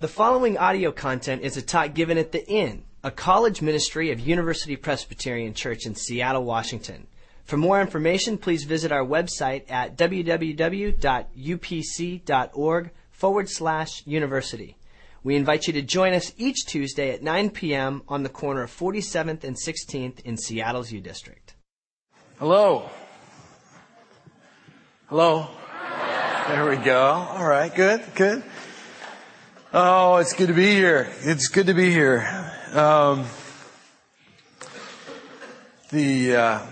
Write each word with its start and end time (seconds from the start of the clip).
The 0.00 0.08
following 0.08 0.56
audio 0.56 0.90
content 0.92 1.42
is 1.42 1.58
a 1.58 1.62
talk 1.62 1.92
given 1.92 2.16
at 2.16 2.32
the 2.32 2.42
Inn, 2.48 2.84
a 3.04 3.10
college 3.10 3.60
ministry 3.60 4.10
of 4.10 4.18
University 4.18 4.74
Presbyterian 4.74 5.52
Church 5.52 5.84
in 5.84 5.94
Seattle, 5.94 6.42
Washington. 6.42 7.06
For 7.44 7.58
more 7.58 7.82
information, 7.82 8.38
please 8.38 8.64
visit 8.64 8.92
our 8.92 9.04
website 9.04 9.70
at 9.70 9.98
www.upc.org 9.98 11.00
forward 13.10 13.50
slash 13.50 14.06
university. 14.06 14.78
We 15.22 15.36
invite 15.36 15.66
you 15.66 15.74
to 15.74 15.82
join 15.82 16.14
us 16.14 16.32
each 16.38 16.64
Tuesday 16.64 17.10
at 17.10 17.22
9 17.22 17.50
p.m. 17.50 18.00
on 18.08 18.22
the 18.22 18.30
corner 18.30 18.62
of 18.62 18.74
47th 18.74 19.44
and 19.44 19.54
16th 19.54 20.20
in 20.20 20.38
Seattle's 20.38 20.90
U 20.90 21.02
District. 21.02 21.56
Hello. 22.38 22.88
Hello. 25.08 25.48
There 26.48 26.70
we 26.70 26.76
go. 26.76 27.02
All 27.02 27.46
right. 27.46 27.74
Good. 27.74 28.02
Good. 28.14 28.42
Oh, 29.72 30.16
it's 30.16 30.32
good 30.32 30.48
to 30.48 30.52
be 30.52 30.72
here. 30.72 31.08
It's 31.20 31.46
good 31.46 31.66
to 31.66 31.74
be 31.74 31.92
here. 31.92 32.26
Um, 32.72 33.24
the 35.90 36.34
uh, 36.34 36.66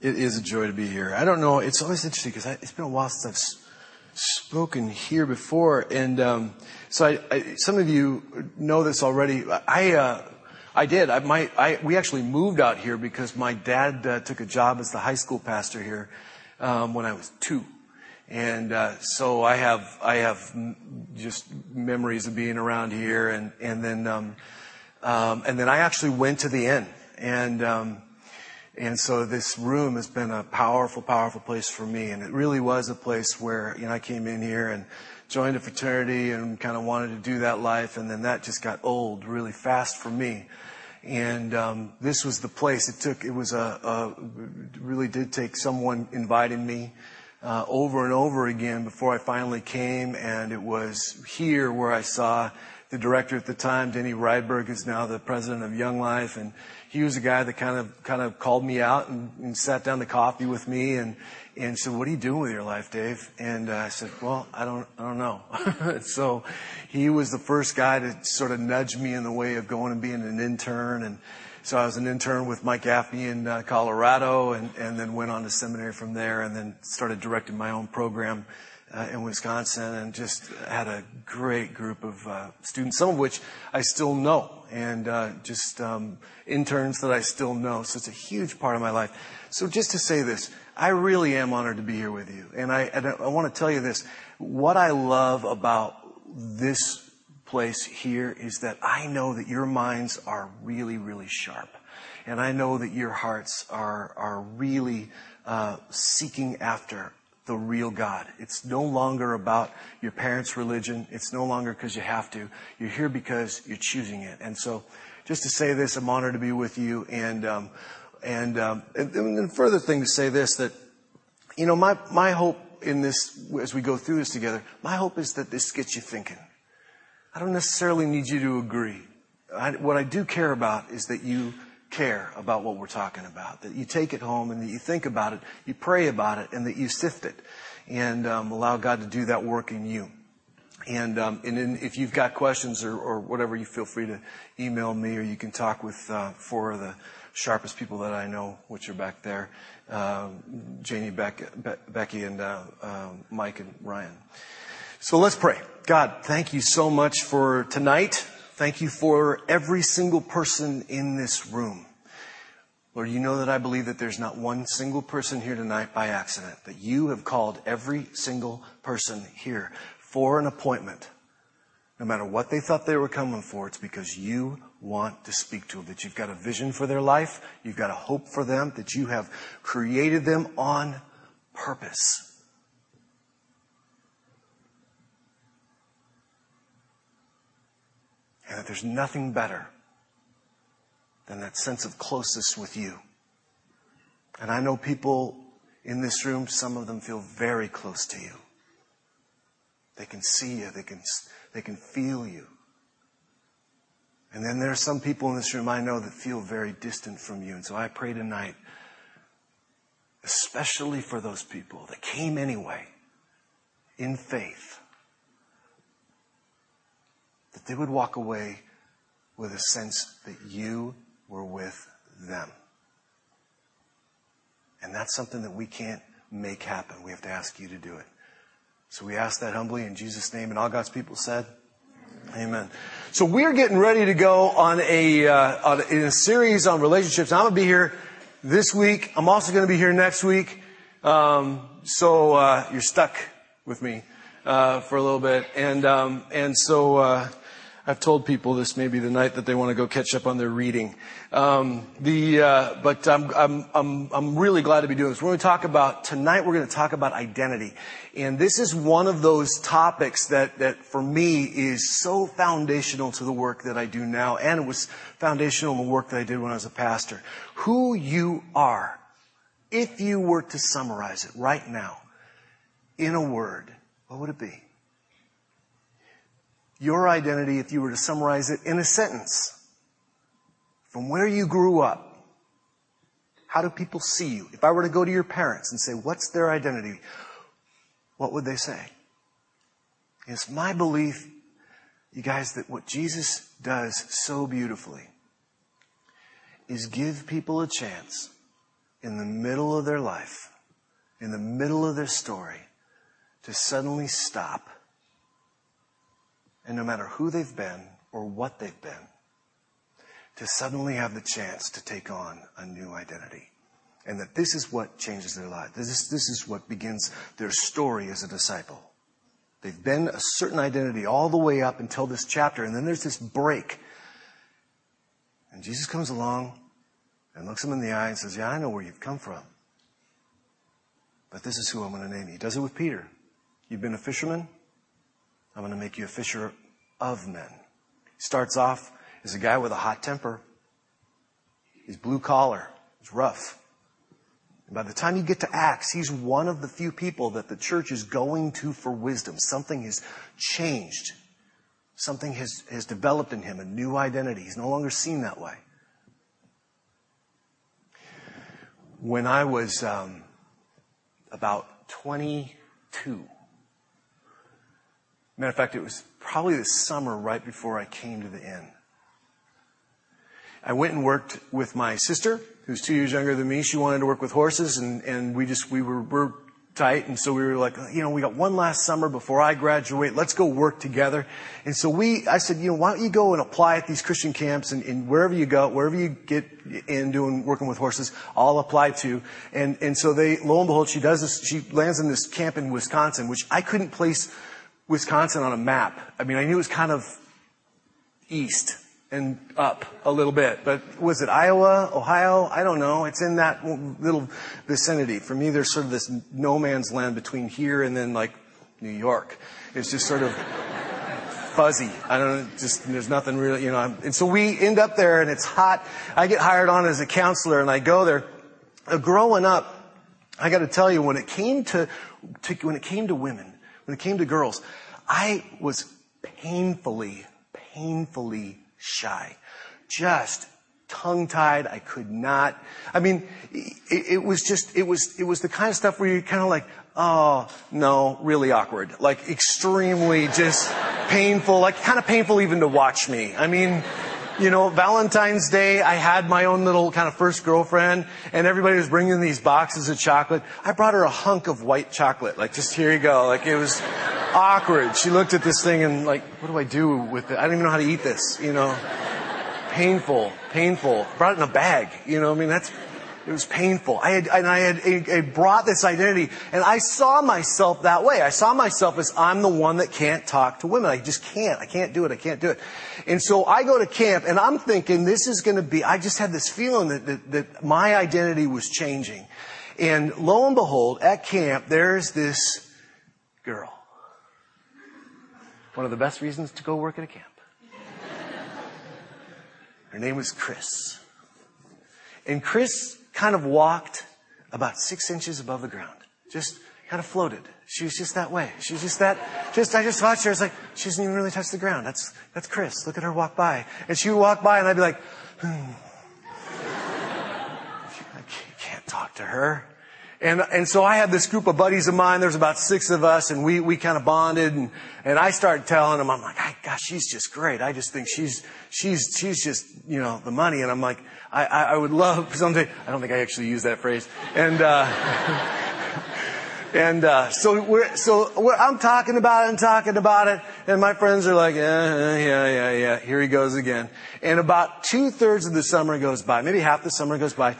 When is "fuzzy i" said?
411.54-412.18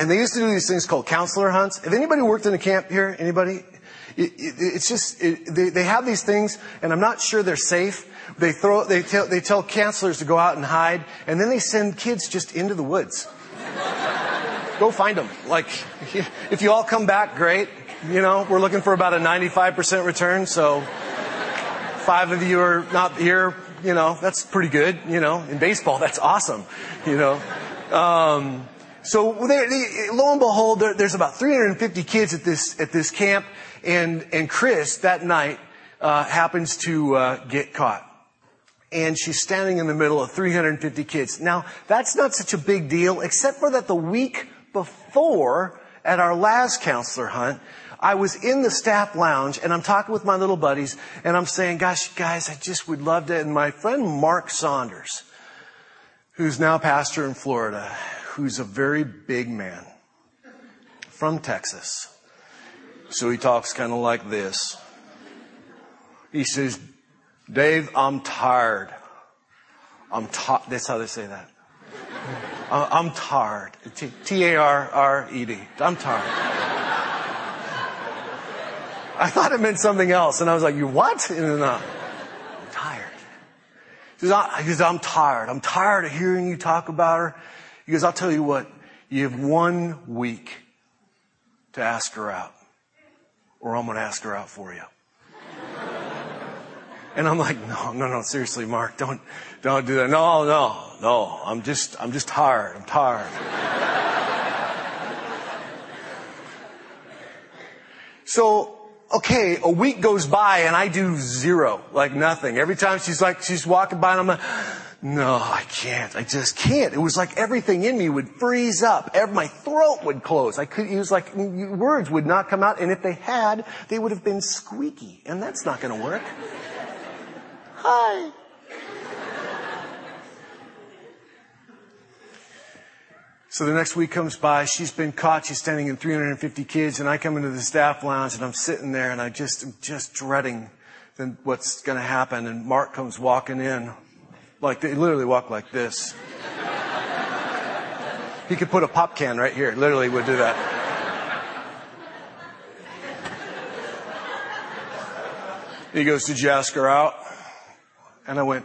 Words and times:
And 0.00 0.10
they 0.10 0.16
used 0.16 0.32
to 0.32 0.40
do 0.40 0.50
these 0.50 0.66
things 0.66 0.86
called 0.86 1.06
counselor 1.06 1.50
hunts. 1.50 1.84
Have 1.84 1.92
anybody 1.92 2.22
worked 2.22 2.46
in 2.46 2.54
a 2.54 2.58
camp 2.58 2.90
here? 2.90 3.14
Anybody? 3.18 3.62
It, 4.16 4.32
it, 4.32 4.54
it's 4.58 4.88
just, 4.88 5.22
it, 5.22 5.54
they, 5.54 5.68
they 5.68 5.84
have 5.84 6.06
these 6.06 6.22
things, 6.22 6.56
and 6.80 6.90
I'm 6.90 7.00
not 7.00 7.20
sure 7.20 7.42
they're 7.42 7.54
safe, 7.54 8.06
They 8.38 8.52
throw, 8.52 8.84
they 8.84 9.02
tell, 9.02 9.26
they 9.26 9.40
tell 9.40 9.62
counselors 9.62 10.20
to 10.20 10.24
go 10.24 10.38
out 10.38 10.56
and 10.56 10.64
hide, 10.64 11.04
and 11.26 11.38
then 11.38 11.50
they 11.50 11.58
send 11.58 11.98
kids 11.98 12.28
just 12.28 12.56
into 12.56 12.74
the 12.74 12.82
woods. 12.82 13.28
go 14.78 14.90
find 14.90 15.18
them. 15.18 15.28
Like, 15.46 15.66
if 16.50 16.62
you 16.62 16.72
all 16.72 16.82
come 16.82 17.04
back, 17.04 17.36
great. 17.36 17.68
You 18.08 18.22
know, 18.22 18.46
we're 18.48 18.60
looking 18.60 18.80
for 18.80 18.94
about 18.94 19.12
a 19.12 19.18
95% 19.18 20.06
return, 20.06 20.46
so 20.46 20.80
five 22.06 22.30
of 22.30 22.42
you 22.42 22.58
are 22.60 22.86
not 22.90 23.18
here, 23.18 23.54
you 23.84 23.92
know, 23.92 24.16
that's 24.22 24.46
pretty 24.46 24.70
good, 24.70 24.98
you 25.06 25.20
know. 25.20 25.42
In 25.50 25.58
baseball, 25.58 25.98
that's 25.98 26.18
awesome, 26.18 26.64
you 27.04 27.18
know. 27.18 27.38
Um, 27.92 28.66
so 29.02 29.32
they, 29.46 30.08
lo 30.12 30.32
and 30.32 30.40
behold, 30.40 30.80
there, 30.80 30.94
there's 30.94 31.14
about 31.14 31.36
350 31.36 32.02
kids 32.02 32.34
at 32.34 32.44
this 32.44 32.78
at 32.80 32.92
this 32.92 33.10
camp, 33.10 33.46
and 33.82 34.26
and 34.32 34.48
Chris 34.48 34.98
that 34.98 35.24
night 35.24 35.58
uh, 36.00 36.24
happens 36.24 36.76
to 36.78 37.16
uh, 37.16 37.44
get 37.46 37.72
caught, 37.72 38.06
and 38.92 39.18
she's 39.18 39.40
standing 39.40 39.78
in 39.78 39.86
the 39.86 39.94
middle 39.94 40.22
of 40.22 40.30
350 40.30 41.04
kids. 41.04 41.40
Now 41.40 41.64
that's 41.86 42.14
not 42.14 42.34
such 42.34 42.52
a 42.52 42.58
big 42.58 42.88
deal, 42.88 43.20
except 43.20 43.58
for 43.58 43.70
that 43.70 43.86
the 43.86 43.94
week 43.94 44.48
before 44.72 45.80
at 46.04 46.20
our 46.20 46.34
last 46.34 46.82
counselor 46.82 47.28
hunt, 47.28 47.60
I 47.98 48.14
was 48.14 48.34
in 48.42 48.62
the 48.62 48.70
staff 48.70 49.14
lounge 49.14 49.60
and 49.62 49.72
I'm 49.72 49.82
talking 49.82 50.12
with 50.12 50.24
my 50.24 50.36
little 50.36 50.56
buddies 50.56 50.96
and 51.22 51.36
I'm 51.36 51.46
saying, 51.46 51.78
gosh, 51.78 52.08
guys, 52.14 52.48
I 52.48 52.54
just 52.54 52.88
would 52.88 53.02
love 53.02 53.26
to. 53.26 53.38
And 53.38 53.52
my 53.52 53.70
friend 53.70 54.06
Mark 54.06 54.48
Saunders, 54.48 55.22
who's 56.32 56.58
now 56.58 56.78
pastor 56.78 57.26
in 57.26 57.34
Florida, 57.34 57.94
who's 58.40 58.58
a 58.58 58.64
very 58.64 59.04
big 59.04 59.50
man 59.50 59.84
from 61.02 61.38
Texas. 61.38 62.08
So 63.10 63.28
he 63.28 63.36
talks 63.36 63.74
kind 63.74 63.92
of 63.92 63.98
like 63.98 64.30
this. 64.30 64.78
He 66.32 66.44
says, 66.44 66.80
Dave, 67.52 67.90
I'm 67.94 68.22
tired. 68.22 68.88
I'm 70.10 70.26
tired. 70.28 70.62
That's 70.70 70.86
how 70.86 70.96
they 70.96 71.06
say 71.06 71.26
that. 71.26 71.50
I'm 72.70 73.10
tired. 73.10 73.72
T-A-R-R-E-D. 74.24 75.58
I'm 75.78 75.96
tired. 75.96 76.30
I 79.18 79.28
thought 79.28 79.52
it 79.52 79.60
meant 79.60 79.78
something 79.78 80.10
else. 80.10 80.40
And 80.40 80.48
I 80.48 80.54
was 80.54 80.62
like, 80.62 80.76
you 80.76 80.86
what? 80.86 81.28
And 81.28 81.62
uh, 81.62 81.78
I'm 81.78 82.70
tired. 82.72 83.12
He 84.18 84.28
goes, 84.28 84.80
I'm 84.80 84.98
tired. 84.98 85.50
I'm 85.50 85.60
tired 85.60 86.06
of 86.06 86.12
hearing 86.12 86.48
you 86.48 86.56
talk 86.56 86.88
about 86.88 87.18
her. 87.18 87.36
He 87.90 87.92
goes, 87.92 88.04
I'll 88.04 88.12
tell 88.12 88.30
you 88.30 88.44
what, 88.44 88.70
you 89.08 89.24
have 89.24 89.40
one 89.40 89.98
week 90.06 90.58
to 91.72 91.82
ask 91.82 92.12
her 92.12 92.30
out. 92.30 92.54
Or 93.58 93.74
I'm 93.74 93.84
going 93.84 93.96
to 93.96 94.00
ask 94.00 94.22
her 94.22 94.32
out 94.32 94.48
for 94.48 94.72
you. 94.72 94.84
And 97.16 97.26
I'm 97.26 97.38
like, 97.38 97.58
no, 97.66 97.92
no, 97.92 98.06
no, 98.06 98.22
seriously, 98.22 98.64
Mark, 98.64 98.96
don't, 98.96 99.20
don't 99.62 99.84
do 99.84 99.96
that. 99.96 100.08
No, 100.08 100.44
no, 100.44 100.92
no, 101.02 101.40
I'm 101.44 101.62
just, 101.62 102.00
I'm 102.00 102.12
just 102.12 102.28
tired. 102.28 102.76
I'm 102.76 102.84
tired. 102.84 103.26
so 108.24 108.78
okay, 109.12 109.58
a 109.60 109.68
week 109.68 110.00
goes 110.00 110.28
by 110.28 110.60
and 110.60 110.76
I 110.76 110.86
do 110.86 111.16
zero, 111.16 111.82
like 111.92 112.14
nothing. 112.14 112.58
Every 112.58 112.76
time 112.76 113.00
she's 113.00 113.20
like, 113.20 113.42
she's 113.42 113.66
walking 113.66 114.00
by 114.00 114.12
and 114.12 114.20
I'm 114.20 114.28
like, 114.28 114.40
no, 115.02 115.34
I 115.36 115.64
can't. 115.68 116.14
I 116.14 116.22
just 116.22 116.56
can't. 116.56 116.92
It 116.92 116.98
was 116.98 117.16
like 117.16 117.36
everything 117.36 117.84
in 117.84 117.96
me 117.96 118.08
would 118.08 118.28
freeze 118.28 118.82
up. 118.82 119.14
My 119.32 119.46
throat 119.46 120.00
would 120.04 120.22
close. 120.22 120.58
I 120.58 120.66
could, 120.66 120.88
it 120.88 120.98
was 120.98 121.10
like 121.10 121.34
words 121.34 122.10
would 122.10 122.26
not 122.26 122.48
come 122.48 122.62
out. 122.62 122.80
And 122.80 122.90
if 122.92 123.02
they 123.02 123.14
had, 123.14 123.64
they 123.88 123.98
would 123.98 124.10
have 124.10 124.22
been 124.22 124.40
squeaky. 124.40 125.22
And 125.24 125.42
that's 125.42 125.64
not 125.64 125.80
going 125.80 125.98
to 125.98 126.04
work. 126.04 126.22
Hi. 127.76 128.30
So 133.48 133.66
the 133.66 133.72
next 133.72 133.96
week 133.96 134.12
comes 134.12 134.36
by, 134.36 134.64
she's 134.64 134.92
been 134.92 135.10
caught, 135.10 135.46
she's 135.46 135.58
standing 135.58 135.88
in 135.88 135.96
350 135.96 136.64
kids, 136.64 137.00
and 137.00 137.08
I 137.08 137.18
come 137.18 137.36
into 137.36 137.50
the 137.50 137.60
staff 137.60 138.04
lounge 138.04 138.34
and 138.36 138.44
I'm 138.44 138.52
sitting 138.52 138.92
there 138.92 139.10
and 139.10 139.20
I 139.20 139.28
just, 139.28 139.64
I'm 139.64 139.74
just 139.82 140.14
dreading 140.14 140.70
then 141.16 141.36
what's 141.44 141.82
gonna 141.82 142.00
happen. 142.00 142.46
And 142.46 142.64
Mark 142.64 142.92
comes 142.92 143.18
walking 143.18 143.60
in, 143.60 143.92
like, 144.60 144.80
they 144.80 144.94
literally 144.94 145.24
walk 145.24 145.50
like 145.50 145.70
this. 145.70 146.14
he 148.48 148.56
could 148.56 148.70
put 148.70 148.82
a 148.82 148.88
pop 148.88 149.16
can 149.16 149.38
right 149.38 149.52
here, 149.52 149.72
literally 149.72 150.08
would 150.08 150.26
do 150.26 150.36
that. 150.36 150.80
He 155.92 156.04
goes, 156.04 156.24
did 156.24 156.40
you 156.40 156.50
ask 156.50 156.74
her 156.74 156.88
out? 156.88 157.14
And 158.26 158.38
I 158.38 158.44
went, 158.44 158.64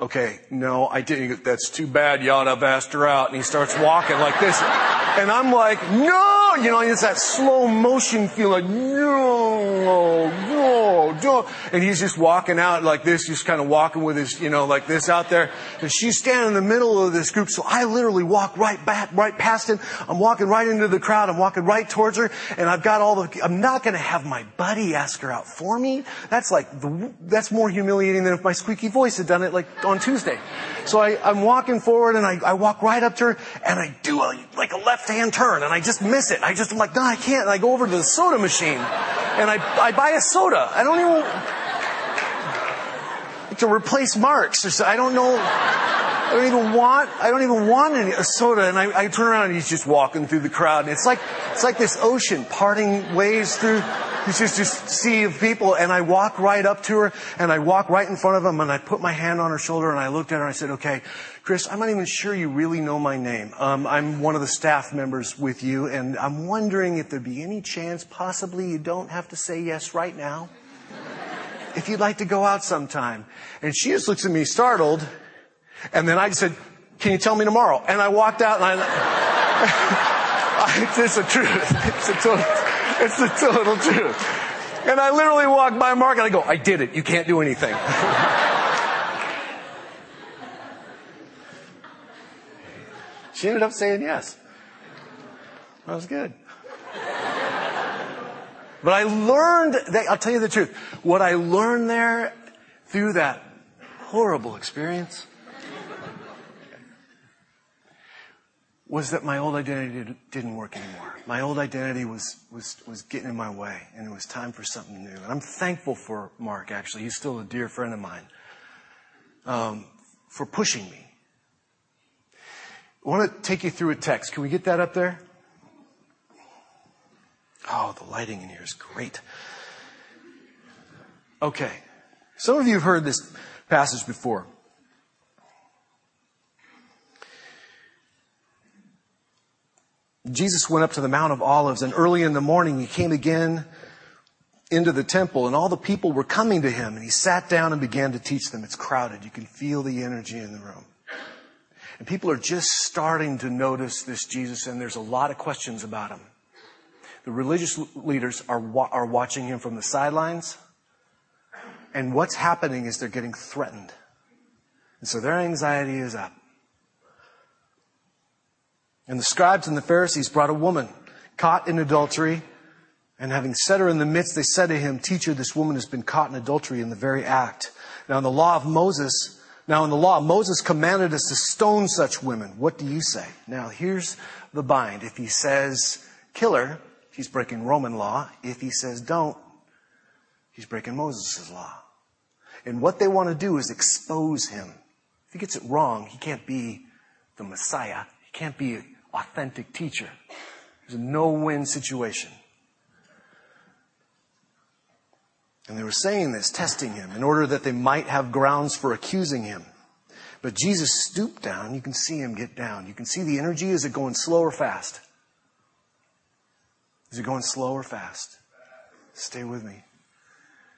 okay, 0.00 0.40
no, 0.50 0.86
I 0.86 1.02
didn't. 1.02 1.44
That's 1.44 1.68
too 1.68 1.86
bad. 1.86 2.20
To 2.20 2.26
have 2.32 2.62
asked 2.62 2.94
her 2.94 3.06
out. 3.06 3.28
And 3.28 3.36
he 3.36 3.42
starts 3.42 3.78
walking 3.78 4.18
like 4.18 4.40
this. 4.40 4.60
And 5.18 5.30
I'm 5.30 5.52
like, 5.52 5.82
no, 5.92 6.54
you 6.56 6.70
know, 6.70 6.80
it's 6.80 7.02
that 7.02 7.18
slow 7.18 7.68
motion 7.68 8.28
feel 8.28 8.48
like, 8.48 8.64
no, 8.64 10.28
And 11.72 11.82
he's 11.82 12.00
just 12.00 12.16
walking 12.16 12.58
out 12.58 12.82
like 12.82 13.02
this, 13.02 13.26
just 13.26 13.44
kind 13.44 13.60
of 13.60 13.68
walking 13.68 14.02
with 14.02 14.16
his, 14.16 14.40
you 14.40 14.48
know, 14.48 14.64
like 14.64 14.86
this 14.86 15.08
out 15.08 15.28
there. 15.28 15.50
And 15.80 15.92
she's 15.92 16.18
standing 16.18 16.48
in 16.48 16.54
the 16.54 16.62
middle 16.62 17.04
of 17.04 17.12
this 17.12 17.30
group. 17.30 17.50
So 17.50 17.62
I 17.66 17.84
literally 17.84 18.22
walk 18.22 18.56
right 18.56 18.84
back, 18.86 19.10
right 19.12 19.36
past 19.36 19.68
him. 19.68 19.80
I'm 20.08 20.18
walking 20.18 20.46
right 20.46 20.66
into 20.66 20.88
the 20.88 21.00
crowd. 21.00 21.28
I'm 21.28 21.38
walking 21.38 21.64
right 21.64 21.88
towards 21.88 22.16
her. 22.16 22.30
And 22.56 22.68
I've 22.68 22.82
got 22.82 23.00
all 23.00 23.22
the, 23.22 23.44
I'm 23.44 23.60
not 23.60 23.82
going 23.82 23.94
to 23.94 24.00
have 24.00 24.24
my 24.24 24.44
buddy 24.56 24.94
ask 24.94 25.20
her 25.20 25.32
out 25.32 25.46
for 25.46 25.78
me. 25.78 26.04
That's 26.30 26.50
like, 26.50 26.80
the, 26.80 27.12
that's 27.20 27.50
more 27.50 27.68
humiliating 27.68 28.24
than 28.24 28.34
if 28.34 28.42
my 28.42 28.52
squeaky 28.52 28.88
voice 28.88 29.18
had 29.18 29.26
done 29.26 29.42
it 29.42 29.52
like 29.52 29.66
on 29.84 29.98
Tuesday. 29.98 30.38
So 30.86 31.00
I, 31.00 31.18
I'm 31.28 31.42
walking 31.42 31.80
forward 31.80 32.16
and 32.16 32.24
I, 32.24 32.38
I 32.44 32.54
walk 32.54 32.82
right 32.82 33.02
up 33.02 33.16
to 33.16 33.24
her 33.24 33.38
and 33.66 33.78
I 33.78 33.94
do 34.02 34.20
a, 34.22 34.38
like 34.56 34.72
a 34.72 34.78
left 34.78 35.02
left 35.02 35.08
hand 35.08 35.32
turn 35.32 35.62
and 35.62 35.72
I 35.72 35.80
just 35.80 36.02
miss 36.02 36.30
it. 36.30 36.42
I 36.42 36.54
just, 36.54 36.70
I'm 36.70 36.78
like, 36.78 36.94
no, 36.94 37.02
I 37.02 37.16
can't. 37.16 37.42
And 37.42 37.50
I 37.50 37.58
go 37.58 37.72
over 37.72 37.86
to 37.86 37.90
the 37.90 38.04
soda 38.04 38.38
machine 38.38 38.78
and 38.78 39.50
I, 39.50 39.56
I 39.80 39.90
buy 39.92 40.10
a 40.10 40.20
soda. 40.20 40.70
I 40.72 40.84
don't 40.84 41.00
to 43.62 43.72
replace 43.72 44.16
Marks 44.16 44.64
or 44.64 44.70
so. 44.70 44.84
I 44.84 44.96
don't 44.96 45.14
know. 45.14 45.36
I 45.38 46.34
don't 46.34 46.46
even 46.46 46.72
want, 46.72 47.10
I 47.22 47.30
don't 47.30 47.42
even 47.42 47.68
want 47.68 47.94
any, 47.94 48.12
a 48.12 48.24
soda. 48.24 48.68
And 48.68 48.78
I, 48.78 49.04
I 49.04 49.08
turn 49.08 49.26
around 49.26 49.46
and 49.46 49.54
he's 49.54 49.68
just 49.68 49.86
walking 49.86 50.26
through 50.26 50.40
the 50.40 50.48
crowd. 50.48 50.84
And 50.84 50.90
it's 50.90 51.04
like, 51.04 51.20
it's 51.52 51.62
like 51.62 51.76
this 51.76 51.98
ocean 52.00 52.46
parting 52.46 53.14
ways 53.14 53.56
through, 53.56 53.82
it's 54.26 54.38
just 54.38 54.56
this 54.56 54.72
sea 54.72 55.24
of 55.24 55.38
people. 55.38 55.74
And 55.74 55.92
I 55.92 56.00
walk 56.00 56.38
right 56.38 56.64
up 56.64 56.82
to 56.84 56.96
her 56.98 57.12
and 57.38 57.52
I 57.52 57.58
walk 57.58 57.90
right 57.90 58.08
in 58.08 58.16
front 58.16 58.38
of 58.38 58.44
him 58.44 58.60
and 58.60 58.72
I 58.72 58.78
put 58.78 59.00
my 59.00 59.12
hand 59.12 59.40
on 59.40 59.50
her 59.50 59.58
shoulder 59.58 59.90
and 59.90 59.98
I 59.98 60.08
looked 60.08 60.32
at 60.32 60.36
her 60.36 60.42
and 60.42 60.48
I 60.48 60.52
said, 60.52 60.70
okay, 60.70 61.02
Chris, 61.44 61.68
I'm 61.70 61.78
not 61.78 61.90
even 61.90 62.06
sure 62.06 62.34
you 62.34 62.48
really 62.48 62.80
know 62.80 62.98
my 62.98 63.18
name. 63.18 63.52
Um, 63.58 63.86
I'm 63.86 64.22
one 64.22 64.34
of 64.34 64.40
the 64.40 64.46
staff 64.46 64.94
members 64.94 65.38
with 65.38 65.62
you 65.62 65.86
and 65.86 66.16
I'm 66.16 66.46
wondering 66.46 66.96
if 66.96 67.10
there'd 67.10 67.22
be 67.22 67.42
any 67.42 67.60
chance 67.60 68.04
possibly 68.04 68.70
you 68.70 68.78
don't 68.78 69.10
have 69.10 69.28
to 69.28 69.36
say 69.36 69.60
yes 69.60 69.94
right 69.94 70.16
now. 70.16 70.48
If 71.76 71.88
you'd 71.88 72.00
like 72.00 72.18
to 72.18 72.24
go 72.24 72.44
out 72.44 72.64
sometime. 72.64 73.26
And 73.60 73.74
she 73.76 73.90
just 73.90 74.08
looks 74.08 74.24
at 74.24 74.30
me 74.30 74.44
startled 74.44 75.06
and 75.92 76.06
then 76.06 76.18
I 76.18 76.30
said, 76.30 76.54
can 76.98 77.12
you 77.12 77.18
tell 77.18 77.34
me 77.34 77.44
tomorrow? 77.44 77.82
And 77.86 78.00
I 78.00 78.08
walked 78.08 78.40
out 78.42 78.60
and 78.60 78.80
I, 80.64 80.86
it's 80.98 81.16
the 81.16 81.22
truth. 81.22 81.48
It's 81.86 82.06
the 82.06 82.14
total, 82.14 82.44
it's 83.00 83.18
the 83.18 83.28
total 83.28 83.76
truth. 83.76 84.16
And 84.86 85.00
I 85.00 85.10
literally 85.10 85.46
walked 85.46 85.78
by 85.78 85.94
Mark 85.94 86.18
and 86.18 86.26
I 86.26 86.30
go, 86.30 86.42
I 86.42 86.56
did 86.56 86.80
it. 86.80 86.94
You 86.94 87.02
can't 87.02 87.26
do 87.26 87.40
anything. 87.40 87.74
she 93.34 93.48
ended 93.48 93.62
up 93.62 93.72
saying 93.72 94.02
yes. 94.02 94.36
That 95.86 95.94
was 95.94 96.06
good. 96.06 96.32
But 98.82 98.94
I 98.94 99.04
learned 99.04 99.74
that, 99.74 100.06
I'll 100.10 100.18
tell 100.18 100.32
you 100.32 100.40
the 100.40 100.48
truth. 100.48 100.74
What 101.02 101.22
I 101.22 101.34
learned 101.34 101.88
there 101.88 102.34
through 102.86 103.14
that 103.14 103.42
horrible 104.00 104.56
experience 104.56 105.26
was 108.92 109.12
that 109.12 109.24
my 109.24 109.38
old 109.38 109.54
identity 109.54 110.14
didn't 110.30 110.54
work 110.54 110.76
anymore. 110.76 111.14
My 111.26 111.40
old 111.40 111.58
identity 111.58 112.04
was, 112.04 112.36
was, 112.50 112.76
was 112.86 113.00
getting 113.00 113.30
in 113.30 113.36
my 113.36 113.48
way, 113.48 113.88
and 113.96 114.06
it 114.06 114.10
was 114.12 114.26
time 114.26 114.52
for 114.52 114.64
something 114.64 115.02
new. 115.02 115.16
And 115.16 115.26
I'm 115.26 115.40
thankful 115.40 115.94
for 115.94 116.30
Mark, 116.38 116.70
actually. 116.70 117.04
He's 117.04 117.16
still 117.16 117.38
a 117.40 117.44
dear 117.44 117.70
friend 117.70 117.94
of 117.94 118.00
mine, 118.00 118.26
um, 119.46 119.86
for 120.28 120.44
pushing 120.44 120.84
me. 120.90 121.06
I 123.06 123.08
want 123.08 123.32
to 123.32 123.40
take 123.40 123.64
you 123.64 123.70
through 123.70 123.90
a 123.90 123.96
text. 123.96 124.32
Can 124.32 124.42
we 124.42 124.50
get 124.50 124.64
that 124.64 124.78
up 124.78 124.92
there? 124.92 125.20
Oh, 127.70 127.94
the 127.98 128.04
lighting 128.04 128.42
in 128.42 128.48
here 128.48 128.62
is 128.62 128.72
great. 128.72 129.20
Okay. 131.40 131.72
Some 132.36 132.58
of 132.58 132.66
you 132.66 132.74
have 132.74 132.82
heard 132.82 133.04
this 133.04 133.32
passage 133.68 134.06
before. 134.06 134.46
Jesus 140.30 140.70
went 140.70 140.84
up 140.84 140.92
to 140.92 141.00
the 141.00 141.08
Mount 141.08 141.32
of 141.32 141.42
Olives, 141.42 141.82
and 141.82 141.92
early 141.94 142.22
in 142.22 142.32
the 142.32 142.40
morning 142.40 142.78
he 142.78 142.86
came 142.86 143.12
again 143.12 143.64
into 144.72 144.90
the 144.90 145.04
temple 145.04 145.46
and 145.46 145.54
all 145.54 145.68
the 145.68 145.76
people 145.76 146.12
were 146.12 146.24
coming 146.24 146.62
to 146.62 146.70
him 146.70 146.94
and 146.94 147.04
he 147.04 147.10
sat 147.10 147.48
down 147.50 147.72
and 147.72 147.80
began 147.80 148.12
to 148.12 148.18
teach 148.18 148.50
them. 148.50 148.64
It's 148.64 148.74
crowded. 148.74 149.22
You 149.22 149.30
can 149.30 149.44
feel 149.44 149.82
the 149.82 150.02
energy 150.02 150.38
in 150.38 150.52
the 150.52 150.58
room. 150.58 150.86
And 151.98 152.08
people 152.08 152.30
are 152.30 152.38
just 152.38 152.68
starting 152.68 153.36
to 153.38 153.50
notice 153.50 154.02
this 154.02 154.24
Jesus 154.24 154.66
and 154.66 154.80
there's 154.80 154.96
a 154.96 155.00
lot 155.00 155.30
of 155.30 155.36
questions 155.36 155.84
about 155.84 156.10
him. 156.10 156.20
The 157.24 157.32
religious 157.32 157.78
leaders 157.94 158.42
are, 158.48 158.62
are 158.90 159.06
watching 159.06 159.46
him 159.46 159.58
from 159.58 159.76
the 159.76 159.82
sidelines. 159.82 160.58
And 161.94 162.14
what's 162.14 162.34
happening 162.34 162.86
is 162.86 162.98
they're 162.98 163.08
getting 163.08 163.34
threatened. 163.34 163.92
And 165.00 165.08
so 165.08 165.20
their 165.20 165.38
anxiety 165.38 165.98
is 165.98 166.14
up. 166.14 166.32
And 169.06 169.18
the 169.18 169.24
scribes 169.24 169.68
and 169.68 169.76
the 169.76 169.82
Pharisees 169.82 170.28
brought 170.28 170.50
a 170.50 170.54
woman 170.54 170.88
caught 171.36 171.68
in 171.68 171.78
adultery. 171.78 172.42
And 173.18 173.30
having 173.30 173.54
set 173.54 173.80
her 173.80 173.88
in 173.88 173.98
the 173.98 174.06
midst, 174.06 174.34
they 174.34 174.42
said 174.42 174.68
to 174.68 174.78
him, 174.78 174.98
Teacher, 174.98 175.34
this 175.34 175.54
woman 175.54 175.76
has 175.76 175.86
been 175.86 176.02
caught 176.02 176.30
in 176.30 176.36
adultery 176.36 176.80
in 176.80 176.90
the 176.90 176.96
very 176.96 177.24
act. 177.24 177.70
Now 178.08 178.18
in 178.18 178.24
the 178.24 178.30
law 178.30 178.56
of 178.56 178.66
Moses, 178.66 179.40
now 179.68 179.84
in 179.84 179.90
the 179.90 179.96
law, 179.96 180.20
Moses 180.20 180.60
commanded 180.60 181.14
us 181.14 181.28
to 181.28 181.34
stone 181.34 181.86
such 181.88 182.22
women. 182.22 182.58
What 182.58 182.78
do 182.78 182.86
you 182.86 183.00
say? 183.00 183.26
Now 183.46 183.68
here's 183.68 184.16
the 184.52 184.62
bind. 184.62 185.02
If 185.02 185.16
he 185.16 185.26
says 185.26 186.04
kill 186.34 186.54
her, 186.54 186.78
he's 187.14 187.28
breaking 187.28 187.64
Roman 187.64 187.96
law. 187.96 188.30
If 188.42 188.60
he 188.60 188.70
says 188.70 189.00
don't, 189.00 189.36
he's 190.50 190.66
breaking 190.66 190.96
Moses' 190.96 191.50
law. 191.50 191.72
And 192.64 192.80
what 192.80 192.98
they 192.98 193.08
want 193.08 193.28
to 193.28 193.34
do 193.34 193.58
is 193.58 193.70
expose 193.70 194.48
him. 194.48 194.72
If 195.26 195.32
he 195.32 195.38
gets 195.38 195.56
it 195.56 195.62
wrong, 195.66 196.06
he 196.06 196.18
can't 196.18 196.46
be 196.46 196.84
the 197.36 197.44
Messiah. 197.44 198.04
He 198.24 198.38
can't 198.38 198.56
be 198.56 198.74
an 198.74 198.96
authentic 199.12 199.72
teacher. 199.72 200.10
It's 200.84 200.94
a 200.94 200.98
no-win 200.98 201.66
situation. 201.66 202.30
And 205.68 205.78
they 205.78 205.84
were 205.84 205.92
saying 205.92 206.32
this, 206.32 206.50
testing 206.50 206.94
him, 206.94 207.12
in 207.12 207.22
order 207.22 207.46
that 207.46 207.62
they 207.62 207.72
might 207.72 208.06
have 208.06 208.32
grounds 208.32 208.76
for 208.76 208.92
accusing 208.92 209.44
him. 209.44 209.64
But 210.42 210.54
Jesus 210.54 211.04
stooped 211.06 211.42
down. 211.42 211.74
You 211.74 211.80
can 211.80 211.94
see 211.94 212.18
him 212.18 212.34
get 212.34 212.56
down. 212.56 212.86
You 212.86 212.94
can 212.94 213.06
see 213.06 213.22
the 213.22 213.38
energy. 213.38 213.70
Is 213.70 213.84
it 213.84 213.92
going 213.92 214.14
slow 214.14 214.40
or 214.40 214.50
fast? 214.50 215.00
Is 217.12 217.18
it 217.18 217.24
going 217.24 217.42
slow 217.42 217.72
or 217.74 217.82
fast? 217.82 218.38
Stay 219.12 219.44
with 219.44 219.62
me. 219.62 219.84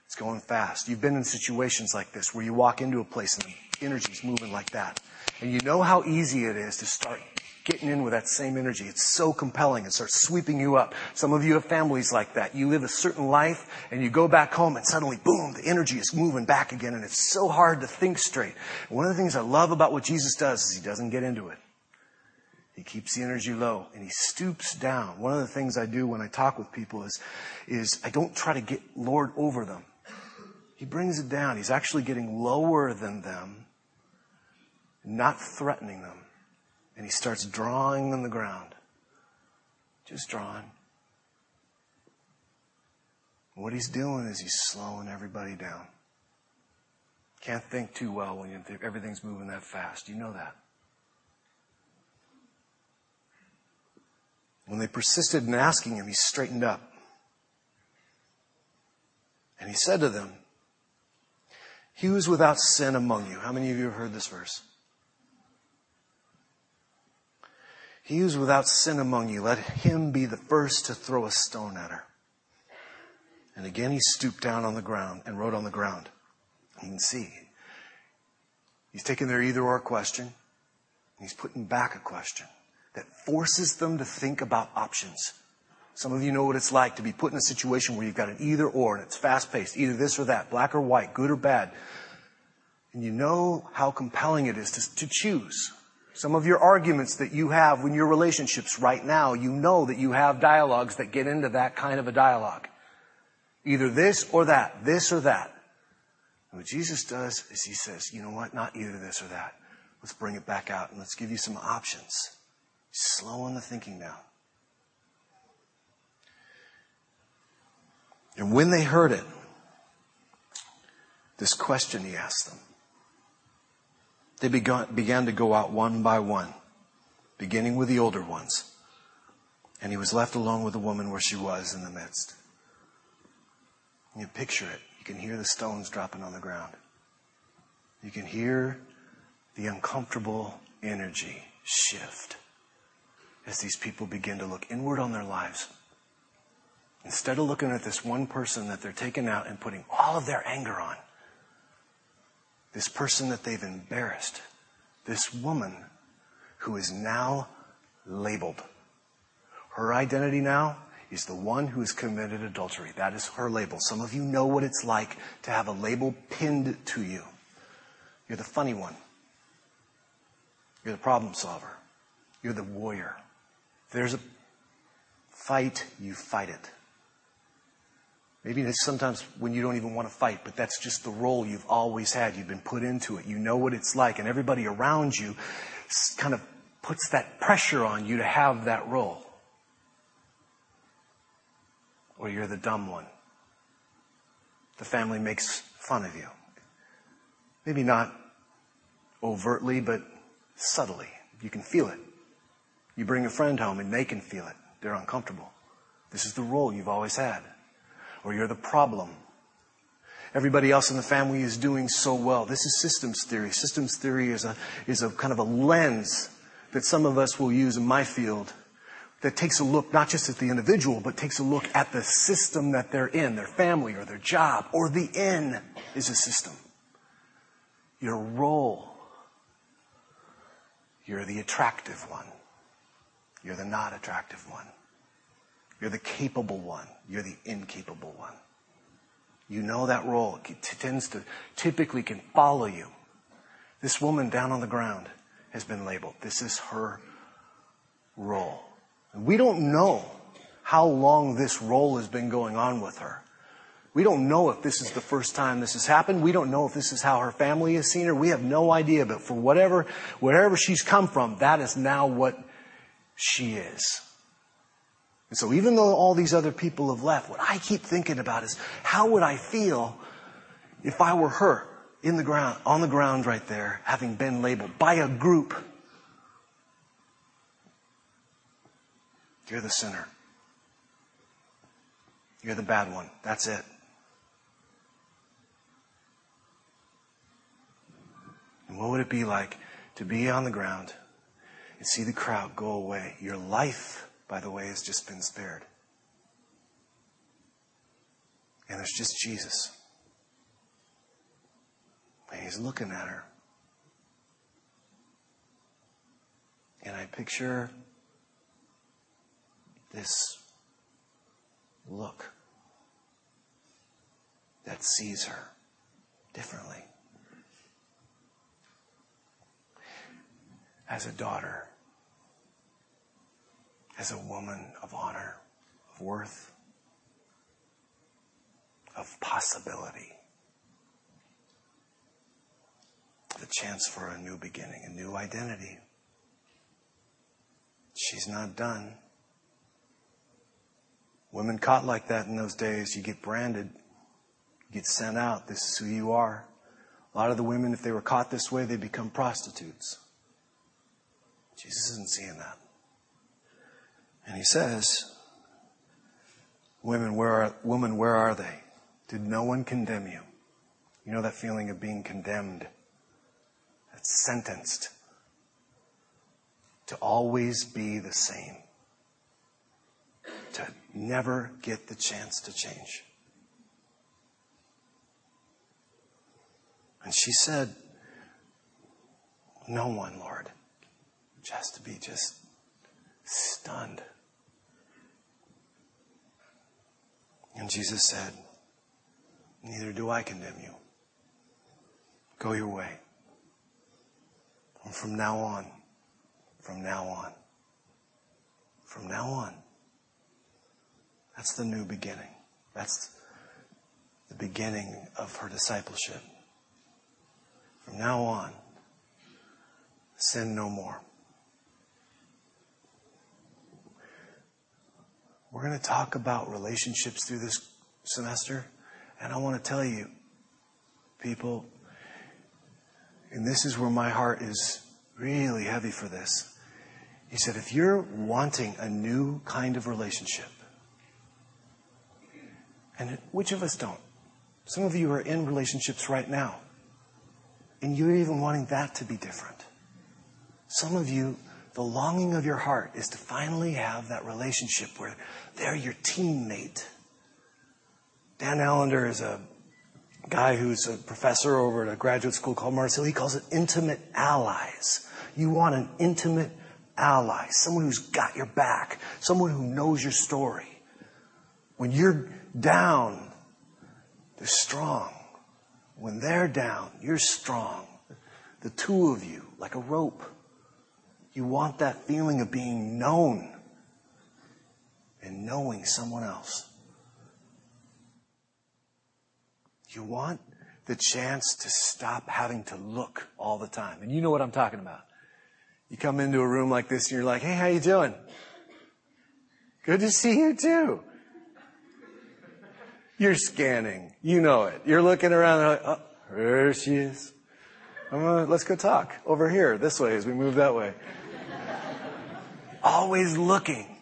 It's 0.05 0.17
going 0.17 0.41
fast. 0.41 0.89
You've 0.89 1.01
been 1.01 1.17
in 1.17 1.23
situations 1.23 1.95
like 1.95 2.13
this 2.13 2.35
where 2.35 2.45
you 2.45 2.53
walk 2.53 2.83
into 2.83 3.01
a 3.01 3.05
place 3.05 3.39
and 3.39 3.47
the 3.47 3.87
energy's 3.87 4.25
moving 4.25 4.53
like 4.53 4.71
that. 4.71 5.01
And 5.41 5.53
you 5.53 5.61
know 5.61 5.81
how 5.83 6.03
easy 6.03 6.45
it 6.45 6.57
is 6.57 6.77
to 6.79 6.87
start 6.87 7.21
getting 7.65 7.89
in 7.89 8.03
with 8.03 8.13
that 8.13 8.29
same 8.29 8.57
energy. 8.57 8.85
It's 8.85 9.03
so 9.03 9.33
compelling. 9.33 9.87
It 9.87 9.93
starts 9.93 10.23
sweeping 10.23 10.59
you 10.59 10.77
up. 10.77 10.95
Some 11.15 11.33
of 11.33 11.45
you 11.45 11.55
have 11.55 11.65
families 11.65 12.13
like 12.13 12.35
that. 12.35 12.55
You 12.55 12.69
live 12.69 12.83
a 12.83 12.89
certain 12.89 13.29
life 13.29 13.87
and 13.93 14.03
you 14.03 14.11
go 14.11 14.27
back 14.27 14.53
home 14.53 14.77
and 14.77 14.85
suddenly, 14.85 15.19
boom, 15.23 15.55
the 15.55 15.65
energy 15.65 15.99
is 15.99 16.13
moving 16.13 16.45
back 16.45 16.73
again 16.73 16.95
and 16.95 17.05
it's 17.05 17.33
so 17.33 17.49
hard 17.49 17.81
to 17.81 17.87
think 17.87 18.19
straight. 18.19 18.55
One 18.89 19.07
of 19.07 19.13
the 19.13 19.17
things 19.17 19.37
I 19.37 19.41
love 19.41 19.71
about 19.71 19.93
what 19.93 20.03
Jesus 20.03 20.35
does 20.35 20.63
is 20.65 20.77
he 20.77 20.85
doesn't 20.85 21.11
get 21.11 21.23
into 21.23 21.49
it. 21.49 21.59
He 22.75 22.83
keeps 22.83 23.15
the 23.15 23.23
energy 23.23 23.55
low 23.55 23.87
and 23.95 24.03
he 24.03 24.11
stoops 24.11 24.75
down. 24.75 25.21
One 25.21 25.33
of 25.33 25.39
the 25.39 25.47
things 25.47 25.79
I 25.79 25.87
do 25.87 26.07
when 26.07 26.21
I 26.21 26.27
talk 26.27 26.59
with 26.59 26.73
people 26.73 27.05
is, 27.05 27.21
is 27.69 28.01
I 28.05 28.11
don't 28.11 28.35
try 28.35 28.53
to 28.53 28.61
get 28.61 28.83
Lord 28.97 29.31
over 29.37 29.65
them. 29.65 29.85
He 30.75 30.85
brings 30.85 31.21
it 31.21 31.29
down. 31.29 31.57
He's 31.57 31.71
actually 31.71 32.03
getting 32.03 32.41
lower 32.41 32.93
than 32.93 33.23
them, 33.23 33.67
not 35.05 35.41
threatening 35.41 36.03
them. 36.03 36.19
And 36.97 37.05
he 37.05 37.11
starts 37.11 37.45
drawing 37.45 38.13
on 38.13 38.23
the 38.23 38.29
ground. 38.29 38.75
Just 40.05 40.29
drawing. 40.29 40.71
What 43.55 43.73
he's 43.73 43.89
doing 43.89 44.27
is 44.27 44.41
he's 44.41 44.59
slowing 44.67 45.09
everybody 45.09 45.55
down. 45.55 45.87
Can't 47.41 47.63
think 47.63 47.95
too 47.95 48.11
well 48.11 48.39
when 48.39 48.65
everything's 48.83 49.23
moving 49.23 49.47
that 49.49 49.63
fast. 49.63 50.09
You 50.09 50.17
know 50.17 50.33
that. 50.33 50.57
When 54.67 54.79
they 54.79 54.87
persisted 54.87 55.47
in 55.47 55.55
asking 55.55 55.97
him, 55.97 56.07
he 56.07 56.15
straightened 56.15 56.65
up. 56.65 56.93
And 59.61 59.69
he 59.69 59.77
said 59.77 60.01
to 60.01 60.09
them, 60.09 60.33
He 61.93 62.09
was 62.09 62.29
without 62.29 62.59
sin 62.59 62.97
among 62.97 63.31
you. 63.31 63.39
How 63.39 63.53
many 63.53 63.71
of 63.71 63.79
you 63.79 63.85
have 63.85 63.95
heard 63.95 64.13
this 64.13 64.27
verse? 64.27 64.63
He 68.03 68.19
who's 68.19 68.37
without 68.37 68.69
sin 68.69 68.99
among 68.99 69.31
you, 69.31 69.41
let 69.41 69.59
him 69.59 70.13
be 70.13 70.27
the 70.27 70.37
first 70.37 70.87
to 70.87 70.95
throw 70.95 71.25
a 71.25 71.31
stone 71.31 71.79
at 71.79 71.91
her. 71.91 72.05
And 73.57 73.65
again 73.65 73.93
he 73.93 74.01
stooped 74.01 74.43
down 74.43 74.65
on 74.65 74.75
the 74.75 74.83
ground 74.83 75.23
and 75.25 75.39
wrote 75.39 75.55
on 75.55 75.65
the 75.65 75.71
ground. 75.71 76.11
You 76.83 76.89
can 76.89 76.99
see. 76.99 77.33
He's 78.93 79.05
taking 79.05 79.29
their 79.29 79.41
either 79.41 79.63
or 79.63 79.81
question. 79.81 80.27
And 80.27 80.35
he's 81.21 81.33
putting 81.33 81.65
back 81.65 81.95
a 81.95 81.99
question 81.99 82.47
that 82.95 83.07
forces 83.27 83.77
them 83.77 83.99
to 83.99 84.05
think 84.05 84.41
about 84.41 84.71
options. 84.75 85.33
Some 85.95 86.13
of 86.13 86.23
you 86.23 86.33
know 86.33 86.45
what 86.45 86.57
it's 86.57 86.73
like 86.73 86.97
to 86.97 87.03
be 87.03 87.13
put 87.13 87.33
in 87.33 87.39
a 87.39 87.43
situation 87.43 87.97
where 87.97 88.05
you've 88.05 88.17
got 88.17 88.29
an 88.29 88.37
either 88.41 88.67
or 88.67 88.97
and 88.97 89.05
it's 89.05 89.17
fast 89.17 89.53
paced, 89.53 89.77
either 89.77 89.95
this 89.95 90.19
or 90.19 90.25
that, 90.25 90.51
black 90.51 90.75
or 90.75 90.81
white, 90.81 91.15
good 91.15 91.31
or 91.31 91.37
bad. 91.37 91.71
And 92.93 93.03
you 93.03 93.13
know 93.13 93.69
how 93.73 93.91
compelling 93.91 94.47
it 94.47 94.57
is 94.57 94.73
to, 94.73 94.95
to 94.97 95.09
choose. 95.11 95.73
Some 96.15 96.35
of 96.35 96.47
your 96.47 96.59
arguments 96.59 97.17
that 97.17 97.33
you 97.33 97.49
have 97.51 97.81
in 97.81 97.95
your 97.95 98.07
relationships 98.07 98.79
right 98.79 99.05
now, 99.05 99.35
you 99.35 99.51
know 99.51 99.85
that 99.87 99.99
you 99.99 100.13
have 100.13 100.41
dialogues 100.41 100.97
that 100.97 101.11
get 101.11 101.27
into 101.27 101.49
that 101.51 101.75
kind 101.75 101.99
of 101.99 102.07
a 102.07 102.13
dialogue. 102.13 102.69
Either 103.65 103.89
this 103.89 104.29
or 104.33 104.45
that, 104.45 104.85
this 104.85 105.13
or 105.13 105.21
that. 105.21 105.53
And 106.51 106.61
what 106.61 106.67
Jesus 106.67 107.05
does 107.05 107.45
is 107.51 107.63
he 107.63 107.75
says, 107.75 108.13
you 108.13 108.23
know 108.23 108.31
what, 108.31 108.55
not 108.55 108.77
either 108.77 108.99
this 108.99 109.23
or 109.23 109.27
that. 109.27 109.55
Let's 110.03 110.13
bring 110.13 110.37
it 110.37 110.47
back 110.47 110.71
out 110.71 110.91
and 110.91 110.99
let's 110.99 111.15
give 111.15 111.31
you 111.31 111.37
some 111.37 111.57
options. 111.57 112.13
Slowing 112.97 113.57
the 113.57 113.61
thinking 113.61 113.99
down. 113.99 114.15
And 118.37 118.53
when 118.53 118.71
they 118.71 118.85
heard 118.85 119.11
it, 119.11 119.25
this 121.39 121.55
question 121.55 122.05
he 122.05 122.15
asked 122.15 122.49
them. 122.49 122.59
They 124.39 124.47
began, 124.47 124.95
began 124.95 125.27
to 125.27 125.33
go 125.33 125.55
out 125.55 125.73
one 125.73 126.05
by 126.05 126.21
one, 126.21 126.55
beginning 127.37 127.75
with 127.75 127.89
the 127.89 127.99
older 127.99 128.23
ones. 128.23 128.77
And 129.83 129.91
he 129.91 129.97
was 129.97 130.15
left 130.15 130.37
alone 130.37 130.63
with 130.63 130.73
the 130.73 130.79
woman 130.79 131.11
where 131.11 131.21
she 131.21 131.35
was 131.35 131.75
in 131.75 131.83
the 131.83 131.91
midst. 131.91 132.35
You 134.17 134.29
picture 134.29 134.71
it. 134.71 134.81
You 135.01 135.05
can 135.05 135.17
hear 135.17 135.37
the 135.37 135.45
stones 135.45 135.91
dropping 135.91 136.23
on 136.23 136.33
the 136.33 136.39
ground. 136.39 136.75
You 138.05 138.13
can 138.13 138.25
hear 138.25 138.79
the 139.57 139.67
uncomfortable 139.67 140.61
energy 140.81 141.43
shift 141.65 142.37
as 143.47 143.59
these 143.59 143.77
people 143.77 144.07
begin 144.07 144.39
to 144.39 144.47
look 144.47 144.67
inward 144.71 144.99
on 144.99 145.13
their 145.13 145.25
lives. 145.25 145.69
Instead 147.05 147.39
of 147.39 147.47
looking 147.47 147.71
at 147.71 147.83
this 147.83 148.05
one 148.05 148.27
person 148.27 148.69
that 148.69 148.81
they're 148.81 148.93
taking 148.93 149.29
out 149.29 149.47
and 149.47 149.61
putting 149.61 149.85
all 149.91 150.17
of 150.17 150.27
their 150.27 150.43
anger 150.47 150.81
on, 150.81 150.97
this 152.73 152.89
person 152.89 153.29
that 153.29 153.45
they've 153.45 153.63
embarrassed, 153.63 154.41
this 155.05 155.33
woman 155.35 155.77
who 156.59 156.77
is 156.77 156.91
now 156.91 157.49
labeled. 158.07 158.63
Her 159.77 159.93
identity 159.93 160.41
now 160.41 160.79
is 161.11 161.27
the 161.27 161.35
one 161.35 161.67
who 161.67 161.81
has 161.81 161.93
committed 161.93 162.43
adultery. 162.43 162.91
That 162.97 163.13
is 163.13 163.29
her 163.29 163.51
label. 163.51 163.79
Some 163.81 164.01
of 164.01 164.15
you 164.15 164.23
know 164.23 164.47
what 164.47 164.65
it's 164.65 164.85
like 164.85 165.17
to 165.43 165.51
have 165.51 165.69
a 165.69 165.73
label 165.73 166.15
pinned 166.31 166.77
to 166.87 167.03
you. 167.03 167.23
You're 168.29 168.37
the 168.37 168.45
funny 168.45 168.75
one. 168.75 168.97
You're 170.85 170.95
the 170.95 171.01
problem 171.01 171.35
solver. 171.35 171.77
You're 172.43 172.53
the 172.53 172.63
warrior. 172.63 173.17
There's 173.95 174.13
a 174.13 174.19
fight, 175.31 175.87
you 176.01 176.15
fight 176.15 176.49
it. 176.49 176.71
Maybe 178.43 178.61
it's 178.63 178.85
sometimes 178.85 179.23
when 179.39 179.55
you 179.55 179.63
don't 179.63 179.77
even 179.77 179.95
want 179.95 180.09
to 180.09 180.15
fight, 180.15 180.41
but 180.45 180.57
that's 180.57 180.81
just 180.83 181.05
the 181.05 181.11
role 181.11 181.47
you've 181.47 181.65
always 181.69 182.13
had. 182.13 182.35
You've 182.35 182.49
been 182.49 182.59
put 182.59 182.83
into 182.83 183.19
it. 183.19 183.25
You 183.25 183.39
know 183.39 183.57
what 183.57 183.73
it's 183.73 183.95
like, 183.95 184.19
and 184.19 184.27
everybody 184.27 184.67
around 184.67 185.17
you 185.17 185.37
kind 186.19 186.35
of 186.35 186.43
puts 186.83 187.09
that 187.11 187.41
pressure 187.41 187.85
on 187.85 188.05
you 188.05 188.17
to 188.17 188.25
have 188.25 188.65
that 188.65 188.87
role. 188.89 189.25
Or 192.19 192.29
you're 192.29 192.49
the 192.49 192.57
dumb 192.57 192.91
one. 192.91 193.07
The 194.79 194.85
family 194.85 195.21
makes 195.21 195.61
fun 195.79 196.05
of 196.05 196.17
you. 196.17 196.27
Maybe 197.65 197.85
not 197.85 198.13
overtly, 199.23 199.81
but 199.81 200.03
subtly. 200.57 201.09
You 201.41 201.49
can 201.49 201.63
feel 201.63 201.89
it. 201.89 201.99
You 202.97 203.05
bring 203.05 203.27
a 203.27 203.31
friend 203.31 203.59
home 203.59 203.81
and 203.81 203.93
they 203.93 204.05
can 204.05 204.21
feel 204.21 204.47
it. 204.47 204.55
They're 204.81 204.95
uncomfortable. 204.95 205.51
This 206.11 206.27
is 206.27 206.35
the 206.35 206.43
role 206.43 206.73
you've 206.73 206.89
always 206.89 207.17
had 207.17 207.43
or 208.25 208.35
you're 208.35 208.49
the 208.49 208.55
problem. 208.55 209.11
Everybody 210.35 210.73
else 210.73 210.91
in 210.91 210.97
the 210.97 211.03
family 211.03 211.43
is 211.43 211.57
doing 211.57 211.89
so 211.89 212.15
well. 212.15 212.45
This 212.45 212.65
is 212.65 212.81
systems 212.81 213.25
theory. 213.25 213.51
Systems 213.51 213.97
theory 213.97 214.31
is 214.31 214.45
a, 214.45 214.57
is 214.87 215.03
a 215.03 215.11
kind 215.11 215.33
of 215.33 215.39
a 215.39 215.45
lens 215.45 216.31
that 216.73 216.85
some 216.85 217.07
of 217.07 217.19
us 217.19 217.39
will 217.39 217.53
use 217.53 217.77
in 217.77 217.87
my 217.87 218.03
field 218.03 218.53
that 219.21 219.37
takes 219.37 219.61
a 219.61 219.65
look 219.65 219.93
not 219.93 220.09
just 220.09 220.29
at 220.29 220.37
the 220.37 220.51
individual, 220.51 221.01
but 221.01 221.17
takes 221.17 221.39
a 221.39 221.43
look 221.43 221.65
at 221.75 221.93
the 221.93 222.03
system 222.03 222.73
that 222.73 222.91
they're 222.91 223.07
in, 223.07 223.37
their 223.37 223.47
family 223.47 223.95
or 223.95 224.05
their 224.05 224.19
job, 224.19 224.67
or 224.73 224.89
the 224.89 225.09
inn 225.15 225.61
is 225.95 226.11
a 226.11 226.15
system. 226.15 226.53
Your 228.01 228.19
role. 228.19 228.91
You're 231.07 231.25
the 231.25 231.39
attractive 231.39 232.11
one. 232.11 232.27
You're 233.45 233.57
the 233.57 233.65
not 233.65 233.95
attractive 233.95 234.51
one. 234.51 234.67
You're 235.81 235.91
the 235.91 235.99
capable 235.99 236.59
one. 236.59 236.87
You're 237.09 237.23
the 237.23 237.37
incapable 237.45 238.15
one. 238.17 238.33
You 239.49 239.63
know 239.63 239.87
that 239.87 240.07
role. 240.07 240.39
It 240.49 240.63
tends 240.63 241.09
to, 241.09 241.23
typically 241.55 242.03
can 242.03 242.21
follow 242.35 242.67
you. 242.67 242.87
This 243.83 244.01
woman 244.01 244.31
down 244.31 244.51
on 244.51 244.61
the 244.61 244.67
ground 244.67 245.09
has 245.51 245.65
been 245.65 245.85
labeled. 245.85 246.15
This 246.23 246.41
is 246.41 246.59
her 246.59 247.01
role. 248.17 248.63
And 249.13 249.27
we 249.27 249.37
don't 249.37 249.71
know 249.73 250.05
how 250.63 250.87
long 250.87 251.35
this 251.35 251.61
role 251.61 251.99
has 251.99 252.09
been 252.09 252.31
going 252.31 252.57
on 252.57 252.81
with 252.81 252.99
her. 252.99 253.21
We 253.93 254.03
don't 254.03 254.27
know 254.27 254.51
if 254.51 254.63
this 254.63 254.81
is 254.81 254.91
the 254.91 255.01
first 255.01 255.37
time 255.37 255.61
this 255.61 255.75
has 255.75 255.87
happened. 255.87 256.23
We 256.23 256.33
don't 256.33 256.51
know 256.51 256.67
if 256.67 256.75
this 256.75 256.93
is 256.93 257.03
how 257.03 257.21
her 257.21 257.31
family 257.31 257.75
has 257.75 257.91
seen 257.91 258.07
her. 258.07 258.15
We 258.15 258.31
have 258.31 258.43
no 258.43 258.73
idea. 258.73 259.07
But 259.07 259.21
for 259.21 259.35
whatever, 259.35 259.87
wherever 260.19 260.57
she's 260.57 260.83
come 260.83 261.07
from, 261.07 261.37
that 261.39 261.61
is 261.61 261.77
now 261.77 262.07
what 262.07 262.37
she 263.15 263.55
is. 263.55 264.01
And 265.31 265.39
so 265.39 265.53
even 265.53 265.75
though 265.75 265.95
all 265.95 266.15
these 266.15 266.35
other 266.35 266.53
people 266.53 266.95
have 266.95 267.03
left, 267.03 267.31
what 267.31 267.41
I 267.41 267.59
keep 267.59 267.81
thinking 267.81 268.19
about 268.19 268.45
is 268.45 268.59
how 268.83 269.09
would 269.09 269.23
I 269.23 269.37
feel 269.37 269.99
if 270.83 271.01
I 271.01 271.15
were 271.15 271.31
her 271.31 271.67
in 272.03 272.17
the 272.17 272.23
ground, 272.23 272.61
on 272.67 272.81
the 272.81 272.87
ground 272.87 273.27
right 273.27 273.45
there, 273.49 273.81
having 273.85 274.15
been 274.15 274.43
labeled 274.43 274.79
by 274.79 274.95
a 274.95 275.09
group 275.09 275.55
You're 279.49 279.61
the 279.61 279.71
sinner. 279.71 280.09
You're 282.43 282.55
the 282.55 282.63
bad 282.63 282.93
one. 282.93 283.11
That's 283.23 283.47
it. 283.47 283.63
And 288.69 288.79
what 288.79 288.91
would 288.91 289.01
it 289.01 289.09
be 289.09 289.25
like 289.25 289.59
to 289.97 290.05
be 290.05 290.31
on 290.31 290.45
the 290.45 290.51
ground 290.51 290.95
see 291.87 292.03
the 292.03 292.13
crowd 292.13 292.55
go 292.57 292.73
away? 292.73 293.17
Your 293.21 293.37
life, 293.37 294.09
by 294.29 294.41
the 294.41 294.51
way, 294.51 294.67
has 294.67 294.83
just 294.83 295.07
been 295.09 295.23
spared. 295.23 295.65
And 298.69 298.79
there's 298.79 298.93
just 298.97 299.17
Jesus. 299.19 299.71
And 302.33 302.43
he's 302.43 302.59
looking 302.59 302.91
at 302.91 303.07
her. 303.09 303.25
And 306.83 306.97
I 306.97 307.07
picture 307.07 307.71
this 309.93 310.13
look 311.89 312.33
that 314.65 314.83
sees 314.83 315.25
her 315.25 315.51
differently. 316.33 316.85
As 320.89 321.07
a 321.07 321.13
daughter, 321.13 321.69
as 323.99 324.13
a 324.13 324.19
woman 324.19 324.73
of 324.83 324.93
honor, 324.95 325.37
of 325.95 326.01
worth, 326.01 326.53
of 328.97 329.07
possibility. 329.21 330.13
The 333.41 333.47
chance 333.51 333.87
for 333.89 334.09
a 334.09 334.19
new 334.19 334.39
beginning, 334.39 334.83
a 334.87 334.91
new 334.91 335.17
identity. 335.17 335.79
She's 337.97 338.29
not 338.29 338.57
done. 338.57 338.95
Women 341.33 341.59
caught 341.59 341.85
like 341.85 342.09
that 342.09 342.27
in 342.27 342.37
those 342.37 342.55
days, 342.55 342.95
you 342.97 343.03
get 343.03 343.21
branded, 343.21 343.69
you 343.75 344.75
get 344.75 344.87
sent 344.87 345.19
out. 345.19 345.49
This 345.49 345.59
is 345.59 345.79
who 345.79 345.87
you 345.87 346.13
are. 346.13 346.47
A 347.13 347.19
lot 347.19 347.31
of 347.31 347.37
the 347.37 347.43
women, 347.43 347.73
if 347.73 347.83
they 347.83 347.93
were 347.93 348.01
caught 348.01 348.31
this 348.31 348.51
way, 348.51 348.65
they 348.65 348.77
become 348.77 349.11
prostitutes. 349.11 349.99
Jesus 351.57 351.91
isn't 351.93 352.09
seeing 352.09 352.39
that. 352.39 352.59
And 354.27 354.37
he 354.37 354.45
says, 354.45 355.15
Women, 356.83 357.17
where 357.17 357.33
are, 357.33 357.57
woman, 357.63 357.97
where 357.97 358.15
are 358.15 358.35
they? 358.35 358.61
Did 359.09 359.23
no 359.23 359.45
one 359.45 359.65
condemn 359.65 360.07
you? 360.07 360.21
You 361.07 361.13
know 361.13 361.23
that 361.23 361.35
feeling 361.35 361.71
of 361.71 361.81
being 361.81 362.03
condemned? 362.03 362.67
That's 363.93 364.25
sentenced 364.25 364.91
to 366.87 366.97
always 366.97 367.65
be 367.65 367.99
the 367.99 368.13
same 368.13 368.57
to 370.55 370.67
never 370.93 371.53
get 371.63 371.89
the 371.89 371.95
chance 371.95 372.41
to 372.43 372.53
change. 372.53 373.05
And 377.03 377.15
she 377.15 377.33
said, 377.33 377.75
No 379.69 379.89
one, 379.89 380.19
Lord. 380.19 380.49
Just 381.43 381.75
to 381.77 381.83
be 381.83 381.99
just 382.01 382.37
stunned. 383.25 384.03
And 387.57 387.71
Jesus 387.71 388.07
said, 388.09 388.33
Neither 389.63 389.93
do 389.93 390.11
I 390.11 390.23
condemn 390.23 390.59
you. 390.63 390.75
Go 392.39 392.53
your 392.53 392.69
way. 392.69 392.99
And 394.85 394.95
from 394.95 395.17
now 395.17 395.39
on, 395.39 395.67
from 396.61 396.83
now 396.83 397.05
on, 397.05 397.33
from 398.85 399.09
now 399.09 399.25
on, 399.25 399.55
that's 401.37 401.55
the 401.55 401.65
new 401.65 401.85
beginning. 401.87 402.29
That's 402.75 403.17
the 404.29 404.35
beginning 404.35 405.07
of 405.17 405.35
her 405.37 405.49
discipleship. 405.49 406.21
From 407.85 407.99
now 407.99 408.23
on, 408.23 408.53
sin 410.17 410.55
no 410.55 410.69
more. 410.69 411.01
We're 415.55 415.63
going 415.63 415.79
to 415.79 415.85
talk 415.85 416.17
about 416.17 416.51
relationships 416.51 417.25
through 417.25 417.39
this 417.39 417.61
semester, 418.03 418.67
and 419.21 419.33
I 419.33 419.37
want 419.37 419.63
to 419.63 419.63
tell 419.63 419.85
you, 419.85 420.11
people, 421.21 421.65
and 423.31 423.47
this 423.47 423.65
is 423.65 423.79
where 423.79 423.89
my 423.89 424.11
heart 424.11 424.43
is 424.43 424.85
really 425.17 425.63
heavy 425.63 425.93
for 425.93 426.09
this. 426.09 426.59
He 427.31 427.37
said, 427.37 427.55
if 427.55 427.73
you're 427.73 428.01
wanting 428.03 428.75
a 428.81 428.89
new 428.89 429.43
kind 429.45 429.77
of 429.77 429.87
relationship, 429.87 430.51
and 432.99 433.17
which 433.31 433.53
of 433.53 433.63
us 433.63 433.77
don't? 433.77 434.01
Some 434.65 434.83
of 434.83 434.97
you 434.97 435.13
are 435.13 435.21
in 435.21 435.47
relationships 435.47 436.09
right 436.09 436.29
now, 436.29 436.57
and 437.81 437.97
you're 437.97 438.17
even 438.17 438.41
wanting 438.41 438.65
that 438.67 438.97
to 438.97 439.05
be 439.05 439.17
different. 439.17 439.65
Some 440.67 440.97
of 440.97 441.09
you, 441.09 441.37
the 441.75 441.83
longing 441.83 442.35
of 442.35 442.45
your 442.45 442.57
heart 442.57 442.93
is 442.95 443.09
to 443.09 443.19
finally 443.19 443.73
have 443.73 444.09
that 444.09 444.25
relationship 444.25 444.91
where 444.97 445.17
they're 445.57 445.77
your 445.77 445.95
teammate. 446.03 446.85
Dan 448.39 448.61
Allender 448.61 449.07
is 449.07 449.21
a 449.21 449.41
guy 450.29 450.57
who's 450.57 450.87
a 450.89 450.97
professor 450.97 451.57
over 451.57 451.87
at 451.87 451.93
a 451.93 451.97
graduate 451.97 452.35
school 452.35 452.55
called 452.55 452.75
Mars 452.75 452.97
Hill. 452.97 453.05
He 453.05 453.13
calls 453.13 453.35
it 453.37 453.45
intimate 453.53 454.01
allies. 454.15 455.09
You 455.37 455.51
want 455.51 455.75
an 455.75 455.89
intimate 455.99 456.51
ally, 456.97 457.47
someone 457.51 457.85
who's 457.85 457.99
got 457.99 458.37
your 458.37 458.47
back, 458.47 459.01
someone 459.21 459.51
who 459.51 459.65
knows 459.65 460.03
your 460.03 460.13
story. 460.13 460.69
When 461.77 461.93
you're 461.93 462.29
down, 462.59 463.33
they're 464.39 464.47
strong. 464.47 465.13
When 465.97 466.21
they're 466.21 466.49
down, 466.49 466.91
you're 467.01 467.19
strong. 467.19 467.87
The 468.61 468.71
two 468.71 469.13
of 469.13 469.25
you, 469.25 469.45
like 469.59 469.75
a 469.75 469.81
rope. 469.81 470.23
You 471.33 471.45
want 471.45 471.79
that 471.79 472.05
feeling 472.07 472.41
of 472.41 472.51
being 472.51 472.99
known 472.99 473.54
and 475.25 475.45
knowing 475.45 475.85
someone 475.85 476.23
else. 476.23 476.69
You 479.89 480.03
want 480.03 480.41
the 480.87 480.97
chance 480.97 481.55
to 481.57 481.71
stop 481.71 482.29
having 482.29 482.65
to 482.65 482.77
look 482.77 483.29
all 483.39 483.59
the 483.59 483.69
time. 483.69 484.03
And 484.03 484.11
you 484.11 484.21
know 484.21 484.31
what 484.31 484.43
I'm 484.43 484.51
talking 484.51 484.81
about. 484.81 485.01
You 485.89 485.97
come 485.97 486.21
into 486.21 486.41
a 486.41 486.49
room 486.49 486.71
like 486.71 486.89
this 486.89 487.11
and 487.11 487.13
you're 487.13 487.25
like, 487.25 487.43
hey, 487.43 487.55
how 487.55 487.67
you 487.67 487.81
doing? 487.81 488.15
Good 489.85 490.01
to 490.01 490.11
see 490.11 490.39
you 490.39 490.55
too. 490.55 491.03
You're 493.19 493.37
scanning. 493.37 494.15
You 494.23 494.41
know 494.41 494.65
it. 494.65 494.83
You're 494.85 495.03
looking 495.03 495.33
around 495.33 495.61
and 495.61 495.69
like, 495.69 495.83
oh, 495.85 496.03
there 496.35 496.75
she 496.75 496.97
is. 496.97 497.33
Gonna, 498.11 498.45
let's 498.45 498.65
go 498.65 498.77
talk 498.77 499.13
over 499.27 499.49
here, 499.49 499.79
this 499.79 499.99
way 500.01 500.17
as 500.17 500.27
we 500.27 500.33
move 500.33 500.57
that 500.57 500.75
way. 500.75 500.95
Always 502.83 503.37
looking. 503.37 503.94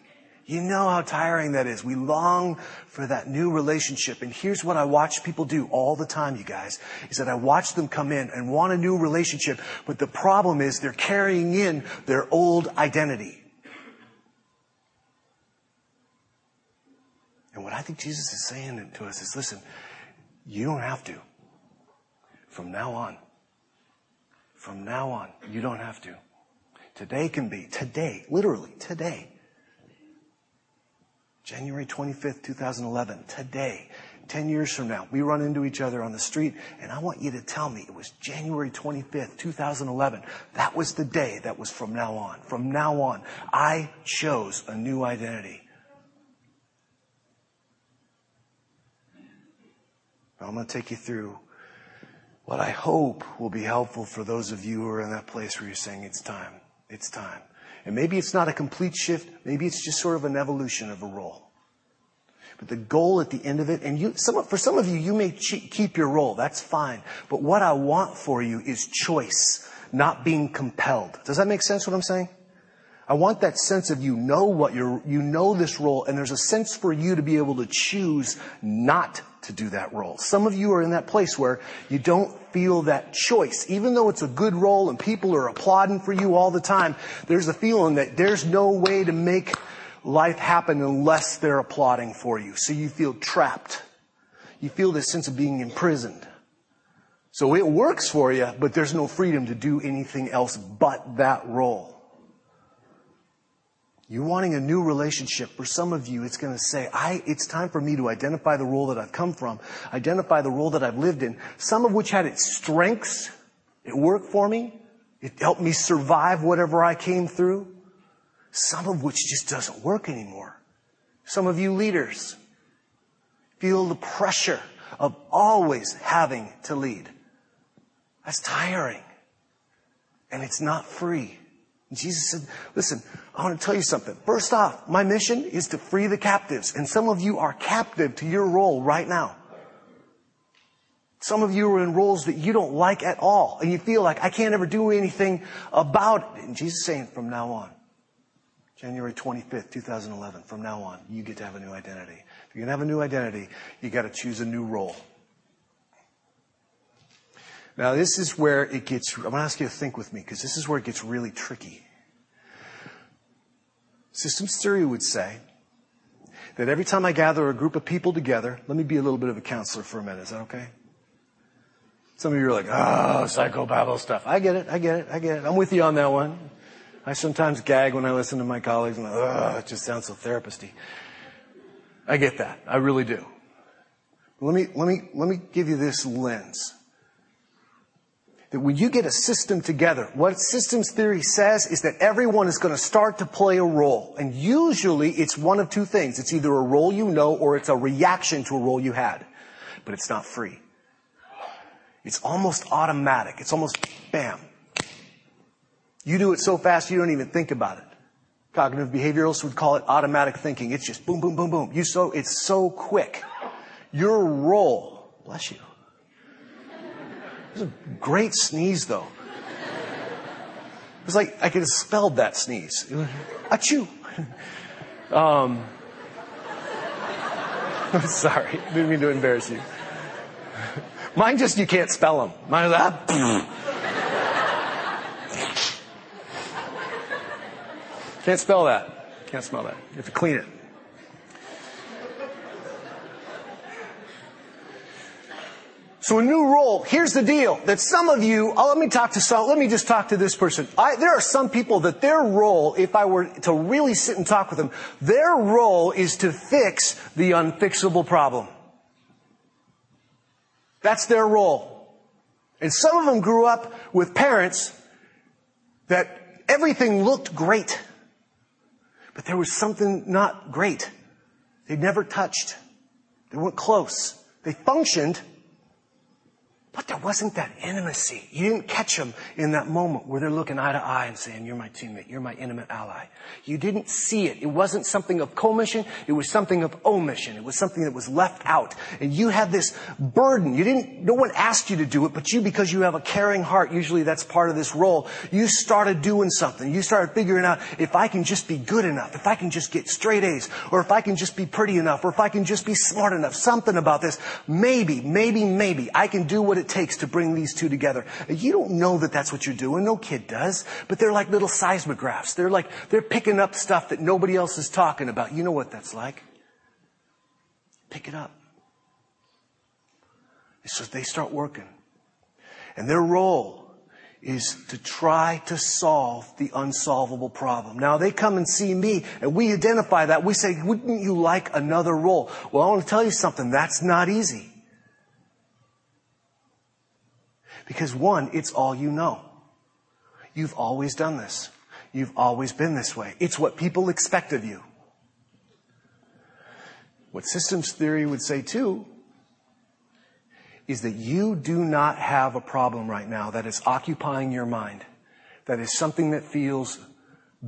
You 0.45 0.61
know 0.61 0.89
how 0.89 1.01
tiring 1.01 1.53
that 1.53 1.67
is. 1.67 1.85
We 1.85 1.95
long 1.95 2.57
for 2.87 3.07
that 3.07 3.27
new 3.27 3.51
relationship. 3.51 4.21
And 4.21 4.33
here's 4.33 4.63
what 4.63 4.75
I 4.75 4.83
watch 4.83 5.23
people 5.23 5.45
do 5.45 5.67
all 5.67 5.95
the 5.95 6.05
time, 6.05 6.35
you 6.35 6.43
guys, 6.43 6.79
is 7.09 7.17
that 7.17 7.29
I 7.29 7.35
watch 7.35 7.75
them 7.75 7.87
come 7.87 8.11
in 8.11 8.29
and 8.29 8.51
want 8.51 8.73
a 8.73 8.77
new 8.77 8.97
relationship. 8.97 9.59
But 9.85 9.99
the 9.99 10.07
problem 10.07 10.59
is 10.59 10.79
they're 10.79 10.91
carrying 10.91 11.53
in 11.53 11.85
their 12.05 12.27
old 12.29 12.67
identity. 12.77 13.41
And 17.55 17.63
what 17.63 17.71
I 17.71 17.81
think 17.81 17.99
Jesus 17.99 18.33
is 18.33 18.45
saying 18.47 18.91
to 18.95 19.05
us 19.05 19.21
is 19.21 19.35
listen, 19.35 19.59
you 20.45 20.65
don't 20.65 20.81
have 20.81 21.03
to. 21.05 21.15
From 22.49 22.71
now 22.71 22.91
on. 22.91 23.17
From 24.55 24.83
now 24.83 25.09
on, 25.09 25.29
you 25.51 25.61
don't 25.61 25.79
have 25.79 26.01
to. 26.01 26.17
Today 26.95 27.29
can 27.29 27.49
be, 27.49 27.67
today, 27.71 28.25
literally, 28.29 28.71
today. 28.79 29.32
January 31.43 31.85
25th, 31.85 32.41
2011, 32.41 33.25
today, 33.27 33.89
10 34.29 34.47
years 34.47 34.73
from 34.73 34.87
now, 34.87 35.07
we 35.11 35.21
run 35.21 35.41
into 35.41 35.65
each 35.65 35.81
other 35.81 36.01
on 36.01 36.13
the 36.13 36.19
street, 36.19 36.53
and 36.79 36.89
I 36.89 36.99
want 36.99 37.21
you 37.21 37.31
to 37.31 37.41
tell 37.41 37.69
me 37.69 37.81
it 37.81 37.93
was 37.93 38.11
January 38.21 38.69
25th, 38.71 39.37
2011. 39.37 40.23
That 40.53 40.73
was 40.73 40.93
the 40.93 41.03
day 41.03 41.41
that 41.43 41.59
was 41.59 41.69
from 41.69 41.93
now 41.93 42.13
on. 42.15 42.39
From 42.41 42.71
now 42.71 43.01
on, 43.01 43.21
I 43.51 43.89
chose 44.05 44.63
a 44.67 44.75
new 44.75 45.03
identity. 45.03 45.61
Now 50.39 50.47
I'm 50.47 50.55
going 50.55 50.65
to 50.65 50.73
take 50.73 50.91
you 50.91 50.97
through 50.97 51.37
what 52.45 52.59
I 52.59 52.69
hope 52.69 53.23
will 53.39 53.49
be 53.49 53.63
helpful 53.63 54.05
for 54.05 54.23
those 54.23 54.51
of 54.51 54.63
you 54.63 54.81
who 54.81 54.89
are 54.89 55.01
in 55.01 55.11
that 55.11 55.27
place 55.27 55.59
where 55.59 55.67
you're 55.67 55.75
saying 55.75 56.03
it's 56.03 56.21
time. 56.21 56.53
It's 56.89 57.09
time. 57.09 57.41
And 57.85 57.95
maybe 57.95 58.17
it's 58.17 58.33
not 58.33 58.47
a 58.47 58.53
complete 58.53 58.95
shift. 58.95 59.29
Maybe 59.45 59.65
it's 59.65 59.83
just 59.83 59.99
sort 59.99 60.15
of 60.15 60.25
an 60.25 60.37
evolution 60.37 60.89
of 60.89 61.03
a 61.03 61.07
role. 61.07 61.51
But 62.57 62.67
the 62.67 62.75
goal 62.77 63.19
at 63.19 63.29
the 63.29 63.43
end 63.43 63.59
of 63.59 63.69
it, 63.69 63.81
and 63.81 63.99
you, 63.99 64.13
some, 64.15 64.41
for 64.43 64.57
some 64.57 64.77
of 64.77 64.87
you, 64.87 64.95
you 64.95 65.13
may 65.13 65.31
keep 65.31 65.97
your 65.97 66.07
role. 66.07 66.35
That's 66.35 66.61
fine. 66.61 67.01
But 67.29 67.41
what 67.41 67.61
I 67.61 67.73
want 67.73 68.15
for 68.15 68.41
you 68.41 68.59
is 68.59 68.87
choice, 68.87 69.69
not 69.91 70.23
being 70.23 70.49
compelled. 70.49 71.19
Does 71.25 71.37
that 71.37 71.47
make 71.47 71.61
sense 71.61 71.87
what 71.87 71.93
I'm 71.93 72.01
saying? 72.01 72.29
I 73.07 73.15
want 73.15 73.41
that 73.41 73.57
sense 73.57 73.89
of 73.89 74.01
you 74.01 74.15
know 74.15 74.45
what 74.45 74.73
you're, 74.73 75.01
you 75.05 75.21
know 75.21 75.53
this 75.53 75.79
role, 75.79 76.05
and 76.05 76.17
there's 76.17 76.31
a 76.31 76.37
sense 76.37 76.75
for 76.75 76.93
you 76.93 77.15
to 77.15 77.21
be 77.21 77.37
able 77.37 77.55
to 77.55 77.67
choose 77.69 78.39
not 78.61 79.21
to 79.43 79.53
do 79.53 79.69
that 79.69 79.93
role. 79.93 80.17
Some 80.17 80.47
of 80.47 80.53
you 80.53 80.71
are 80.71 80.81
in 80.81 80.91
that 80.91 81.05
place 81.05 81.37
where 81.37 81.59
you 81.89 81.99
don't 81.99 82.31
feel 82.53 82.83
that 82.83 83.13
choice. 83.13 83.65
Even 83.69 83.93
though 83.93 84.07
it's 84.07 84.21
a 84.21 84.27
good 84.27 84.55
role 84.55 84.89
and 84.89 84.97
people 84.97 85.35
are 85.35 85.49
applauding 85.49 85.99
for 85.99 86.13
you 86.13 86.35
all 86.35 86.49
the 86.49 86.61
time, 86.61 86.95
there's 87.27 87.49
a 87.49 87.53
feeling 87.53 87.95
that 87.95 88.15
there's 88.15 88.45
no 88.45 88.71
way 88.71 89.03
to 89.03 89.11
make 89.11 89.53
life 90.05 90.37
happen 90.37 90.81
unless 90.81 91.37
they're 91.37 91.59
applauding 91.59 92.13
for 92.13 92.39
you. 92.39 92.55
So 92.55 92.71
you 92.71 92.87
feel 92.87 93.13
trapped. 93.13 93.81
You 94.61 94.69
feel 94.69 94.93
this 94.93 95.11
sense 95.11 95.27
of 95.27 95.35
being 95.35 95.59
imprisoned. 95.59 96.25
So 97.31 97.55
it 97.55 97.65
works 97.65 98.09
for 98.09 98.31
you, 98.31 98.49
but 98.59 98.73
there's 98.73 98.93
no 98.93 99.07
freedom 99.07 99.47
to 99.47 99.55
do 99.55 99.81
anything 99.81 100.29
else 100.29 100.55
but 100.55 101.17
that 101.17 101.45
role. 101.47 101.92
You're 104.13 104.25
wanting 104.25 104.53
a 104.53 104.59
new 104.59 104.83
relationship. 104.83 105.49
For 105.49 105.65
some 105.65 105.91
of 105.91 106.05
you, 106.05 106.23
it's 106.23 106.37
going 106.37 106.53
to 106.53 106.59
say, 106.59 106.87
I, 106.93 107.23
it's 107.25 107.47
time 107.47 107.69
for 107.69 107.81
me 107.81 107.95
to 107.95 108.09
identify 108.09 108.57
the 108.57 108.63
role 108.63 108.85
that 108.87 108.99
I've 108.99 109.11
come 109.11 109.33
from, 109.33 109.59
identify 109.91 110.43
the 110.43 110.51
role 110.51 110.69
that 110.69 110.83
I've 110.83 110.99
lived 110.99 111.23
in, 111.23 111.35
some 111.57 111.83
of 111.83 111.93
which 111.93 112.11
had 112.11 112.27
its 112.27 112.55
strengths. 112.55 113.31
It 113.83 113.97
worked 113.97 114.27
for 114.27 114.47
me. 114.47 114.79
It 115.19 115.39
helped 115.39 115.61
me 115.61 115.71
survive 115.71 116.43
whatever 116.43 116.83
I 116.83 116.93
came 116.93 117.27
through. 117.27 117.75
Some 118.51 118.87
of 118.87 119.01
which 119.01 119.15
just 119.15 119.49
doesn't 119.49 119.83
work 119.83 120.07
anymore. 120.07 120.61
Some 121.25 121.47
of 121.47 121.57
you 121.57 121.73
leaders 121.73 122.35
feel 123.57 123.87
the 123.87 123.95
pressure 123.95 124.61
of 124.99 125.15
always 125.31 125.93
having 125.93 126.53
to 126.65 126.75
lead. 126.75 127.09
That's 128.25 128.41
tiring. 128.41 129.01
And 130.31 130.43
it's 130.43 130.61
not 130.61 130.85
free. 130.85 131.39
Jesus 131.91 132.29
said, 132.29 132.41
listen, 132.75 133.01
I 133.35 133.43
want 133.43 133.59
to 133.59 133.65
tell 133.65 133.75
you 133.75 133.81
something. 133.81 134.15
First 134.25 134.53
off, 134.53 134.87
my 134.87 135.03
mission 135.03 135.43
is 135.43 135.69
to 135.69 135.77
free 135.77 136.07
the 136.07 136.17
captives. 136.17 136.75
And 136.75 136.87
some 136.87 137.09
of 137.09 137.19
you 137.19 137.39
are 137.39 137.53
captive 137.53 138.15
to 138.17 138.27
your 138.27 138.47
role 138.47 138.83
right 138.83 139.07
now. 139.07 139.35
Some 141.19 141.41
of 141.41 141.53
you 141.53 141.71
are 141.71 141.81
in 141.81 141.93
roles 141.93 142.25
that 142.25 142.35
you 142.35 142.53
don't 142.53 142.73
like 142.73 143.01
at 143.01 143.17
all. 143.19 143.57
And 143.61 143.71
you 143.71 143.79
feel 143.79 144.03
like, 144.03 144.23
I 144.23 144.29
can't 144.29 144.53
ever 144.53 144.65
do 144.65 144.91
anything 144.91 145.43
about 145.71 146.37
it. 146.37 146.43
And 146.43 146.55
Jesus 146.55 146.79
is 146.79 146.85
saying, 146.85 147.07
from 147.07 147.29
now 147.29 147.49
on, 147.49 147.69
January 148.75 149.13
25th, 149.13 149.71
2011, 149.71 150.43
from 150.43 150.61
now 150.61 150.83
on, 150.83 150.99
you 151.09 151.23
get 151.23 151.37
to 151.37 151.45
have 151.45 151.55
a 151.55 151.59
new 151.59 151.71
identity. 151.71 152.21
If 152.49 152.55
you're 152.55 152.65
going 152.65 152.67
to 152.67 152.71
have 152.71 152.81
a 152.81 152.85
new 152.85 153.01
identity, 153.01 153.47
you 153.81 153.89
got 153.89 154.01
to 154.01 154.09
choose 154.09 154.41
a 154.41 154.45
new 154.45 154.65
role. 154.65 154.95
Now, 157.77 157.95
this 157.95 158.19
is 158.19 158.37
where 158.37 158.65
it 158.65 158.85
gets, 158.85 159.15
I'm 159.15 159.23
going 159.23 159.33
to 159.35 159.39
ask 159.39 159.59
you 159.59 159.65
to 159.65 159.71
think 159.71 159.97
with 159.97 160.13
me 160.13 160.19
because 160.19 160.41
this 160.41 160.57
is 160.57 160.67
where 160.67 160.77
it 160.77 160.85
gets 160.85 161.03
really 161.03 161.31
tricky. 161.31 161.82
Systems 164.13 164.61
theory 164.61 164.85
would 164.85 165.01
say 165.01 165.39
that 166.55 166.69
every 166.69 166.85
time 166.85 167.03
I 167.03 167.11
gather 167.11 167.49
a 167.49 167.53
group 167.53 167.75
of 167.75 167.83
people 167.83 168.13
together, 168.13 168.59
let 168.67 168.77
me 168.77 168.83
be 168.83 168.97
a 168.97 169.01
little 169.01 169.17
bit 169.17 169.29
of 169.29 169.37
a 169.37 169.41
counselor 169.41 169.83
for 169.83 169.99
a 169.99 170.03
minute. 170.03 170.21
Is 170.21 170.29
that 170.29 170.41
okay? 170.41 170.67
Some 172.15 172.33
of 172.33 172.39
you 172.39 172.45
are 172.45 172.51
like, 172.51 172.67
oh, 172.67 173.25
psychobabble 173.25 173.99
stuff. 173.99 174.23
I 174.27 174.39
get 174.39 174.55
it. 174.55 174.67
I 174.69 174.77
get 174.77 174.99
it. 174.99 175.07
I 175.11 175.19
get 175.19 175.39
it. 175.39 175.45
I'm 175.45 175.55
with 175.55 175.73
you 175.73 175.81
on 175.81 175.95
that 175.95 176.11
one. 176.11 176.51
I 177.05 177.13
sometimes 177.13 177.61
gag 177.61 177.95
when 177.95 178.05
I 178.05 178.13
listen 178.13 178.37
to 178.37 178.45
my 178.45 178.59
colleagues 178.59 178.97
and, 178.97 179.07
oh, 179.07 179.55
it 179.57 179.65
just 179.65 179.83
sounds 179.83 180.05
so 180.05 180.13
therapisty. 180.13 180.69
I 182.07 182.17
get 182.17 182.37
that. 182.37 182.59
I 182.67 182.77
really 182.77 183.03
do. 183.03 183.25
Let 184.39 184.53
me, 184.53 184.67
let 184.75 184.87
me, 184.87 185.09
let 185.15 185.27
me 185.27 185.39
give 185.51 185.67
you 185.67 185.75
this 185.75 186.05
lens 186.05 186.73
that 188.53 188.59
when 188.59 188.75
you 188.75 188.91
get 188.91 189.03
a 189.03 189.11
system 189.11 189.61
together, 189.61 190.11
what 190.13 190.39
systems 190.39 190.91
theory 190.91 191.23
says 191.23 191.65
is 191.65 191.81
that 191.81 191.95
everyone 191.99 192.47
is 192.47 192.59
going 192.59 192.71
to 192.71 192.77
start 192.77 193.17
to 193.17 193.25
play 193.25 193.57
a 193.57 193.63
role. 193.63 194.15
And 194.19 194.31
usually 194.35 195.09
it's 195.09 195.35
one 195.35 195.59
of 195.59 195.71
two 195.71 195.85
things. 195.85 196.19
It's 196.19 196.31
either 196.33 196.53
a 196.53 196.61
role 196.61 196.93
you 196.93 197.07
know 197.09 197.35
or 197.35 197.57
it's 197.57 197.69
a 197.69 197.75
reaction 197.75 198.43
to 198.43 198.55
a 198.55 198.59
role 198.59 198.79
you 198.79 198.91
had. 198.91 199.25
But 199.85 199.95
it's 199.95 200.07
not 200.07 200.23
free. 200.23 200.59
It's 202.03 202.21
almost 202.21 202.71
automatic. 202.71 203.37
It's 203.39 203.51
almost 203.51 203.87
bam. 204.11 204.39
You 206.05 206.19
do 206.19 206.33
it 206.33 206.39
so 206.39 206.59
fast 206.59 206.91
you 206.91 206.99
don't 206.99 207.11
even 207.11 207.29
think 207.29 207.49
about 207.49 207.79
it. 207.79 207.85
Cognitive 208.53 208.89
behavioralists 208.89 209.43
would 209.43 209.55
call 209.55 209.77
it 209.77 209.83
automatic 209.87 210.37
thinking. 210.37 210.69
It's 210.73 210.85
just 210.85 211.07
boom, 211.07 211.21
boom, 211.21 211.35
boom, 211.35 211.49
boom. 211.49 211.71
You 211.73 211.83
so, 211.83 212.11
it's 212.11 212.45
so 212.45 212.69
quick. 212.69 213.23
Your 213.91 214.23
role, 214.23 215.11
bless 215.25 215.49
you, 215.49 215.57
it 217.53 217.59
was 217.59 217.63
a 217.63 217.71
great 217.99 218.33
sneeze, 218.33 218.87
though. 218.87 219.05
It 221.01 221.05
was 221.05 221.15
like 221.15 221.37
I 221.41 221.49
could 221.49 221.61
have 221.61 221.69
spelled 221.69 222.15
that 222.15 222.35
sneeze. 222.35 222.91
Achoo. 223.49 223.87
Um, 225.11 225.63
sorry, 228.07 228.59
didn't 228.73 228.89
mean 228.89 228.99
to 229.01 229.09
embarrass 229.09 229.51
you. 229.51 229.61
Mine 231.15 231.37
just 231.37 231.59
you 231.59 231.67
can't 231.67 231.91
spell 231.91 232.25
them. 232.25 232.33
Mine 232.49 232.65
is 232.65 232.71
that. 232.71 233.07
can't 238.23 238.39
spell 238.39 238.65
that. 238.65 239.27
Can't 239.27 239.43
smell 239.43 239.61
that. 239.63 239.75
You 239.91 239.97
have 239.97 240.05
to 240.05 240.11
clean 240.11 240.37
it. 240.37 240.45
So 246.03 246.19
a 246.19 246.21
new 246.21 246.47
role. 246.47 246.83
Here's 246.83 247.13
the 247.13 247.21
deal 247.21 247.61
that 247.63 247.79
some 247.79 248.09
of 248.09 248.21
you, 248.25 248.51
oh, 248.57 248.67
let 248.67 248.77
me 248.77 248.89
talk 248.89 249.11
to 249.11 249.21
some, 249.21 249.47
let 249.47 249.57
me 249.57 249.69
just 249.69 249.87
talk 249.87 250.09
to 250.09 250.17
this 250.17 250.35
person. 250.35 250.67
I, 250.77 250.97
there 250.97 251.15
are 251.15 251.21
some 251.21 251.49
people 251.49 251.79
that 251.79 252.01
their 252.01 252.19
role, 252.19 252.75
if 252.75 252.93
I 252.93 253.05
were 253.05 253.33
to 253.43 253.53
really 253.53 253.93
sit 253.93 254.17
and 254.17 254.27
talk 254.27 254.49
with 254.49 254.57
them, 254.57 254.71
their 255.01 255.33
role 255.33 255.91
is 255.91 256.17
to 256.17 256.33
fix 256.33 256.95
the 257.15 257.31
unfixable 257.31 258.05
problem. 258.05 258.49
That's 260.81 261.05
their 261.05 261.25
role. 261.25 261.95
And 262.59 262.73
some 262.73 262.97
of 262.97 263.05
them 263.05 263.21
grew 263.21 263.45
up 263.45 263.73
with 263.93 264.13
parents 264.13 264.77
that 265.87 266.41
everything 266.49 267.05
looked 267.05 267.33
great. 267.33 267.81
But 269.13 269.23
there 269.23 269.37
was 269.37 269.53
something 269.53 270.03
not 270.05 270.51
great. 270.51 270.91
They 271.69 271.77
never 271.77 272.03
touched. 272.03 272.57
They 273.29 273.37
weren't 273.37 273.55
close. 273.55 274.21
They 274.43 274.51
functioned, 274.51 275.21
but 276.73 276.87
there 276.87 276.97
wasn't 276.97 277.35
that 277.35 277.51
intimacy. 277.61 278.27
You 278.31 278.49
didn't 278.49 278.67
catch 278.67 278.97
them 278.97 279.13
in 279.37 279.51
that 279.51 279.67
moment 279.67 280.07
where 280.07 280.19
they're 280.19 280.31
looking 280.31 280.57
eye 280.57 280.71
to 280.71 280.83
eye 280.83 281.05
and 281.05 281.15
saying, 281.15 281.45
you're 281.45 281.55
my 281.55 281.69
teammate, 281.69 282.09
you're 282.09 282.19
my 282.19 282.33
intimate 282.33 282.65
ally. 282.71 283.05
You 283.45 283.59
didn't 283.59 283.89
see 283.89 284.25
it. 284.25 284.41
It 284.41 284.47
wasn't 284.47 284.87
something 284.87 285.21
of 285.21 285.35
commission, 285.35 285.85
it 286.07 286.13
was 286.13 286.31
something 286.31 286.63
of 286.63 286.75
omission. 286.83 287.37
It 287.37 287.43
was 287.43 287.55
something 287.55 287.83
that 287.83 287.93
was 287.93 288.09
left 288.09 288.41
out. 288.45 288.73
And 288.99 289.13
you 289.13 289.29
had 289.29 289.51
this 289.51 289.77
burden. 289.99 290.55
You 290.55 290.63
didn't, 290.63 291.03
no 291.03 291.13
one 291.13 291.29
asked 291.35 291.69
you 291.69 291.77
to 291.77 291.85
do 291.85 292.05
it, 292.05 292.13
but 292.13 292.33
you, 292.33 292.41
because 292.41 292.73
you 292.73 292.81
have 292.81 292.95
a 292.95 293.01
caring 293.01 293.43
heart, 293.43 293.71
usually 293.71 294.01
that's 294.01 294.23
part 294.23 294.49
of 294.49 294.55
this 294.55 294.73
role, 294.73 295.07
you 295.31 295.47
started 295.47 296.01
doing 296.01 296.31
something. 296.31 296.73
You 296.73 296.81
started 296.81 297.13
figuring 297.13 297.45
out, 297.45 297.59
if 297.77 297.95
I 297.95 298.07
can 298.07 298.23
just 298.23 298.47
be 298.47 298.57
good 298.57 298.85
enough, 298.85 299.13
if 299.13 299.27
I 299.27 299.35
can 299.35 299.51
just 299.51 299.71
get 299.71 299.87
straight 299.87 300.23
A's, 300.23 300.49
or 300.71 300.79
if 300.79 300.91
I 300.91 301.01
can 301.01 301.15
just 301.15 301.35
be 301.35 301.45
pretty 301.45 301.77
enough, 301.77 302.03
or 302.03 302.09
if 302.09 302.19
I 302.19 302.29
can 302.29 302.45
just 302.45 302.65
be 302.65 302.73
smart 302.73 303.13
enough, 303.13 303.35
something 303.35 303.77
about 303.77 304.01
this, 304.01 304.17
maybe, 304.47 305.01
maybe, 305.01 305.45
maybe 305.45 305.89
I 305.93 306.07
can 306.07 306.23
do 306.23 306.41
what 306.41 306.62
takes 306.67 306.97
to 306.97 307.07
bring 307.07 307.35
these 307.35 307.53
two 307.53 307.69
together. 307.69 308.05
You 308.29 308.51
don't 308.51 308.71
know 308.71 308.97
that 308.99 309.11
that's 309.11 309.31
what 309.31 309.45
you're 309.45 309.55
doing. 309.55 309.83
No 309.83 309.97
kid 309.97 310.27
does. 310.27 310.65
But 310.87 310.99
they're 310.99 311.11
like 311.11 311.29
little 311.29 311.47
seismographs. 311.47 312.35
They're 312.35 312.49
like, 312.49 312.69
they're 312.89 313.01
picking 313.01 313.39
up 313.39 313.55
stuff 313.55 313.89
that 313.89 313.99
nobody 313.99 314.35
else 314.35 314.57
is 314.57 314.69
talking 314.69 315.09
about. 315.09 315.33
You 315.33 315.43
know 315.43 315.51
what 315.51 315.71
that's 315.71 315.93
like. 315.93 316.23
pick 317.89 318.07
it 318.07 318.15
up. 318.15 318.31
So 320.65 320.83
they 320.85 321.03
start 321.03 321.31
working. 321.31 321.67
And 322.75 322.89
their 322.89 323.01
role 323.01 323.63
is 324.21 324.55
to 324.69 324.77
try 324.77 325.41
to 325.45 325.57
solve 325.57 326.31
the 326.37 326.49
unsolvable 326.55 327.29
problem. 327.29 327.77
Now 327.77 327.97
they 327.97 328.11
come 328.11 328.37
and 328.37 328.47
see 328.47 328.73
me 328.73 329.03
and 329.19 329.35
we 329.35 329.51
identify 329.51 330.05
that. 330.05 330.23
We 330.23 330.33
say, 330.33 330.61
wouldn't 330.63 331.01
you 331.01 331.17
like 331.17 331.53
another 331.55 331.93
role? 331.93 332.31
Well, 332.51 332.63
I 332.63 332.69
want 332.69 332.83
to 332.83 332.87
tell 332.87 333.03
you 333.03 333.11
something. 333.11 333.51
That's 333.51 333.83
not 333.83 334.07
easy. 334.07 334.52
Because 337.73 337.95
one, 337.95 338.29
it's 338.33 338.51
all 338.51 338.75
you 338.75 338.91
know. 338.91 339.19
You've 340.35 340.53
always 340.53 340.93
done 340.93 341.17
this. 341.17 341.49
You've 341.91 342.11
always 342.15 342.53
been 342.53 342.75
this 342.75 342.95
way. 342.95 343.15
It's 343.19 343.39
what 343.39 343.57
people 343.57 343.89
expect 343.89 344.31
of 344.31 344.45
you. 344.45 344.63
What 347.11 347.25
systems 347.25 347.71
theory 347.71 348.05
would 348.05 348.21
say 348.21 348.43
too 348.43 348.85
is 350.67 350.81
that 350.81 350.91
you 350.91 351.35
do 351.35 351.65
not 351.65 351.97
have 351.97 352.35
a 352.35 352.41
problem 352.41 352.87
right 352.87 353.09
now 353.09 353.31
that 353.31 353.47
is 353.47 353.59
occupying 353.65 354.31
your 354.31 354.45
mind, 354.45 354.85
that 355.45 355.59
is 355.59 355.75
something 355.75 356.11
that 356.11 356.23
feels 356.23 356.79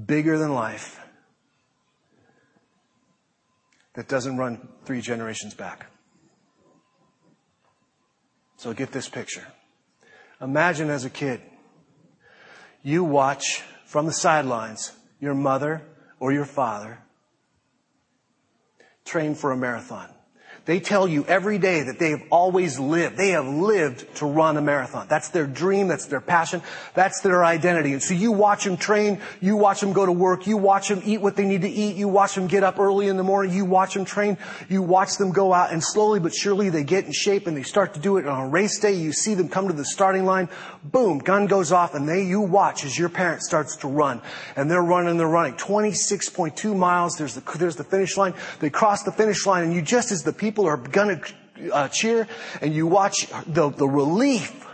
bigger 0.07 0.39
than 0.39 0.53
life, 0.53 0.99
that 3.93 4.07
doesn't 4.07 4.38
run 4.38 4.67
three 4.85 5.01
generations 5.01 5.53
back. 5.53 5.85
So 8.57 8.73
get 8.73 8.91
this 8.91 9.07
picture. 9.07 9.45
Imagine 10.41 10.89
as 10.89 11.05
a 11.05 11.09
kid, 11.09 11.41
you 12.83 13.03
watch 13.03 13.63
from 13.85 14.05
the 14.05 14.13
sidelines 14.13 14.91
your 15.19 15.33
mother 15.33 15.81
or 16.19 16.31
your 16.31 16.45
father 16.45 16.99
train 19.05 19.35
for 19.35 19.51
a 19.51 19.57
marathon. 19.57 20.09
They 20.65 20.80
tell 20.80 21.08
you 21.08 21.23
every 21.25 21.60
day 21.60 21.84
that 21.84 21.99
they 21.99 22.10
have 22.10 22.23
always 22.32 22.80
lived. 22.80 23.17
They 23.17 23.30
have 23.30 23.47
lived 23.47 24.15
to 24.15 24.25
run 24.25 24.58
a 24.58 24.62
marathon. 24.62 25.06
That's 25.08 25.30
their 25.30 25.45
dream. 25.45 25.88
That's 25.88 26.08
their 26.08 26.21
passion. 26.21 26.63
That's 26.95 27.21
their 27.21 27.45
identity. 27.45 27.93
And 27.93 28.01
so 28.01 28.15
you 28.15 28.32
watch 28.32 28.63
them 28.63 28.75
train. 28.75 29.21
You 29.41 29.58
watch 29.58 29.80
them 29.80 29.93
go 29.93 30.08
to 30.08 30.12
work. 30.12 30.47
You 30.47 30.58
watch 30.58 30.88
them 30.88 31.04
eat 31.06 31.21
what 31.21 31.36
they 31.36 31.45
need 31.45 31.62
to 31.62 31.69
eat. 31.69 31.97
You 31.97 32.08
watch 32.08 32.34
them 32.34 32.47
get 32.47 32.63
up 32.63 32.80
early 32.80 33.10
in 33.10 33.17
the 33.17 33.23
morning. 33.23 33.54
You 33.54 33.63
watch 33.63 33.93
them 33.93 34.06
train. 34.06 34.39
You 34.67 34.82
watch 34.82 35.17
them 35.17 35.32
go 35.32 35.54
out 35.54 35.71
and 35.71 35.84
slowly 35.84 36.19
but 36.19 36.34
surely 36.34 36.69
they 36.69 36.84
get 36.84 37.06
in 37.06 37.12
shape 37.12 37.45
and 37.45 37.56
they 37.56 37.63
start 37.63 37.93
to 37.93 37.99
do 37.99 38.17
it 38.17 38.21
And 38.21 38.30
on 38.30 38.49
race 38.49 38.80
day. 38.80 38.93
You 38.93 39.13
see 39.13 39.36
them 39.36 39.49
come 39.49 39.67
to 39.67 39.73
the 39.73 39.86
starting 39.86 40.25
line. 40.25 40.49
Boom, 40.84 41.19
gun 41.19 41.45
goes 41.45 41.71
off 41.71 41.93
and 41.93 42.10
they, 42.10 42.23
you 42.23 42.41
watch 42.41 42.86
as 42.86 42.97
your 42.97 43.10
parent 43.10 43.43
starts 43.43 43.75
to 43.78 43.88
run 43.88 44.19
and 44.56 44.69
they're 44.69 44.84
running, 44.84 45.17
they're 45.17 45.28
running 45.28 45.54
26.2 45.54 46.75
miles. 46.75 47.17
There's 47.17 47.36
the, 47.36 47.58
there's 47.58 47.75
the 47.75 47.84
finish 47.84 48.17
line. 48.17 48.34
They 48.60 48.71
cross 48.71 49.04
the 49.04 49.12
finish 49.12 49.45
line 49.45 49.63
and 49.63 49.73
you 49.73 49.84
just 49.84 50.12
as 50.12 50.23
the 50.23 50.34
people 50.34 50.54
people 50.55 50.69
are 50.69 50.77
going 50.77 51.19
to 51.19 51.73
uh, 51.73 51.89
cheer 51.89 52.25
and 52.61 52.73
you 52.73 52.87
watch 52.87 53.27
the, 53.45 53.69
the 53.71 53.85
relief 53.85 54.64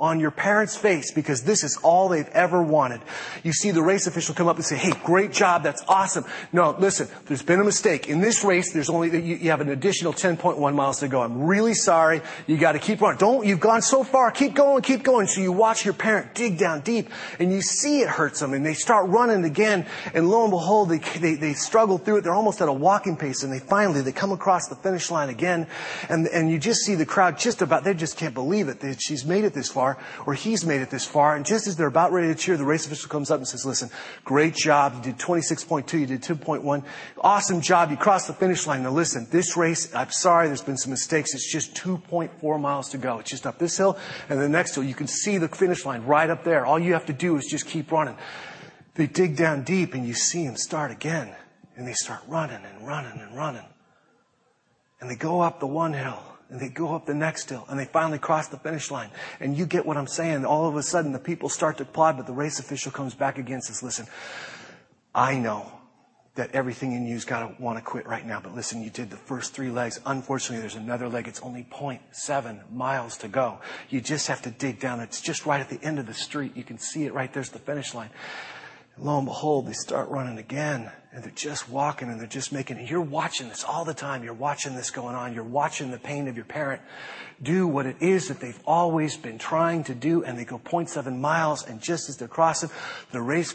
on 0.00 0.20
your 0.20 0.30
parents' 0.30 0.76
face 0.76 1.10
because 1.10 1.42
this 1.42 1.64
is 1.64 1.76
all 1.82 2.08
they've 2.08 2.28
ever 2.28 2.62
wanted. 2.62 3.00
You 3.42 3.52
see 3.52 3.72
the 3.72 3.82
race 3.82 4.06
official 4.06 4.32
come 4.32 4.46
up 4.46 4.54
and 4.54 4.64
say, 4.64 4.76
hey, 4.76 4.92
great 5.02 5.32
job, 5.32 5.64
that's 5.64 5.82
awesome. 5.88 6.24
No, 6.52 6.76
listen, 6.78 7.08
there's 7.26 7.42
been 7.42 7.60
a 7.60 7.64
mistake. 7.64 8.08
In 8.08 8.20
this 8.20 8.44
race, 8.44 8.72
there's 8.72 8.90
only, 8.90 9.20
you, 9.20 9.50
have 9.50 9.60
an 9.60 9.70
additional 9.70 10.12
10.1 10.12 10.74
miles 10.74 11.00
to 11.00 11.08
go. 11.08 11.20
I'm 11.20 11.42
really 11.42 11.74
sorry. 11.74 12.20
You 12.46 12.58
gotta 12.58 12.78
keep 12.78 13.00
running. 13.00 13.18
Don't, 13.18 13.44
you've 13.44 13.58
gone 13.58 13.82
so 13.82 14.04
far, 14.04 14.30
keep 14.30 14.54
going, 14.54 14.82
keep 14.82 15.02
going. 15.02 15.26
So 15.26 15.40
you 15.40 15.50
watch 15.50 15.84
your 15.84 15.94
parent 15.94 16.32
dig 16.34 16.58
down 16.58 16.82
deep 16.82 17.08
and 17.40 17.52
you 17.52 17.60
see 17.60 18.00
it 18.00 18.08
hurts 18.08 18.38
them 18.38 18.54
and 18.54 18.64
they 18.64 18.74
start 18.74 19.08
running 19.08 19.44
again 19.44 19.84
and 20.14 20.30
lo 20.30 20.44
and 20.44 20.52
behold, 20.52 20.90
they, 20.90 20.98
they, 20.98 21.34
they 21.34 21.54
struggle 21.54 21.98
through 21.98 22.18
it. 22.18 22.20
They're 22.24 22.34
almost 22.34 22.60
at 22.60 22.68
a 22.68 22.72
walking 22.72 23.16
pace 23.16 23.42
and 23.42 23.52
they 23.52 23.58
finally, 23.58 24.02
they 24.02 24.12
come 24.12 24.30
across 24.30 24.68
the 24.68 24.76
finish 24.76 25.10
line 25.10 25.28
again 25.28 25.66
and, 26.08 26.28
and 26.28 26.48
you 26.48 26.60
just 26.60 26.82
see 26.82 26.94
the 26.94 27.06
crowd 27.06 27.36
just 27.36 27.62
about, 27.62 27.82
they 27.82 27.94
just 27.94 28.16
can't 28.16 28.34
believe 28.34 28.68
it. 28.68 28.78
They, 28.78 28.94
she's 28.94 29.24
made 29.24 29.42
it 29.42 29.54
this 29.54 29.68
far 29.68 29.87
far, 29.94 30.24
or 30.26 30.34
he's 30.34 30.64
made 30.64 30.80
it 30.80 30.90
this 30.90 31.04
far. 31.04 31.36
And 31.36 31.46
just 31.46 31.66
as 31.66 31.76
they're 31.76 31.86
about 31.86 32.12
ready 32.12 32.28
to 32.28 32.34
cheer, 32.34 32.56
the 32.56 32.64
race 32.64 32.86
official 32.86 33.08
comes 33.08 33.30
up 33.30 33.38
and 33.38 33.48
says, 33.48 33.64
listen, 33.64 33.90
great 34.24 34.54
job. 34.54 34.94
You 34.96 35.02
did 35.02 35.18
26.2. 35.18 36.00
You 36.00 36.06
did 36.06 36.22
2.1. 36.22 36.84
Awesome 37.20 37.60
job. 37.60 37.90
You 37.90 37.96
crossed 37.96 38.26
the 38.26 38.34
finish 38.34 38.66
line. 38.66 38.82
Now 38.82 38.90
listen, 38.90 39.26
this 39.30 39.56
race, 39.56 39.94
I'm 39.94 40.10
sorry, 40.10 40.48
there's 40.48 40.62
been 40.62 40.76
some 40.76 40.90
mistakes. 40.90 41.34
It's 41.34 41.50
just 41.50 41.74
2.4 41.74 42.60
miles 42.60 42.90
to 42.90 42.98
go. 42.98 43.18
It's 43.18 43.30
just 43.30 43.46
up 43.46 43.58
this 43.58 43.76
hill 43.76 43.98
and 44.28 44.40
the 44.40 44.48
next 44.48 44.74
hill. 44.74 44.84
You 44.84 44.94
can 44.94 45.06
see 45.06 45.38
the 45.38 45.48
finish 45.48 45.84
line 45.84 46.04
right 46.04 46.28
up 46.28 46.44
there. 46.44 46.66
All 46.66 46.78
you 46.78 46.92
have 46.92 47.06
to 47.06 47.12
do 47.12 47.36
is 47.36 47.46
just 47.46 47.66
keep 47.66 47.90
running. 47.92 48.16
They 48.94 49.06
dig 49.06 49.36
down 49.36 49.62
deep 49.62 49.94
and 49.94 50.06
you 50.06 50.14
see 50.14 50.44
them 50.44 50.56
start 50.56 50.90
again. 50.90 51.34
And 51.76 51.86
they 51.86 51.92
start 51.92 52.20
running 52.26 52.64
and 52.64 52.86
running 52.86 53.20
and 53.20 53.36
running. 53.36 53.64
And 55.00 55.08
they 55.08 55.14
go 55.14 55.40
up 55.40 55.60
the 55.60 55.66
one 55.66 55.92
hill 55.92 56.20
and 56.50 56.60
they 56.60 56.68
go 56.68 56.94
up 56.94 57.06
the 57.06 57.14
next 57.14 57.50
hill 57.50 57.64
and 57.68 57.78
they 57.78 57.84
finally 57.84 58.18
cross 58.18 58.48
the 58.48 58.58
finish 58.58 58.90
line. 58.90 59.10
And 59.40 59.56
you 59.56 59.66
get 59.66 59.84
what 59.84 59.96
I'm 59.96 60.06
saying. 60.06 60.44
All 60.44 60.66
of 60.66 60.76
a 60.76 60.82
sudden 60.82 61.12
the 61.12 61.18
people 61.18 61.48
start 61.48 61.76
to 61.78 61.82
applaud, 61.82 62.16
but 62.16 62.26
the 62.26 62.32
race 62.32 62.58
official 62.58 62.92
comes 62.92 63.14
back 63.14 63.38
again 63.38 63.54
and 63.54 63.64
says, 63.64 63.82
listen, 63.82 64.06
I 65.14 65.38
know 65.38 65.72
that 66.38 66.54
everything 66.54 66.92
in 66.92 67.04
you's 67.04 67.24
got 67.24 67.40
to 67.40 67.60
want 67.60 67.78
to 67.78 67.84
quit 67.84 68.06
right 68.06 68.24
now. 68.24 68.38
But 68.40 68.54
listen, 68.54 68.80
you 68.80 68.90
did 68.90 69.10
the 69.10 69.16
first 69.16 69.52
three 69.52 69.70
legs. 69.70 69.98
Unfortunately, 70.06 70.60
there's 70.60 70.76
another 70.76 71.08
leg. 71.08 71.26
It's 71.26 71.40
only 71.40 71.66
0.7 71.68 72.70
miles 72.70 73.18
to 73.18 73.28
go. 73.28 73.58
You 73.88 74.00
just 74.00 74.28
have 74.28 74.42
to 74.42 74.50
dig 74.50 74.78
down. 74.78 75.00
It's 75.00 75.20
just 75.20 75.46
right 75.46 75.60
at 75.60 75.68
the 75.68 75.84
end 75.84 75.98
of 75.98 76.06
the 76.06 76.14
street. 76.14 76.56
You 76.56 76.62
can 76.62 76.78
see 76.78 77.06
it 77.06 77.12
right 77.12 77.32
there's 77.32 77.50
the 77.50 77.58
finish 77.58 77.92
line. 77.92 78.10
Lo 79.00 79.18
and 79.18 79.26
behold, 79.26 79.66
they 79.66 79.72
start 79.72 80.08
running 80.08 80.38
again 80.38 80.90
and 81.12 81.22
they're 81.22 81.30
just 81.30 81.68
walking 81.68 82.08
and 82.08 82.20
they're 82.20 82.26
just 82.26 82.52
making 82.52 82.78
it. 82.78 82.90
You're 82.90 83.00
watching 83.00 83.48
this 83.48 83.62
all 83.62 83.84
the 83.84 83.94
time. 83.94 84.24
You're 84.24 84.34
watching 84.34 84.74
this 84.74 84.90
going 84.90 85.14
on. 85.14 85.34
You're 85.34 85.44
watching 85.44 85.90
the 85.90 85.98
pain 85.98 86.26
of 86.26 86.36
your 86.36 86.44
parent 86.44 86.82
do 87.40 87.66
what 87.66 87.86
it 87.86 87.96
is 88.00 88.28
that 88.28 88.40
they've 88.40 88.58
always 88.66 89.16
been 89.16 89.38
trying 89.38 89.84
to 89.84 89.94
do 89.94 90.24
and 90.24 90.36
they 90.36 90.44
go 90.44 90.58
0.7 90.58 91.18
miles 91.18 91.64
and 91.64 91.80
just 91.80 92.08
as 92.08 92.16
they're 92.16 92.26
crossing, 92.26 92.70
the 93.12 93.20
race 93.20 93.54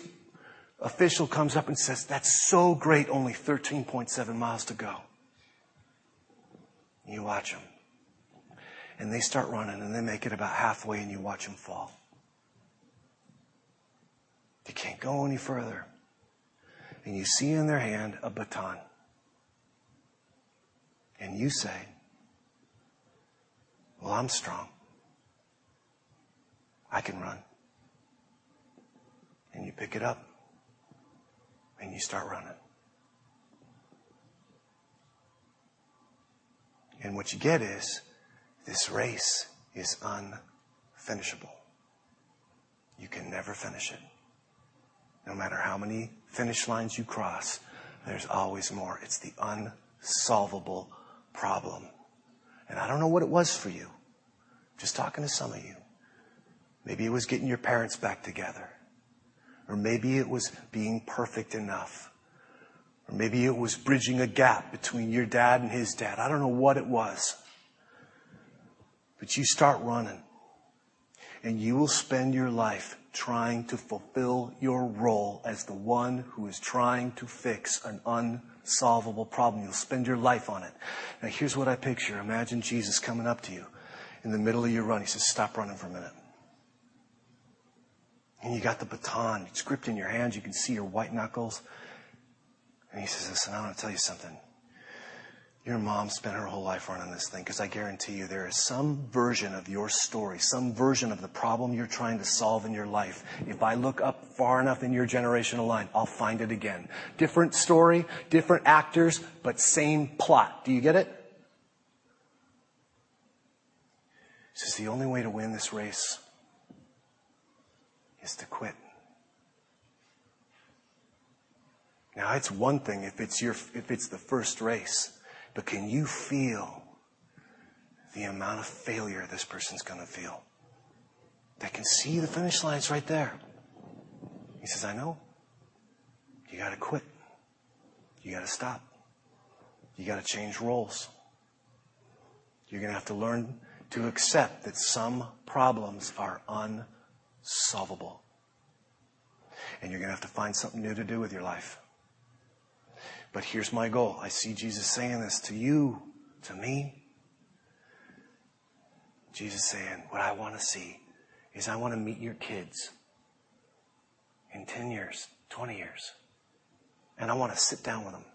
official 0.79 1.27
comes 1.27 1.55
up 1.55 1.67
and 1.67 1.77
says, 1.77 2.05
that's 2.05 2.47
so 2.47 2.75
great, 2.75 3.09
only 3.09 3.33
13.7 3.33 4.35
miles 4.35 4.65
to 4.65 4.73
go. 4.73 4.95
You 7.07 7.23
watch 7.23 7.51
them. 7.51 7.61
And 8.97 9.11
they 9.11 9.19
start 9.19 9.49
running 9.49 9.81
and 9.81 9.93
they 9.93 10.01
make 10.01 10.25
it 10.25 10.31
about 10.31 10.53
halfway 10.53 11.01
and 11.01 11.11
you 11.11 11.19
watch 11.19 11.45
them 11.45 11.55
fall. 11.55 11.91
They 14.65 14.73
can't 14.73 14.99
go 14.99 15.25
any 15.25 15.37
further. 15.37 15.85
And 17.05 17.17
you 17.17 17.25
see 17.25 17.51
in 17.51 17.67
their 17.67 17.79
hand 17.79 18.17
a 18.23 18.29
baton. 18.29 18.77
And 21.19 21.37
you 21.37 21.49
say, 21.49 21.87
Well, 24.01 24.13
I'm 24.13 24.29
strong. 24.29 24.69
I 26.91 27.01
can 27.01 27.19
run. 27.19 27.39
And 29.53 29.65
you 29.65 29.71
pick 29.71 29.95
it 29.95 30.03
up 30.03 30.27
and 31.81 31.91
you 31.93 31.99
start 31.99 32.29
running. 32.29 32.53
And 37.01 37.15
what 37.15 37.33
you 37.33 37.39
get 37.39 37.61
is 37.61 38.01
this 38.65 38.89
race 38.89 39.47
is 39.75 39.97
unfinishable. 40.01 41.49
You 42.97 43.09
can 43.09 43.29
never 43.29 43.53
finish 43.53 43.91
it. 43.91 43.99
No 45.25 45.33
matter 45.33 45.57
how 45.57 45.77
many 45.77 46.11
finish 46.27 46.67
lines 46.67 46.97
you 46.97 47.03
cross, 47.03 47.59
there's 48.05 48.25
always 48.25 48.71
more. 48.71 48.99
It's 49.03 49.19
the 49.19 49.33
unsolvable 49.39 50.89
problem. 51.33 51.87
And 52.69 52.77
I 52.77 52.87
don't 52.87 52.99
know 52.99 53.07
what 53.07 53.23
it 53.23 53.29
was 53.29 53.55
for 53.55 53.69
you. 53.69 53.87
Just 54.77 54.95
talking 54.95 55.23
to 55.23 55.29
some 55.29 55.53
of 55.53 55.63
you. 55.63 55.75
Maybe 56.85 57.05
it 57.05 57.11
was 57.11 57.25
getting 57.25 57.47
your 57.47 57.57
parents 57.57 57.95
back 57.95 58.23
together. 58.23 58.69
Or 59.69 59.77
maybe 59.77 60.17
it 60.17 60.27
was 60.27 60.51
being 60.71 61.01
perfect 61.05 61.55
enough. 61.55 62.11
Or 63.07 63.15
maybe 63.15 63.45
it 63.45 63.55
was 63.55 63.75
bridging 63.75 64.19
a 64.19 64.27
gap 64.27 64.71
between 64.71 65.11
your 65.11 65.25
dad 65.25 65.61
and 65.61 65.71
his 65.71 65.93
dad. 65.93 66.19
I 66.19 66.27
don't 66.27 66.39
know 66.39 66.47
what 66.47 66.77
it 66.77 66.85
was. 66.85 67.37
But 69.19 69.37
you 69.37 69.45
start 69.45 69.81
running. 69.81 70.21
And 71.43 71.61
you 71.61 71.75
will 71.75 71.87
spend 71.87 72.33
your 72.33 72.49
life 72.49 72.97
trying 73.13 73.63
to 73.65 73.77
fulfill 73.77 74.53
your 74.59 74.87
role 74.87 75.41
as 75.45 75.63
the 75.65 75.73
one 75.73 76.25
who 76.31 76.47
is 76.47 76.59
trying 76.59 77.11
to 77.13 77.25
fix 77.25 77.83
an 77.85 78.01
unsolvable 78.05 79.25
problem. 79.25 79.63
You'll 79.63 79.73
spend 79.73 80.07
your 80.07 80.17
life 80.17 80.49
on 80.49 80.63
it. 80.63 80.73
Now 81.21 81.29
here's 81.29 81.55
what 81.55 81.67
I 81.67 81.75
picture. 81.75 82.19
Imagine 82.19 82.61
Jesus 82.61 82.99
coming 82.99 83.27
up 83.27 83.41
to 83.41 83.53
you 83.53 83.65
in 84.23 84.31
the 84.31 84.39
middle 84.39 84.65
of 84.65 84.71
your 84.71 84.83
run. 84.83 85.01
He 85.01 85.07
says, 85.07 85.27
stop 85.27 85.57
running 85.57 85.75
for 85.75 85.87
a 85.87 85.91
minute. 85.91 86.11
And 88.41 88.53
you 88.53 88.59
got 88.59 88.79
the 88.79 88.85
baton. 88.85 89.45
It's 89.47 89.61
gripped 89.61 89.87
in 89.87 89.95
your 89.95 90.09
hands. 90.09 90.35
You 90.35 90.41
can 90.41 90.53
see 90.53 90.73
your 90.73 90.83
white 90.83 91.13
knuckles. 91.13 91.61
And 92.91 92.99
he 92.99 93.07
says, 93.07 93.29
listen, 93.29 93.53
I 93.53 93.61
want 93.61 93.75
to 93.75 93.81
tell 93.81 93.91
you 93.91 93.97
something. 93.97 94.35
Your 95.65 95.77
mom 95.77 96.09
spent 96.09 96.35
her 96.35 96.45
whole 96.45 96.63
life 96.63 96.89
running 96.89 97.09
this 97.13 97.29
thing 97.29 97.41
because 97.41 97.61
I 97.61 97.67
guarantee 97.67 98.17
you 98.17 98.27
there 98.27 98.47
is 98.47 98.57
some 98.57 99.07
version 99.11 99.55
of 99.55 99.69
your 99.69 99.87
story, 99.87 100.37
some 100.37 100.73
version 100.73 101.09
of 101.09 101.21
the 101.21 101.29
problem 101.29 101.73
you're 101.73 101.87
trying 101.87 102.19
to 102.19 102.25
solve 102.25 102.65
in 102.65 102.73
your 102.73 102.85
life. 102.85 103.23
If 103.47 103.63
I 103.63 103.75
look 103.75 104.01
up 104.01 104.25
far 104.35 104.59
enough 104.59 104.83
in 104.83 104.91
your 104.91 105.07
generational 105.07 105.65
line, 105.65 105.87
I'll 105.95 106.05
find 106.05 106.41
it 106.41 106.51
again. 106.51 106.89
Different 107.17 107.55
story, 107.55 108.03
different 108.29 108.63
actors, 108.65 109.21
but 109.41 109.57
same 109.57 110.09
plot. 110.17 110.65
Do 110.65 110.73
you 110.73 110.81
get 110.81 110.97
it? 110.97 111.07
This 114.53 114.67
is 114.67 114.75
the 114.75 114.89
only 114.89 115.05
way 115.05 115.23
to 115.23 115.29
win 115.29 115.53
this 115.53 115.71
race 115.71 116.19
is 118.21 118.35
to 118.35 118.45
quit. 118.47 118.75
Now, 122.17 122.33
it's 122.33 122.51
one 122.51 122.81
thing 122.81 123.03
if 123.03 123.21
it's 123.21 123.41
your, 123.41 123.53
if 123.53 123.89
it's 123.89 124.09
the 124.09 124.19
first 124.19 124.61
race, 124.61 125.12
but 125.53 125.65
can 125.65 125.89
you 125.89 126.05
feel 126.05 126.83
the 128.15 128.23
amount 128.23 128.59
of 128.59 128.65
failure 128.65 129.27
this 129.29 129.43
person's 129.43 129.81
going 129.81 129.99
to 129.99 130.05
feel? 130.05 130.43
They 131.59 131.69
can 131.69 131.83
see 131.83 132.19
the 132.19 132.27
finish 132.27 132.63
line's 132.63 132.89
right 132.89 133.05
there. 133.05 133.33
He 134.59 134.67
says, 134.67 134.85
I 134.85 134.95
know. 134.95 135.17
You 136.49 136.57
got 136.57 136.71
to 136.71 136.77
quit. 136.77 137.03
You 138.21 138.31
got 138.31 138.41
to 138.41 138.47
stop. 138.47 138.81
You 139.97 140.05
got 140.05 140.23
to 140.23 140.25
change 140.25 140.59
roles. 140.59 141.09
You're 142.69 142.81
going 142.81 142.91
to 142.91 142.95
have 142.95 143.05
to 143.05 143.13
learn 143.13 143.59
to 143.91 144.07
accept 144.07 144.63
that 144.63 144.75
some 144.75 145.25
problems 145.45 146.13
are 146.17 146.41
unsolvable. 146.49 148.21
And 149.81 149.91
you're 149.91 149.99
going 149.99 150.09
to 150.09 150.13
have 150.15 150.21
to 150.21 150.27
find 150.27 150.55
something 150.55 150.81
new 150.81 150.95
to 150.95 151.03
do 151.03 151.19
with 151.19 151.31
your 151.31 151.43
life. 151.43 151.77
But 153.33 153.43
here's 153.43 153.73
my 153.73 153.89
goal. 153.89 154.17
I 154.21 154.29
see 154.29 154.53
Jesus 154.53 154.85
saying 154.85 155.19
this 155.19 155.39
to 155.41 155.55
you, 155.55 156.01
to 156.43 156.53
me. 156.53 157.03
Jesus 159.33 159.65
saying, 159.65 160.03
what 160.11 160.21
I 160.21 160.31
want 160.33 160.57
to 160.57 160.63
see 160.63 160.99
is 161.55 161.67
I 161.67 161.75
want 161.75 161.93
to 161.93 161.99
meet 161.99 162.19
your 162.19 162.35
kids 162.35 162.91
in 164.53 164.67
10 164.67 164.91
years, 164.91 165.27
20 165.49 165.75
years. 165.75 166.11
And 167.17 167.31
I 167.31 167.33
want 167.33 167.51
to 167.51 167.57
sit 167.57 167.83
down 167.83 168.05
with 168.05 168.13
them. 168.13 168.25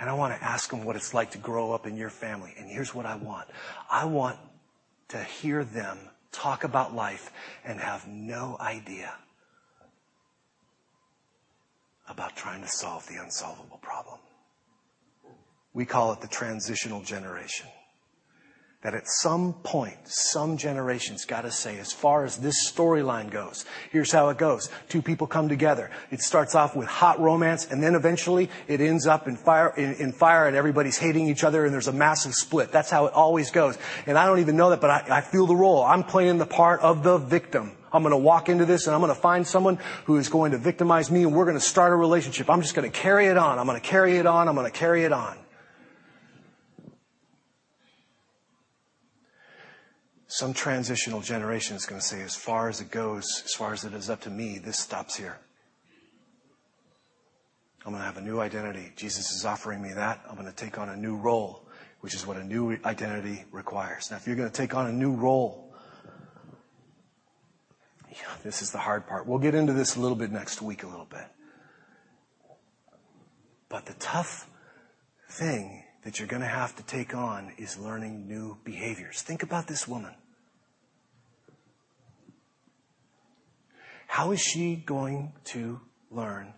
And 0.00 0.08
I 0.08 0.14
want 0.14 0.34
to 0.34 0.42
ask 0.42 0.70
them 0.70 0.84
what 0.84 0.96
it's 0.96 1.12
like 1.12 1.30
to 1.32 1.38
grow 1.38 1.72
up 1.72 1.86
in 1.86 1.96
your 1.96 2.10
family. 2.10 2.54
And 2.58 2.68
here's 2.68 2.94
what 2.94 3.04
I 3.04 3.16
want. 3.16 3.48
I 3.90 4.06
want 4.06 4.38
to 5.08 5.22
hear 5.22 5.62
them 5.62 5.98
talk 6.32 6.64
about 6.64 6.94
life 6.94 7.30
and 7.64 7.78
have 7.78 8.08
no 8.08 8.56
idea 8.58 9.12
about 12.08 12.36
trying 12.36 12.62
to 12.62 12.68
solve 12.68 13.06
the 13.06 13.16
unsolvable 13.16 13.78
problem. 13.78 14.18
We 15.74 15.84
call 15.86 16.12
it 16.12 16.20
the 16.20 16.28
transitional 16.28 17.02
generation 17.02 17.68
that 18.82 18.94
at 18.94 19.06
some 19.06 19.52
point, 19.62 19.96
some 20.04 20.56
generation's 20.56 21.24
got 21.24 21.42
to 21.42 21.52
say, 21.52 21.78
as 21.78 21.92
far 21.92 22.24
as 22.24 22.36
this 22.38 22.68
storyline 22.70 23.30
goes, 23.30 23.64
here's 23.92 24.10
how 24.10 24.28
it 24.30 24.38
goes. 24.38 24.70
Two 24.88 25.00
people 25.00 25.28
come 25.28 25.48
together. 25.48 25.90
It 26.10 26.20
starts 26.20 26.56
off 26.56 26.74
with 26.74 26.88
hot 26.88 27.20
romance, 27.20 27.64
and 27.70 27.80
then 27.80 27.94
eventually 27.94 28.50
it 28.66 28.80
ends 28.80 29.06
up 29.06 29.28
in 29.28 29.36
fire, 29.36 29.72
in, 29.76 29.94
in 29.94 30.12
fire, 30.12 30.48
and 30.48 30.56
everybody's 30.56 30.98
hating 30.98 31.28
each 31.28 31.44
other, 31.44 31.64
and 31.64 31.72
there's 31.72 31.86
a 31.86 31.92
massive 31.92 32.34
split. 32.34 32.72
That's 32.72 32.90
how 32.90 33.06
it 33.06 33.14
always 33.14 33.52
goes. 33.52 33.78
And 34.06 34.18
I 34.18 34.26
don't 34.26 34.40
even 34.40 34.56
know 34.56 34.70
that, 34.70 34.80
but 34.80 34.90
I, 34.90 35.18
I 35.18 35.20
feel 35.20 35.46
the 35.46 35.56
role. 35.56 35.84
I'm 35.84 36.02
playing 36.02 36.38
the 36.38 36.46
part 36.46 36.80
of 36.80 37.04
the 37.04 37.18
victim. 37.18 37.72
I'm 37.92 38.02
going 38.02 38.12
to 38.12 38.16
walk 38.16 38.48
into 38.48 38.64
this 38.64 38.86
and 38.86 38.94
I'm 38.94 39.00
going 39.00 39.14
to 39.14 39.20
find 39.20 39.46
someone 39.46 39.78
who 40.04 40.16
is 40.16 40.28
going 40.28 40.52
to 40.52 40.58
victimize 40.58 41.10
me 41.10 41.22
and 41.22 41.34
we're 41.34 41.44
going 41.44 41.56
to 41.56 41.60
start 41.60 41.92
a 41.92 41.96
relationship. 41.96 42.48
I'm 42.48 42.62
just 42.62 42.74
going 42.74 42.90
to 42.90 42.96
carry 42.96 43.26
it 43.26 43.36
on. 43.36 43.58
I'm 43.58 43.66
going 43.66 43.80
to 43.80 43.86
carry 43.86 44.16
it 44.16 44.26
on. 44.26 44.48
I'm 44.48 44.54
going 44.54 44.70
to 44.70 44.78
carry 44.78 45.04
it 45.04 45.12
on. 45.12 45.38
some 50.32 50.54
transitional 50.54 51.20
generation 51.20 51.76
is 51.76 51.84
going 51.84 52.00
to 52.00 52.06
say, 52.06 52.22
as 52.22 52.34
far 52.34 52.70
as 52.70 52.80
it 52.80 52.90
goes, 52.90 53.42
as 53.44 53.52
far 53.52 53.74
as 53.74 53.84
it 53.84 53.92
is 53.92 54.08
up 54.08 54.22
to 54.22 54.30
me, 54.30 54.58
this 54.58 54.78
stops 54.78 55.14
here. 55.14 55.38
I'm 57.84 57.92
going 57.92 58.00
to 58.00 58.06
have 58.06 58.16
a 58.16 58.22
new 58.22 58.40
identity. 58.40 58.92
Jesus 58.96 59.30
is 59.30 59.44
offering 59.44 59.82
me 59.82 59.92
that. 59.92 60.24
I'm 60.26 60.36
going 60.36 60.48
to 60.48 60.56
take 60.56 60.78
on 60.78 60.88
a 60.88 60.96
new 60.96 61.16
role, 61.16 61.68
which 62.00 62.14
is 62.14 62.26
what 62.26 62.38
a 62.38 62.44
new 62.44 62.78
identity 62.86 63.44
requires. 63.52 64.10
Now, 64.10 64.16
if 64.16 64.26
you're 64.26 64.36
going 64.36 64.50
to 64.50 64.56
take 64.56 64.74
on 64.74 64.86
a 64.86 64.92
new 64.92 65.12
role, 65.12 65.61
yeah, 68.12 68.36
this 68.42 68.62
is 68.62 68.70
the 68.70 68.78
hard 68.78 69.06
part. 69.06 69.26
We'll 69.26 69.38
get 69.38 69.54
into 69.54 69.72
this 69.72 69.96
a 69.96 70.00
little 70.00 70.16
bit 70.16 70.30
next 70.30 70.60
week, 70.60 70.82
a 70.82 70.86
little 70.86 71.06
bit. 71.06 71.26
But 73.68 73.86
the 73.86 73.94
tough 73.94 74.50
thing 75.30 75.84
that 76.04 76.18
you're 76.18 76.28
going 76.28 76.42
to 76.42 76.48
have 76.48 76.76
to 76.76 76.82
take 76.82 77.14
on 77.14 77.52
is 77.56 77.78
learning 77.78 78.28
new 78.28 78.58
behaviors. 78.64 79.22
Think 79.22 79.42
about 79.42 79.66
this 79.66 79.88
woman. 79.88 80.14
How 84.08 84.32
is 84.32 84.40
she 84.40 84.76
going 84.76 85.32
to 85.44 85.80
learn 86.10 86.52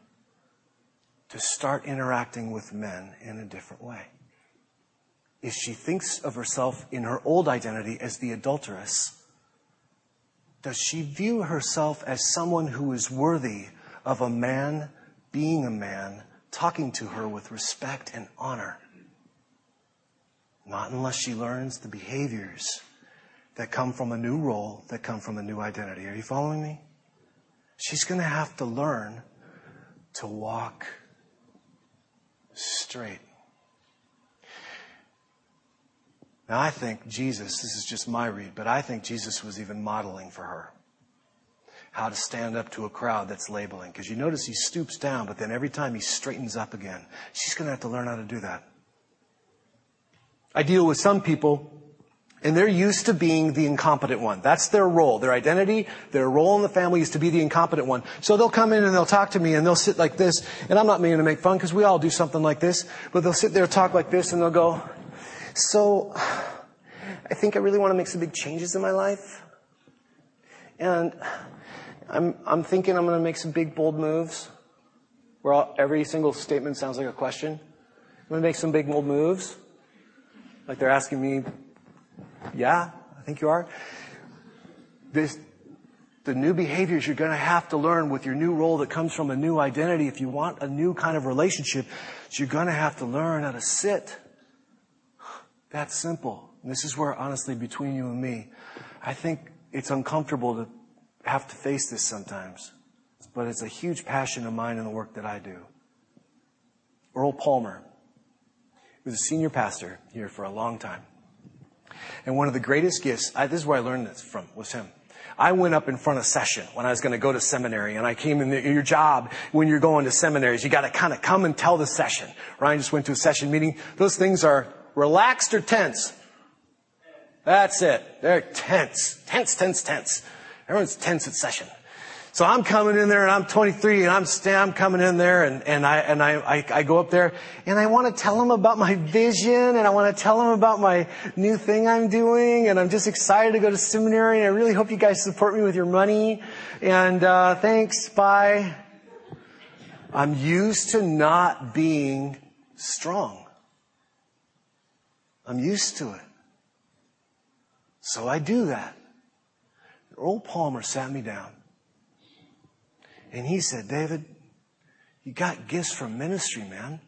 to 1.28 1.38
start 1.38 1.84
interacting 1.84 2.50
with 2.50 2.72
men 2.72 3.14
in 3.20 3.38
a 3.38 3.44
different 3.44 3.82
way? 3.82 4.06
If 5.40 5.52
she 5.52 5.72
thinks 5.72 6.18
of 6.20 6.34
herself 6.34 6.86
in 6.90 7.04
her 7.04 7.20
old 7.24 7.46
identity 7.46 7.98
as 8.00 8.18
the 8.18 8.32
adulteress, 8.32 9.23
does 10.64 10.78
she 10.78 11.02
view 11.02 11.42
herself 11.42 12.02
as 12.04 12.32
someone 12.32 12.66
who 12.66 12.92
is 12.94 13.10
worthy 13.10 13.66
of 14.02 14.22
a 14.22 14.30
man 14.30 14.88
being 15.30 15.66
a 15.66 15.70
man, 15.70 16.22
talking 16.50 16.90
to 16.90 17.04
her 17.04 17.28
with 17.28 17.52
respect 17.52 18.12
and 18.14 18.26
honor? 18.38 18.78
Not 20.66 20.90
unless 20.90 21.16
she 21.16 21.34
learns 21.34 21.78
the 21.78 21.88
behaviors 21.88 22.80
that 23.56 23.70
come 23.70 23.92
from 23.92 24.10
a 24.12 24.16
new 24.16 24.38
role, 24.38 24.82
that 24.88 25.02
come 25.02 25.20
from 25.20 25.36
a 25.36 25.42
new 25.42 25.60
identity. 25.60 26.06
Are 26.06 26.14
you 26.14 26.22
following 26.22 26.62
me? 26.62 26.80
She's 27.76 28.04
going 28.04 28.20
to 28.20 28.26
have 28.26 28.56
to 28.56 28.64
learn 28.64 29.22
to 30.14 30.26
walk 30.26 30.86
straight. 32.54 33.20
Now, 36.48 36.60
I 36.60 36.70
think 36.70 37.08
Jesus, 37.08 37.62
this 37.62 37.76
is 37.76 37.86
just 37.88 38.06
my 38.06 38.26
read, 38.26 38.52
but 38.54 38.66
I 38.66 38.82
think 38.82 39.02
Jesus 39.02 39.42
was 39.42 39.60
even 39.60 39.82
modeling 39.82 40.30
for 40.30 40.44
her 40.44 40.70
how 41.94 42.08
to 42.08 42.16
stand 42.16 42.56
up 42.56 42.70
to 42.70 42.84
a 42.84 42.90
crowd 42.90 43.28
that's 43.28 43.48
labeling. 43.48 43.92
Because 43.92 44.10
you 44.10 44.16
notice 44.16 44.44
he 44.44 44.52
stoops 44.52 44.98
down, 44.98 45.26
but 45.26 45.38
then 45.38 45.52
every 45.52 45.70
time 45.70 45.94
he 45.94 46.00
straightens 46.00 46.56
up 46.56 46.74
again. 46.74 47.06
She's 47.32 47.54
going 47.54 47.66
to 47.66 47.70
have 47.70 47.80
to 47.80 47.88
learn 47.88 48.08
how 48.08 48.16
to 48.16 48.24
do 48.24 48.40
that. 48.40 48.64
I 50.52 50.64
deal 50.64 50.84
with 50.84 50.98
some 50.98 51.20
people 51.20 51.70
and 52.42 52.56
they're 52.56 52.68
used 52.68 53.06
to 53.06 53.14
being 53.14 53.54
the 53.54 53.64
incompetent 53.64 54.20
one. 54.20 54.40
That's 54.42 54.68
their 54.68 54.86
role. 54.86 55.18
Their 55.18 55.32
identity, 55.32 55.86
their 56.10 56.28
role 56.28 56.56
in 56.56 56.62
the 56.62 56.68
family 56.68 57.00
is 57.00 57.10
to 57.10 57.18
be 57.18 57.30
the 57.30 57.40
incompetent 57.40 57.88
one. 57.88 58.02
So 58.20 58.36
they'll 58.36 58.50
come 58.50 58.72
in 58.72 58.84
and 58.84 58.92
they'll 58.92 59.06
talk 59.06 59.30
to 59.30 59.40
me 59.40 59.54
and 59.54 59.64
they'll 59.64 59.74
sit 59.74 59.96
like 59.96 60.18
this. 60.18 60.46
And 60.68 60.78
I'm 60.78 60.86
not 60.86 61.00
meaning 61.00 61.18
to 61.18 61.24
make 61.24 61.38
fun 61.38 61.56
because 61.56 61.72
we 61.72 61.84
all 61.84 61.98
do 61.98 62.10
something 62.10 62.42
like 62.42 62.60
this. 62.60 62.86
But 63.12 63.22
they'll 63.22 63.32
sit 63.32 63.54
there, 63.54 63.66
talk 63.66 63.94
like 63.94 64.10
this, 64.10 64.32
and 64.32 64.42
they'll 64.42 64.50
go, 64.50 64.82
so 65.54 66.12
I 66.14 67.34
think 67.34 67.56
I 67.56 67.60
really 67.60 67.78
want 67.78 67.90
to 67.90 67.96
make 67.96 68.06
some 68.06 68.20
big 68.20 68.32
changes 68.32 68.74
in 68.74 68.82
my 68.82 68.90
life. 68.90 69.42
And 70.78 71.14
I'm, 72.08 72.36
I'm 72.46 72.62
thinking 72.62 72.96
I'm 72.96 73.06
going 73.06 73.18
to 73.18 73.22
make 73.22 73.36
some 73.36 73.50
big, 73.50 73.74
bold 73.74 73.98
moves 73.98 74.50
where 75.42 75.54
all, 75.54 75.74
every 75.78 76.04
single 76.04 76.32
statement 76.32 76.76
sounds 76.76 76.98
like 76.98 77.06
a 77.06 77.12
question. 77.12 77.52
I'm 77.52 78.28
going 78.28 78.42
to 78.42 78.46
make 78.48 78.56
some 78.56 78.72
big, 78.72 78.86
bold 78.86 79.06
moves. 79.06 79.56
Like 80.66 80.78
they're 80.78 80.90
asking 80.90 81.20
me 81.20 81.44
yeah, 82.54 82.90
I 83.18 83.22
think 83.22 83.40
you 83.40 83.48
are. 83.48 83.66
This, 85.12 85.38
the 86.24 86.34
new 86.34 86.52
behaviors 86.52 87.06
you're 87.06 87.16
going 87.16 87.30
to 87.30 87.36
have 87.36 87.68
to 87.70 87.76
learn 87.76 88.10
with 88.10 88.26
your 88.26 88.34
new 88.34 88.54
role 88.54 88.78
that 88.78 88.90
comes 88.90 89.14
from 89.14 89.30
a 89.30 89.36
new 89.36 89.58
identity. 89.58 90.08
If 90.08 90.20
you 90.20 90.28
want 90.28 90.60
a 90.60 90.68
new 90.68 90.94
kind 90.94 91.16
of 91.16 91.26
relationship, 91.26 91.86
you're 92.32 92.48
going 92.48 92.66
to 92.66 92.72
have 92.72 92.96
to 92.96 93.06
learn 93.06 93.44
how 93.44 93.52
to 93.52 93.60
sit. 93.60 94.16
That's 95.74 95.96
simple. 95.96 96.50
And 96.62 96.70
this 96.70 96.84
is 96.84 96.96
where, 96.96 97.16
honestly, 97.16 97.56
between 97.56 97.96
you 97.96 98.06
and 98.06 98.22
me, 98.22 98.46
I 99.02 99.12
think 99.12 99.50
it's 99.72 99.90
uncomfortable 99.90 100.54
to 100.54 100.68
have 101.24 101.48
to 101.48 101.56
face 101.56 101.90
this 101.90 102.00
sometimes. 102.00 102.70
But 103.34 103.48
it's 103.48 103.60
a 103.60 103.66
huge 103.66 104.04
passion 104.04 104.46
of 104.46 104.52
mine 104.52 104.78
in 104.78 104.84
the 104.84 104.90
work 104.90 105.14
that 105.14 105.26
I 105.26 105.40
do. 105.40 105.66
Earl 107.16 107.32
Palmer 107.32 107.82
was 109.04 109.14
a 109.14 109.16
senior 109.16 109.50
pastor 109.50 109.98
here 110.12 110.28
for 110.28 110.44
a 110.44 110.48
long 110.48 110.78
time. 110.78 111.02
And 112.24 112.36
one 112.36 112.46
of 112.46 112.54
the 112.54 112.60
greatest 112.60 113.02
gifts, 113.02 113.32
I, 113.34 113.48
this 113.48 113.62
is 113.62 113.66
where 113.66 113.78
I 113.78 113.80
learned 113.80 114.06
this 114.06 114.22
from, 114.22 114.46
was 114.54 114.70
him. 114.70 114.86
I 115.36 115.50
went 115.50 115.74
up 115.74 115.88
in 115.88 115.96
front 115.96 116.20
of 116.20 116.24
session 116.24 116.68
when 116.74 116.86
I 116.86 116.90
was 116.90 117.00
going 117.00 117.14
to 117.14 117.18
go 117.18 117.32
to 117.32 117.40
seminary 117.40 117.96
and 117.96 118.06
I 118.06 118.14
came 118.14 118.40
in 118.40 118.50
the, 118.50 118.62
your 118.62 118.82
job 118.82 119.32
when 119.50 119.66
you're 119.66 119.80
going 119.80 120.04
to 120.04 120.12
seminaries. 120.12 120.62
You 120.62 120.70
got 120.70 120.82
to 120.82 120.90
kind 120.90 121.12
of 121.12 121.20
come 121.20 121.44
and 121.44 121.56
tell 121.56 121.78
the 121.78 121.86
session. 121.88 122.30
Ryan 122.60 122.78
just 122.78 122.92
went 122.92 123.06
to 123.06 123.12
a 123.12 123.16
session 123.16 123.50
meeting. 123.50 123.76
Those 123.96 124.16
things 124.16 124.44
are 124.44 124.72
relaxed 124.94 125.54
or 125.54 125.60
tense. 125.60 126.12
That's 127.44 127.82
it. 127.82 128.02
They're 128.22 128.40
tense. 128.40 129.22
Tense, 129.26 129.54
tense, 129.54 129.82
tense. 129.82 130.22
Everyone's 130.68 130.96
tense 130.96 131.28
at 131.28 131.34
session. 131.34 131.66
So 132.34 132.44
I'm 132.44 132.64
coming 132.64 132.98
in 132.98 133.08
there 133.08 133.22
and 133.22 133.30
I'm 133.30 133.44
23 133.44 134.02
and 134.02 134.10
I'm, 134.10 134.24
I'm 134.46 134.72
coming 134.72 135.00
in 135.00 135.18
there 135.18 135.44
and, 135.44 135.62
and 135.62 135.86
I, 135.86 135.98
and 135.98 136.20
I, 136.20 136.32
I, 136.32 136.64
I 136.68 136.82
go 136.82 136.98
up 136.98 137.08
there 137.10 137.32
and 137.64 137.78
I 137.78 137.86
want 137.86 138.08
to 138.12 138.22
tell 138.22 138.40
them 138.40 138.50
about 138.50 138.76
my 138.76 138.96
vision 138.96 139.52
and 139.52 139.86
I 139.86 139.90
want 139.90 140.16
to 140.16 140.20
tell 140.20 140.38
them 140.38 140.48
about 140.48 140.80
my 140.80 141.06
new 141.36 141.56
thing 141.56 141.86
I'm 141.86 142.08
doing 142.08 142.66
and 142.66 142.80
I'm 142.80 142.88
just 142.88 143.06
excited 143.06 143.52
to 143.52 143.60
go 143.60 143.70
to 143.70 143.76
seminary 143.76 144.38
and 144.38 144.46
I 144.46 144.50
really 144.50 144.72
hope 144.72 144.90
you 144.90 144.96
guys 144.96 145.22
support 145.22 145.54
me 145.54 145.62
with 145.62 145.76
your 145.76 145.86
money 145.86 146.42
and, 146.82 147.22
uh, 147.22 147.54
thanks. 147.54 148.08
Bye. 148.08 148.74
I'm 150.12 150.34
used 150.34 150.90
to 150.90 151.02
not 151.02 151.72
being 151.72 152.36
strong. 152.74 153.43
I'm 155.46 155.58
used 155.58 155.98
to 155.98 156.12
it. 156.12 156.22
So 158.00 158.28
I 158.28 158.38
do 158.38 158.66
that. 158.66 158.96
Earl 160.16 160.40
Palmer 160.40 160.82
sat 160.82 161.10
me 161.10 161.20
down 161.22 161.50
and 163.32 163.46
he 163.46 163.60
said, 163.60 163.88
David, 163.88 164.24
you 165.24 165.32
got 165.32 165.66
gifts 165.66 165.92
from 165.92 166.18
ministry, 166.18 166.62
man. 166.64 167.00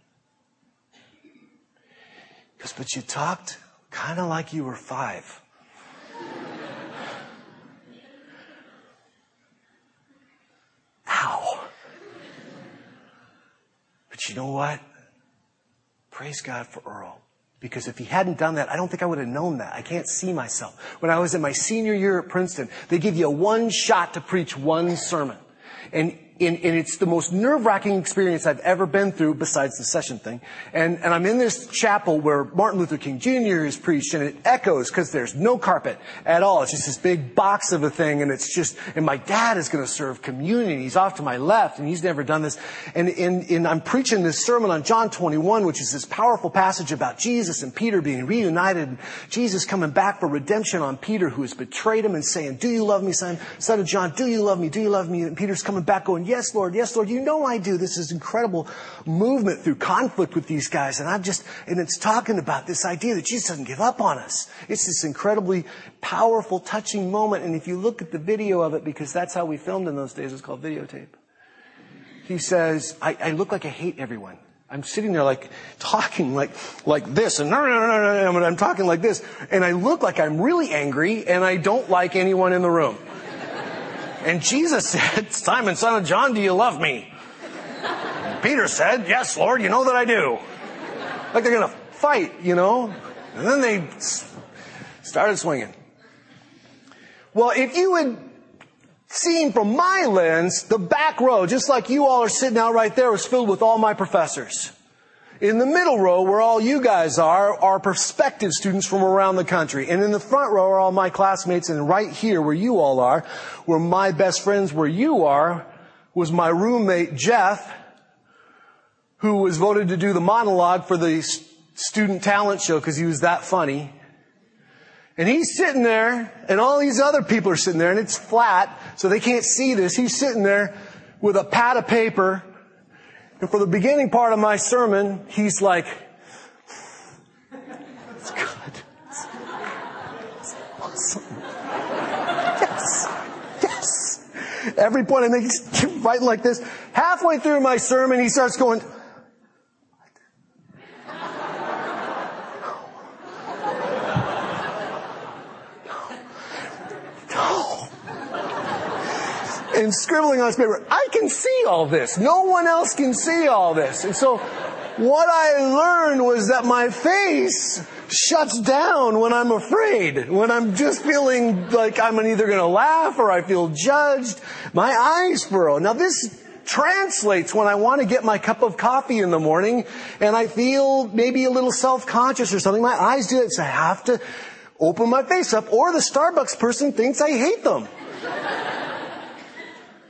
Because, 2.56 2.72
but 2.72 2.94
you 2.96 3.02
talked 3.02 3.58
kind 3.90 4.18
of 4.18 4.28
like 4.28 4.52
you 4.52 4.64
were 4.64 4.74
five. 4.74 5.40
Ow. 11.08 11.68
But 14.10 14.28
you 14.28 14.34
know 14.34 14.50
what? 14.50 14.80
Praise 16.10 16.40
God 16.40 16.66
for 16.66 16.82
Earl. 16.86 17.20
Because 17.66 17.88
if 17.88 17.98
he 17.98 18.04
hadn't 18.04 18.38
done 18.38 18.54
that, 18.54 18.70
I 18.70 18.76
don't 18.76 18.88
think 18.88 19.02
I 19.02 19.06
would 19.06 19.18
have 19.18 19.26
known 19.26 19.58
that. 19.58 19.74
I 19.74 19.82
can't 19.82 20.06
see 20.06 20.32
myself. 20.32 20.80
When 21.00 21.10
I 21.10 21.18
was 21.18 21.34
in 21.34 21.40
my 21.40 21.50
senior 21.50 21.94
year 21.94 22.20
at 22.20 22.28
Princeton, 22.28 22.68
they 22.88 22.98
give 23.00 23.16
you 23.16 23.28
one 23.28 23.70
shot 23.70 24.14
to 24.14 24.20
preach 24.20 24.56
one 24.56 24.96
sermon. 24.96 25.36
And 25.92 26.16
and, 26.38 26.56
and 26.56 26.76
it's 26.76 26.98
the 26.98 27.06
most 27.06 27.32
nerve-wracking 27.32 27.98
experience 27.98 28.46
I've 28.46 28.58
ever 28.60 28.84
been 28.84 29.10
through 29.10 29.34
besides 29.36 29.78
the 29.78 29.84
session 29.84 30.18
thing. 30.18 30.42
And, 30.74 30.98
and 30.98 31.14
I'm 31.14 31.24
in 31.24 31.38
this 31.38 31.66
chapel 31.68 32.20
where 32.20 32.44
Martin 32.44 32.78
Luther 32.78 32.98
King 32.98 33.18
Jr. 33.18 33.64
is 33.64 33.78
preached 33.78 34.12
and 34.12 34.22
it 34.22 34.36
echoes 34.44 34.90
because 34.90 35.12
there's 35.12 35.34
no 35.34 35.56
carpet 35.56 35.98
at 36.26 36.42
all. 36.42 36.62
It's 36.62 36.72
just 36.72 36.86
this 36.86 36.98
big 36.98 37.34
box 37.34 37.72
of 37.72 37.84
a 37.84 37.90
thing 37.90 38.20
and 38.20 38.30
it's 38.30 38.54
just, 38.54 38.76
and 38.94 39.06
my 39.06 39.16
dad 39.16 39.56
is 39.56 39.70
going 39.70 39.82
to 39.82 39.90
serve 39.90 40.20
communion. 40.20 40.78
He's 40.78 40.96
off 40.96 41.14
to 41.16 41.22
my 41.22 41.38
left 41.38 41.78
and 41.78 41.88
he's 41.88 42.02
never 42.02 42.22
done 42.22 42.42
this. 42.42 42.58
And, 42.94 43.08
and, 43.08 43.50
and 43.50 43.66
I'm 43.66 43.80
preaching 43.80 44.22
this 44.22 44.44
sermon 44.44 44.70
on 44.70 44.82
John 44.82 45.08
21, 45.08 45.64
which 45.64 45.80
is 45.80 45.90
this 45.90 46.04
powerful 46.04 46.50
passage 46.50 46.92
about 46.92 47.18
Jesus 47.18 47.62
and 47.62 47.74
Peter 47.74 48.02
being 48.02 48.26
reunited. 48.26 48.88
and 48.88 48.98
Jesus 49.30 49.64
coming 49.64 49.90
back 49.90 50.20
for 50.20 50.28
redemption 50.28 50.82
on 50.82 50.98
Peter 50.98 51.30
who 51.30 51.40
has 51.42 51.54
betrayed 51.54 52.04
him 52.04 52.14
and 52.14 52.24
saying, 52.24 52.56
do 52.56 52.68
you 52.68 52.84
love 52.84 53.02
me, 53.02 53.12
son? 53.12 53.38
Son 53.58 53.80
of 53.80 53.86
John, 53.86 54.12
do 54.14 54.26
you 54.26 54.42
love 54.42 54.60
me? 54.60 54.68
Do 54.68 54.82
you 54.82 54.90
love 54.90 55.08
me? 55.08 55.22
And 55.22 55.34
Peter's 55.34 55.62
coming 55.62 55.82
back 55.82 56.04
going, 56.04 56.25
yes, 56.26 56.54
Lord. 56.54 56.74
Yes, 56.74 56.96
Lord. 56.96 57.08
You 57.08 57.20
know 57.20 57.44
I 57.44 57.58
do. 57.58 57.76
This 57.76 57.96
is 57.96 58.12
incredible 58.12 58.68
movement 59.04 59.60
through 59.60 59.76
conflict 59.76 60.34
with 60.34 60.46
these 60.46 60.68
guys. 60.68 61.00
And 61.00 61.08
I'm 61.08 61.22
just, 61.22 61.44
and 61.66 61.78
it's 61.78 61.96
talking 61.98 62.38
about 62.38 62.66
this 62.66 62.84
idea 62.84 63.14
that 63.14 63.24
Jesus 63.24 63.48
doesn't 63.48 63.64
give 63.64 63.80
up 63.80 64.00
on 64.00 64.18
us. 64.18 64.50
It's 64.68 64.86
this 64.86 65.04
incredibly 65.04 65.64
powerful, 66.00 66.60
touching 66.60 67.10
moment. 67.10 67.44
And 67.44 67.54
if 67.54 67.66
you 67.66 67.78
look 67.78 68.02
at 68.02 68.12
the 68.12 68.18
video 68.18 68.60
of 68.60 68.74
it, 68.74 68.84
because 68.84 69.12
that's 69.12 69.34
how 69.34 69.44
we 69.44 69.56
filmed 69.56 69.88
in 69.88 69.96
those 69.96 70.12
days, 70.12 70.32
it's 70.32 70.42
called 70.42 70.62
videotape. 70.62 71.08
He 72.24 72.38
says, 72.38 72.96
I, 73.00 73.16
I 73.20 73.30
look 73.32 73.52
like 73.52 73.64
I 73.64 73.68
hate 73.68 73.98
everyone. 73.98 74.38
I'm 74.68 74.82
sitting 74.82 75.12
there 75.12 75.22
like 75.22 75.48
talking 75.78 76.34
like 76.34 76.50
like 76.86 77.04
this 77.14 77.38
and 77.38 77.48
no, 77.50 77.64
no, 77.64 77.68
no, 77.68 78.32
no, 78.32 78.32
no, 78.32 78.44
I'm 78.44 78.56
talking 78.56 78.84
like 78.84 79.00
this 79.00 79.22
and 79.52 79.64
I 79.64 79.70
look 79.70 80.02
like 80.02 80.18
I'm 80.18 80.40
really 80.40 80.70
angry 80.70 81.24
and 81.24 81.44
I 81.44 81.56
don't 81.56 81.88
like 81.88 82.16
anyone 82.16 82.52
in 82.52 82.62
the 82.62 82.70
room. 82.70 82.98
And 84.26 84.42
Jesus 84.42 84.88
said, 84.90 85.32
Simon, 85.32 85.76
son 85.76 86.02
of 86.02 86.04
John, 86.04 86.34
do 86.34 86.40
you 86.40 86.52
love 86.52 86.80
me? 86.80 87.12
And 87.84 88.42
Peter 88.42 88.66
said, 88.66 89.08
Yes, 89.08 89.38
Lord, 89.38 89.62
you 89.62 89.68
know 89.68 89.84
that 89.84 89.94
I 89.94 90.04
do. 90.04 90.38
Like 91.32 91.44
they're 91.44 91.56
going 91.56 91.70
to 91.70 91.76
fight, 91.92 92.40
you 92.42 92.56
know? 92.56 92.92
And 93.34 93.46
then 93.46 93.60
they 93.60 93.88
started 95.02 95.36
swinging. 95.36 95.72
Well, 97.34 97.52
if 97.54 97.76
you 97.76 97.94
had 97.94 98.18
seen 99.08 99.52
from 99.52 99.76
my 99.76 100.06
lens, 100.08 100.64
the 100.64 100.78
back 100.78 101.20
row, 101.20 101.46
just 101.46 101.68
like 101.68 101.88
you 101.88 102.06
all 102.06 102.22
are 102.22 102.28
sitting 102.28 102.58
out 102.58 102.74
right 102.74 102.94
there, 102.96 103.12
was 103.12 103.24
filled 103.24 103.48
with 103.48 103.62
all 103.62 103.78
my 103.78 103.94
professors. 103.94 104.72
In 105.40 105.58
the 105.58 105.66
middle 105.66 105.98
row, 105.98 106.22
where 106.22 106.40
all 106.40 106.60
you 106.60 106.80
guys 106.80 107.18
are, 107.18 107.58
are 107.62 107.78
prospective 107.78 108.52
students 108.52 108.86
from 108.86 109.02
around 109.02 109.36
the 109.36 109.44
country. 109.44 109.90
And 109.90 110.02
in 110.02 110.10
the 110.10 110.20
front 110.20 110.52
row 110.52 110.64
are 110.64 110.78
all 110.78 110.92
my 110.92 111.10
classmates. 111.10 111.68
And 111.68 111.86
right 111.86 112.10
here, 112.10 112.40
where 112.40 112.54
you 112.54 112.78
all 112.78 113.00
are, 113.00 113.20
where 113.66 113.78
my 113.78 114.12
best 114.12 114.42
friends, 114.42 114.72
where 114.72 114.88
you 114.88 115.24
are, 115.24 115.66
was 116.14 116.32
my 116.32 116.48
roommate, 116.48 117.14
Jeff, 117.14 117.70
who 119.18 119.36
was 119.36 119.58
voted 119.58 119.88
to 119.88 119.96
do 119.98 120.14
the 120.14 120.20
monologue 120.20 120.86
for 120.86 120.96
the 120.96 121.22
student 121.74 122.22
talent 122.22 122.62
show 122.62 122.78
because 122.78 122.96
he 122.96 123.04
was 123.04 123.20
that 123.20 123.42
funny. 123.42 123.92
And 125.18 125.28
he's 125.28 125.56
sitting 125.56 125.82
there, 125.82 126.32
and 126.48 126.60
all 126.60 126.78
these 126.78 127.00
other 127.00 127.22
people 127.22 127.50
are 127.50 127.56
sitting 127.56 127.78
there, 127.78 127.90
and 127.90 127.98
it's 127.98 128.16
flat, 128.16 128.78
so 128.96 129.08
they 129.08 129.20
can't 129.20 129.44
see 129.44 129.74
this. 129.74 129.96
He's 129.96 130.16
sitting 130.16 130.42
there 130.42 130.74
with 131.20 131.36
a 131.36 131.44
pad 131.44 131.76
of 131.76 131.86
paper 131.86 132.42
and 133.40 133.50
for 133.50 133.58
the 133.58 133.66
beginning 133.66 134.10
part 134.10 134.32
of 134.32 134.38
my 134.38 134.56
sermon, 134.56 135.26
he's 135.28 135.60
like, 135.60 135.86
it's 137.52 138.30
good. 138.30 138.82
It's 139.08 140.56
awesome. 140.80 141.22
Yes. 142.60 143.08
Yes. 143.62 144.30
Every 144.78 145.04
point 145.04 145.24
I 145.24 145.28
make, 145.28 145.42
he's 145.42 145.84
writing 145.98 146.26
like 146.26 146.42
this. 146.42 146.66
Halfway 146.92 147.38
through 147.38 147.60
my 147.60 147.76
sermon, 147.76 148.20
he 148.20 148.28
starts 148.28 148.56
going, 148.56 148.80
and 159.76 159.94
scribbling 159.94 160.40
on 160.40 160.46
his 160.46 160.56
paper. 160.56 160.84
I 160.90 161.08
can 161.12 161.28
see 161.28 161.64
all 161.68 161.86
this. 161.86 162.18
No 162.18 162.42
one 162.42 162.66
else 162.66 162.94
can 162.94 163.14
see 163.14 163.46
all 163.46 163.74
this. 163.74 164.04
And 164.04 164.16
so 164.16 164.38
what 164.96 165.28
I 165.28 165.58
learned 165.74 166.24
was 166.24 166.48
that 166.48 166.64
my 166.64 166.88
face 166.88 167.86
shuts 168.08 168.60
down 168.60 169.20
when 169.20 169.32
I'm 169.32 169.50
afraid, 169.52 170.30
when 170.30 170.50
I'm 170.50 170.74
just 170.74 171.02
feeling 171.02 171.68
like 171.70 172.00
I'm 172.00 172.18
either 172.18 172.46
going 172.46 172.58
to 172.58 172.66
laugh 172.66 173.18
or 173.18 173.30
I 173.30 173.42
feel 173.42 173.68
judged. 173.68 174.40
My 174.72 174.92
eyes 174.92 175.44
furrow. 175.44 175.78
Now 175.78 175.92
this 175.92 176.42
translates 176.64 177.54
when 177.54 177.66
I 177.66 177.74
want 177.74 178.00
to 178.00 178.06
get 178.06 178.24
my 178.24 178.38
cup 178.38 178.62
of 178.62 178.76
coffee 178.76 179.18
in 179.18 179.30
the 179.30 179.38
morning 179.38 179.84
and 180.20 180.34
I 180.34 180.46
feel 180.46 181.08
maybe 181.08 181.44
a 181.44 181.50
little 181.50 181.72
self-conscious 181.72 182.52
or 182.54 182.60
something. 182.60 182.82
My 182.82 183.00
eyes 183.00 183.28
do 183.28 183.42
it. 183.42 183.52
So 183.52 183.62
I 183.62 183.66
have 183.66 184.02
to 184.04 184.20
open 184.80 185.10
my 185.10 185.22
face 185.22 185.52
up 185.52 185.72
or 185.72 185.92
the 185.92 185.98
Starbucks 185.98 186.58
person 186.58 186.92
thinks 186.92 187.20
I 187.20 187.30
hate 187.30 187.62
them. 187.62 187.86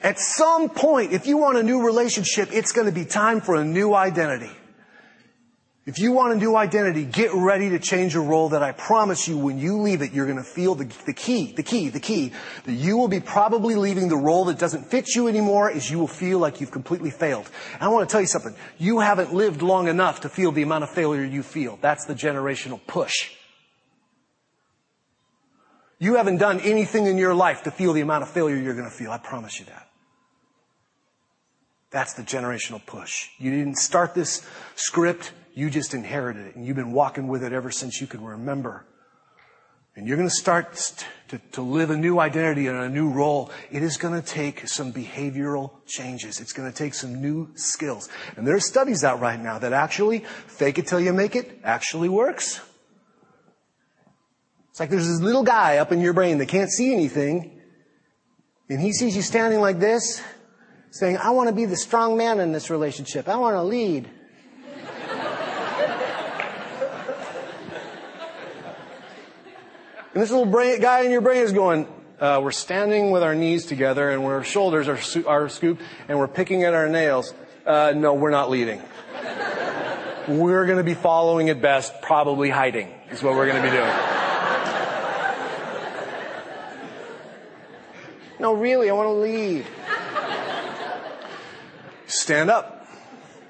At 0.07 0.21
some 0.21 0.69
point, 0.69 1.13
if 1.13 1.27
you 1.27 1.37
want 1.37 1.59
a 1.59 1.65
new 1.65 1.85
relationship, 1.85 2.51
it's 2.53 2.71
going 2.71 2.87
to 2.87 2.93
be 2.93 3.05
time 3.05 3.41
for 3.41 3.57
a 3.57 3.65
new 3.65 3.93
identity. 3.93 4.53
If 5.85 5.99
you 5.99 6.13
want 6.13 6.33
a 6.33 6.37
new 6.37 6.55
identity, 6.55 7.05
get 7.05 7.33
ready 7.35 7.71
to 7.71 7.81
change 7.81 8.15
your 8.15 8.23
role 8.23 8.51
that 8.51 8.63
I 8.63 8.71
promise 8.71 9.27
you 9.27 9.37
when 9.37 9.59
you 9.59 9.81
leave 9.81 10.03
it, 10.03 10.13
you're 10.13 10.27
going 10.27 10.39
to 10.39 10.45
feel 10.45 10.77
the, 10.77 10.85
the 11.07 11.13
key, 11.13 11.55
the 11.55 11.65
key, 11.65 11.89
the 11.89 11.99
key, 11.99 12.31
that 12.67 12.73
you 12.73 12.97
will 12.97 13.09
be 13.09 13.19
probably 13.19 13.75
leaving 13.75 14.07
the 14.07 14.17
role 14.17 14.45
that 14.45 14.61
doesn't 14.61 14.87
fit 14.87 15.09
you 15.17 15.27
anymore 15.27 15.69
is 15.69 15.91
you 15.91 15.99
will 15.99 16.07
feel 16.07 16.39
like 16.39 16.61
you've 16.61 16.71
completely 16.71 17.11
failed. 17.11 17.51
And 17.75 17.83
I 17.83 17.89
want 17.89 18.09
to 18.09 18.13
tell 18.13 18.21
you 18.21 18.29
something. 18.29 18.55
You 18.79 19.01
haven't 19.01 19.35
lived 19.35 19.61
long 19.61 19.89
enough 19.89 20.21
to 20.21 20.29
feel 20.29 20.53
the 20.53 20.63
amount 20.63 20.85
of 20.85 20.91
failure 20.91 21.25
you 21.25 21.43
feel. 21.43 21.81
That's 21.83 22.05
the 22.05 22.15
generational 22.15 22.79
push. 22.87 23.33
You 25.99 26.15
haven't 26.15 26.37
done 26.37 26.61
anything 26.61 27.07
in 27.07 27.19
your 27.19 27.35
life 27.35 27.65
to 27.65 27.73
feel 27.73 27.93
the 27.93 28.03
amount 28.03 28.23
of 28.23 28.29
failure 28.29 28.55
you're 28.55 28.77
going 28.77 28.89
to 28.89 28.97
feel. 28.97 29.11
I 29.11 29.19
promise 29.19 29.59
you 29.59 29.67
that. 29.67 29.86
That's 31.91 32.15
the 32.15 32.23
generational 32.23 32.85
push. 32.85 33.29
You 33.39 33.51
didn't 33.51 33.77
start 33.77 34.15
this 34.15 34.47
script, 34.75 35.33
you 35.55 35.71
just 35.71 35.95
inherited 35.95 36.47
it, 36.49 36.57
and 36.57 36.67
you've 36.67 36.77
been 36.77 36.93
walking 36.93 37.29
with 37.29 37.43
it 37.43 37.53
ever 37.53 37.71
since 37.71 38.01
you 38.01 38.07
can 38.07 38.25
remember. 38.25 38.87
And 39.95 40.07
you're 40.07 40.19
going 40.19 40.29
to 40.29 40.35
start 40.35 41.05
to, 41.29 41.41
to 41.53 41.63
live 41.63 41.89
a 41.89 41.97
new 41.97 42.19
identity 42.19 42.67
and 42.67 42.77
a 42.77 42.89
new 42.89 43.09
role. 43.09 43.51
It 43.71 43.83
is 43.83 43.97
going 43.97 44.21
to 44.21 44.27
take 44.27 44.69
some 44.69 44.93
behavioral 44.93 45.71
changes. 45.87 46.39
It's 46.39 46.53
going 46.53 46.71
to 46.71 46.77
take 46.77 46.93
some 46.93 47.23
new 47.23 47.49
skills. 47.55 48.11
And 48.37 48.47
there 48.47 48.55
are 48.55 48.61
studies 48.61 49.05
out 49.05 49.21
right 49.21 49.41
now 49.41 49.59
that 49.59 49.73
actually 49.73 50.19
fake 50.49 50.79
it 50.79 50.87
till 50.87 51.01
you 51.01 51.15
make 51.15 51.35
it 51.35 51.61
actually 51.65 52.11
works. 52.11 52.61
It's 54.69 54.81
like 54.81 54.91
there's 54.91 55.09
this 55.09 55.23
little 55.23 55.45
guy 55.45 55.79
up 55.79 55.91
in 55.93 56.03
your 56.03 56.13
brain 56.13 56.37
that 56.39 56.49
can't 56.49 56.71
see 56.71 56.93
anything, 56.93 57.63
and 58.69 58.79
he 58.79 58.93
sees 58.93 59.17
you 59.17 59.23
standing 59.23 59.61
like 59.61 59.79
this, 59.79 60.21
saying, 60.99 61.19
I 61.19 61.31
want 61.31 61.49
to 61.49 61.55
be 61.55 61.65
the 61.65 61.77
strong 61.77 62.17
man 62.17 62.41
in 62.41 62.53
this 62.53 62.71
relationship. 62.71 63.29
I 63.29 63.37
want 63.37 63.55
to 63.55 63.63
lead. 63.63 64.09
and 70.15 70.23
this 70.23 70.31
little 70.31 70.47
brain, 70.47 70.81
guy 70.81 71.03
in 71.03 71.11
your 71.11 71.21
brain 71.21 71.43
is 71.43 71.53
going, 71.53 71.87
uh, 72.19 72.41
we're 72.43 72.51
standing 72.51 73.11
with 73.11 73.23
our 73.23 73.35
knees 73.35 73.67
together 73.67 74.11
and 74.11 74.25
our 74.25 74.43
shoulders 74.43 74.89
are, 74.89 74.99
are 75.29 75.49
scooped 75.51 75.83
and 76.09 76.19
we're 76.19 76.29
picking 76.29 76.63
at 76.65 76.73
our 76.73 76.89
nails. 76.89 77.35
Uh, 77.67 77.93
no, 77.95 78.15
we're 78.15 78.31
not 78.31 78.49
leading. 78.49 78.81
we're 80.29 80.65
going 80.65 80.79
to 80.79 80.85
be 80.85 80.95
following 80.95 81.51
at 81.51 81.61
best, 81.61 82.01
probably 82.01 82.49
hiding 82.49 82.91
is 83.11 83.23
what 83.23 83.35
we're 83.35 83.47
going 83.47 83.63
to 83.63 83.69
be 83.69 83.77
doing. 83.77 83.93
no, 88.41 88.55
really, 88.55 88.89
I 88.89 88.95
want 88.95 89.09
to 89.09 89.13
lead 89.13 89.67
stand 92.07 92.51
up. 92.51 92.87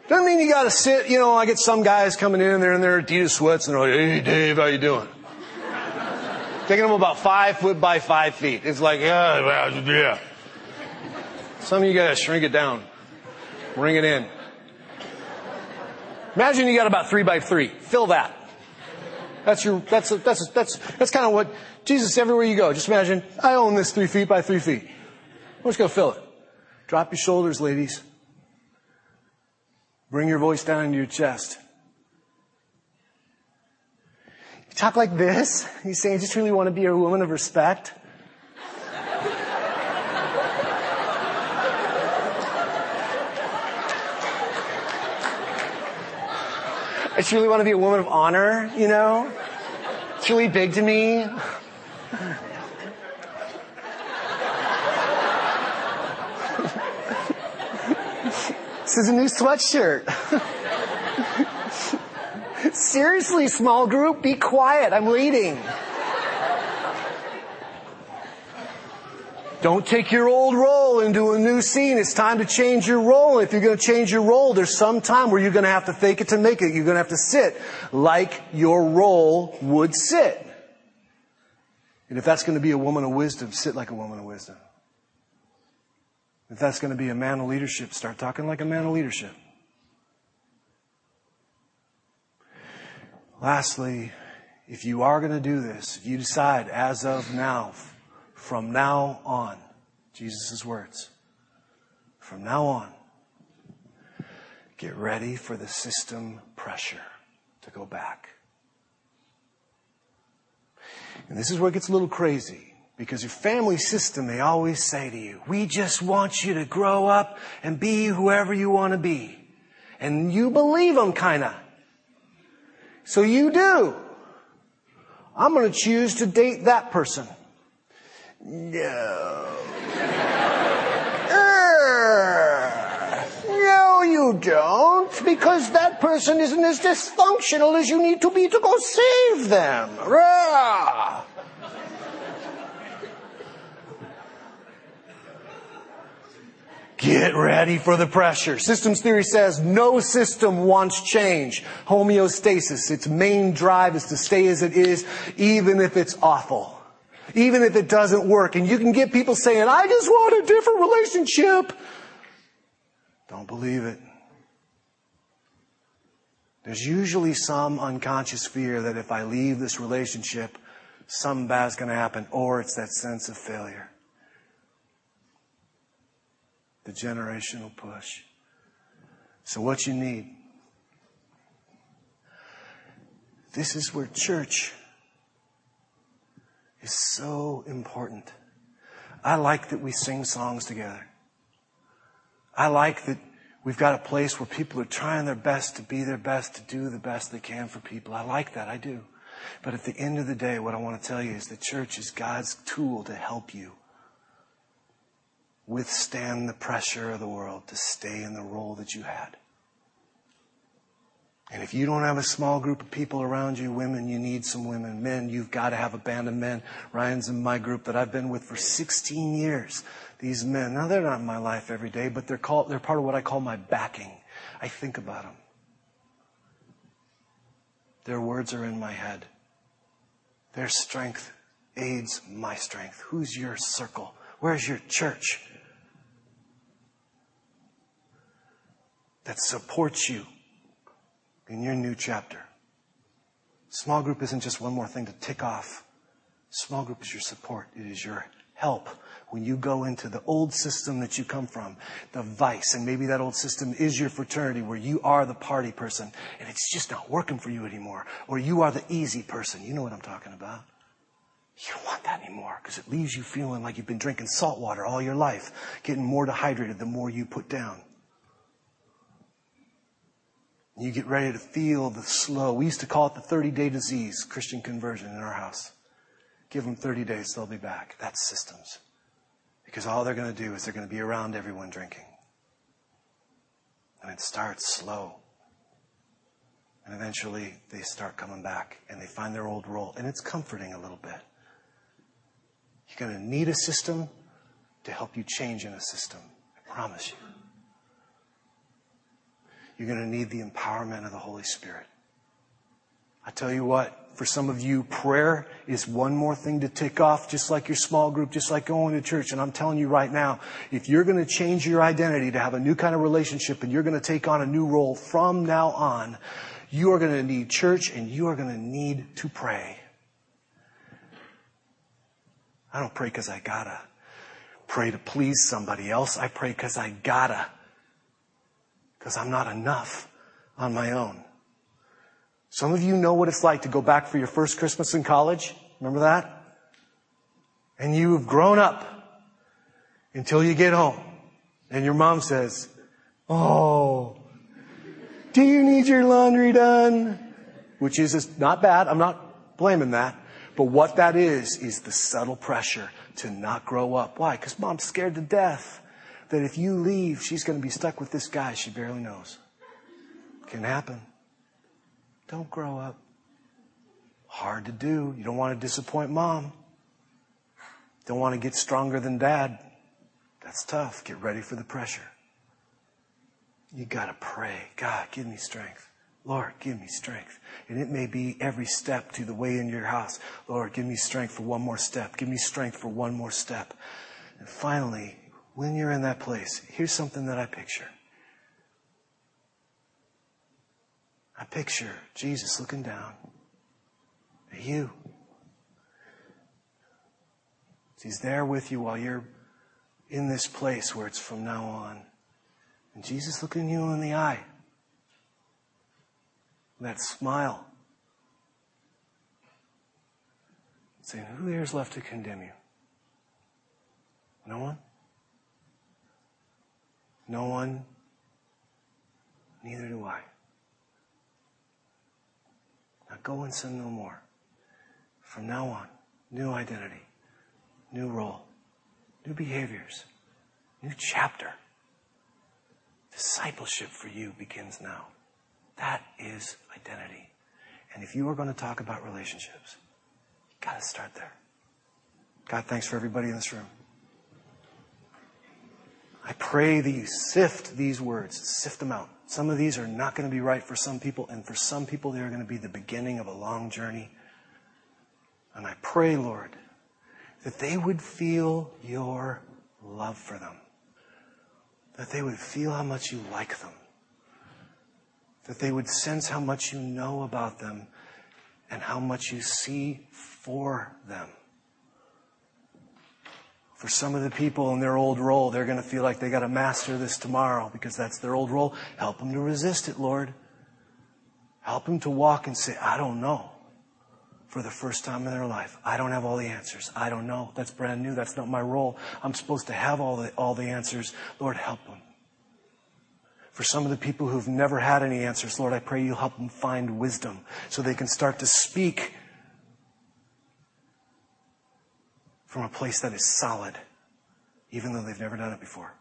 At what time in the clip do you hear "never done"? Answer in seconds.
505.20-505.52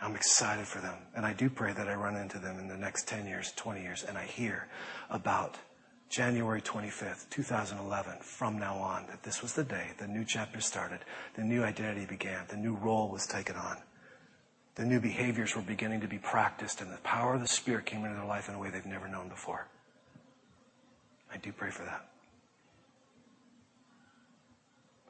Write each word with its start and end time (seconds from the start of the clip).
I'm 0.00 0.14
excited 0.14 0.68
for 0.68 0.78
them. 0.78 0.94
And 1.16 1.26
I 1.26 1.32
do 1.32 1.50
pray 1.50 1.72
that 1.72 1.88
I 1.88 1.94
run 1.94 2.14
into 2.14 2.38
them 2.38 2.60
in 2.60 2.68
the 2.68 2.76
next 2.76 3.08
10 3.08 3.26
years, 3.26 3.50
20 3.56 3.82
years, 3.82 4.04
and 4.04 4.16
I 4.16 4.22
hear 4.22 4.68
about 5.10 5.56
January 6.08 6.62
25th, 6.62 7.28
2011, 7.30 8.18
from 8.20 8.56
now 8.56 8.76
on, 8.76 9.08
that 9.08 9.24
this 9.24 9.42
was 9.42 9.54
the 9.54 9.64
day 9.64 9.88
the 9.98 10.06
new 10.06 10.24
chapter 10.24 10.60
started, 10.60 11.00
the 11.34 11.42
new 11.42 11.64
identity 11.64 12.06
began, 12.06 12.44
the 12.48 12.56
new 12.56 12.76
role 12.76 13.08
was 13.08 13.26
taken 13.26 13.56
on 13.56 13.78
the 14.76 14.84
new 14.84 15.00
behaviors 15.00 15.56
were 15.56 15.62
beginning 15.62 16.02
to 16.02 16.06
be 16.06 16.18
practiced, 16.18 16.82
and 16.82 16.92
the 16.92 16.98
power 16.98 17.34
of 17.34 17.40
the 17.40 17.48
Spirit 17.48 17.86
came 17.86 18.04
into 18.04 18.14
their 18.14 18.26
life 18.26 18.46
in 18.50 18.54
a 18.54 18.58
way 18.58 18.68
they've 18.68 18.84
never 18.84 19.08
known 19.08 19.26
before. 19.30 19.66
I 21.32 21.38
do 21.38 21.50
pray 21.50 21.70
for 21.70 21.82
that. 21.84 22.06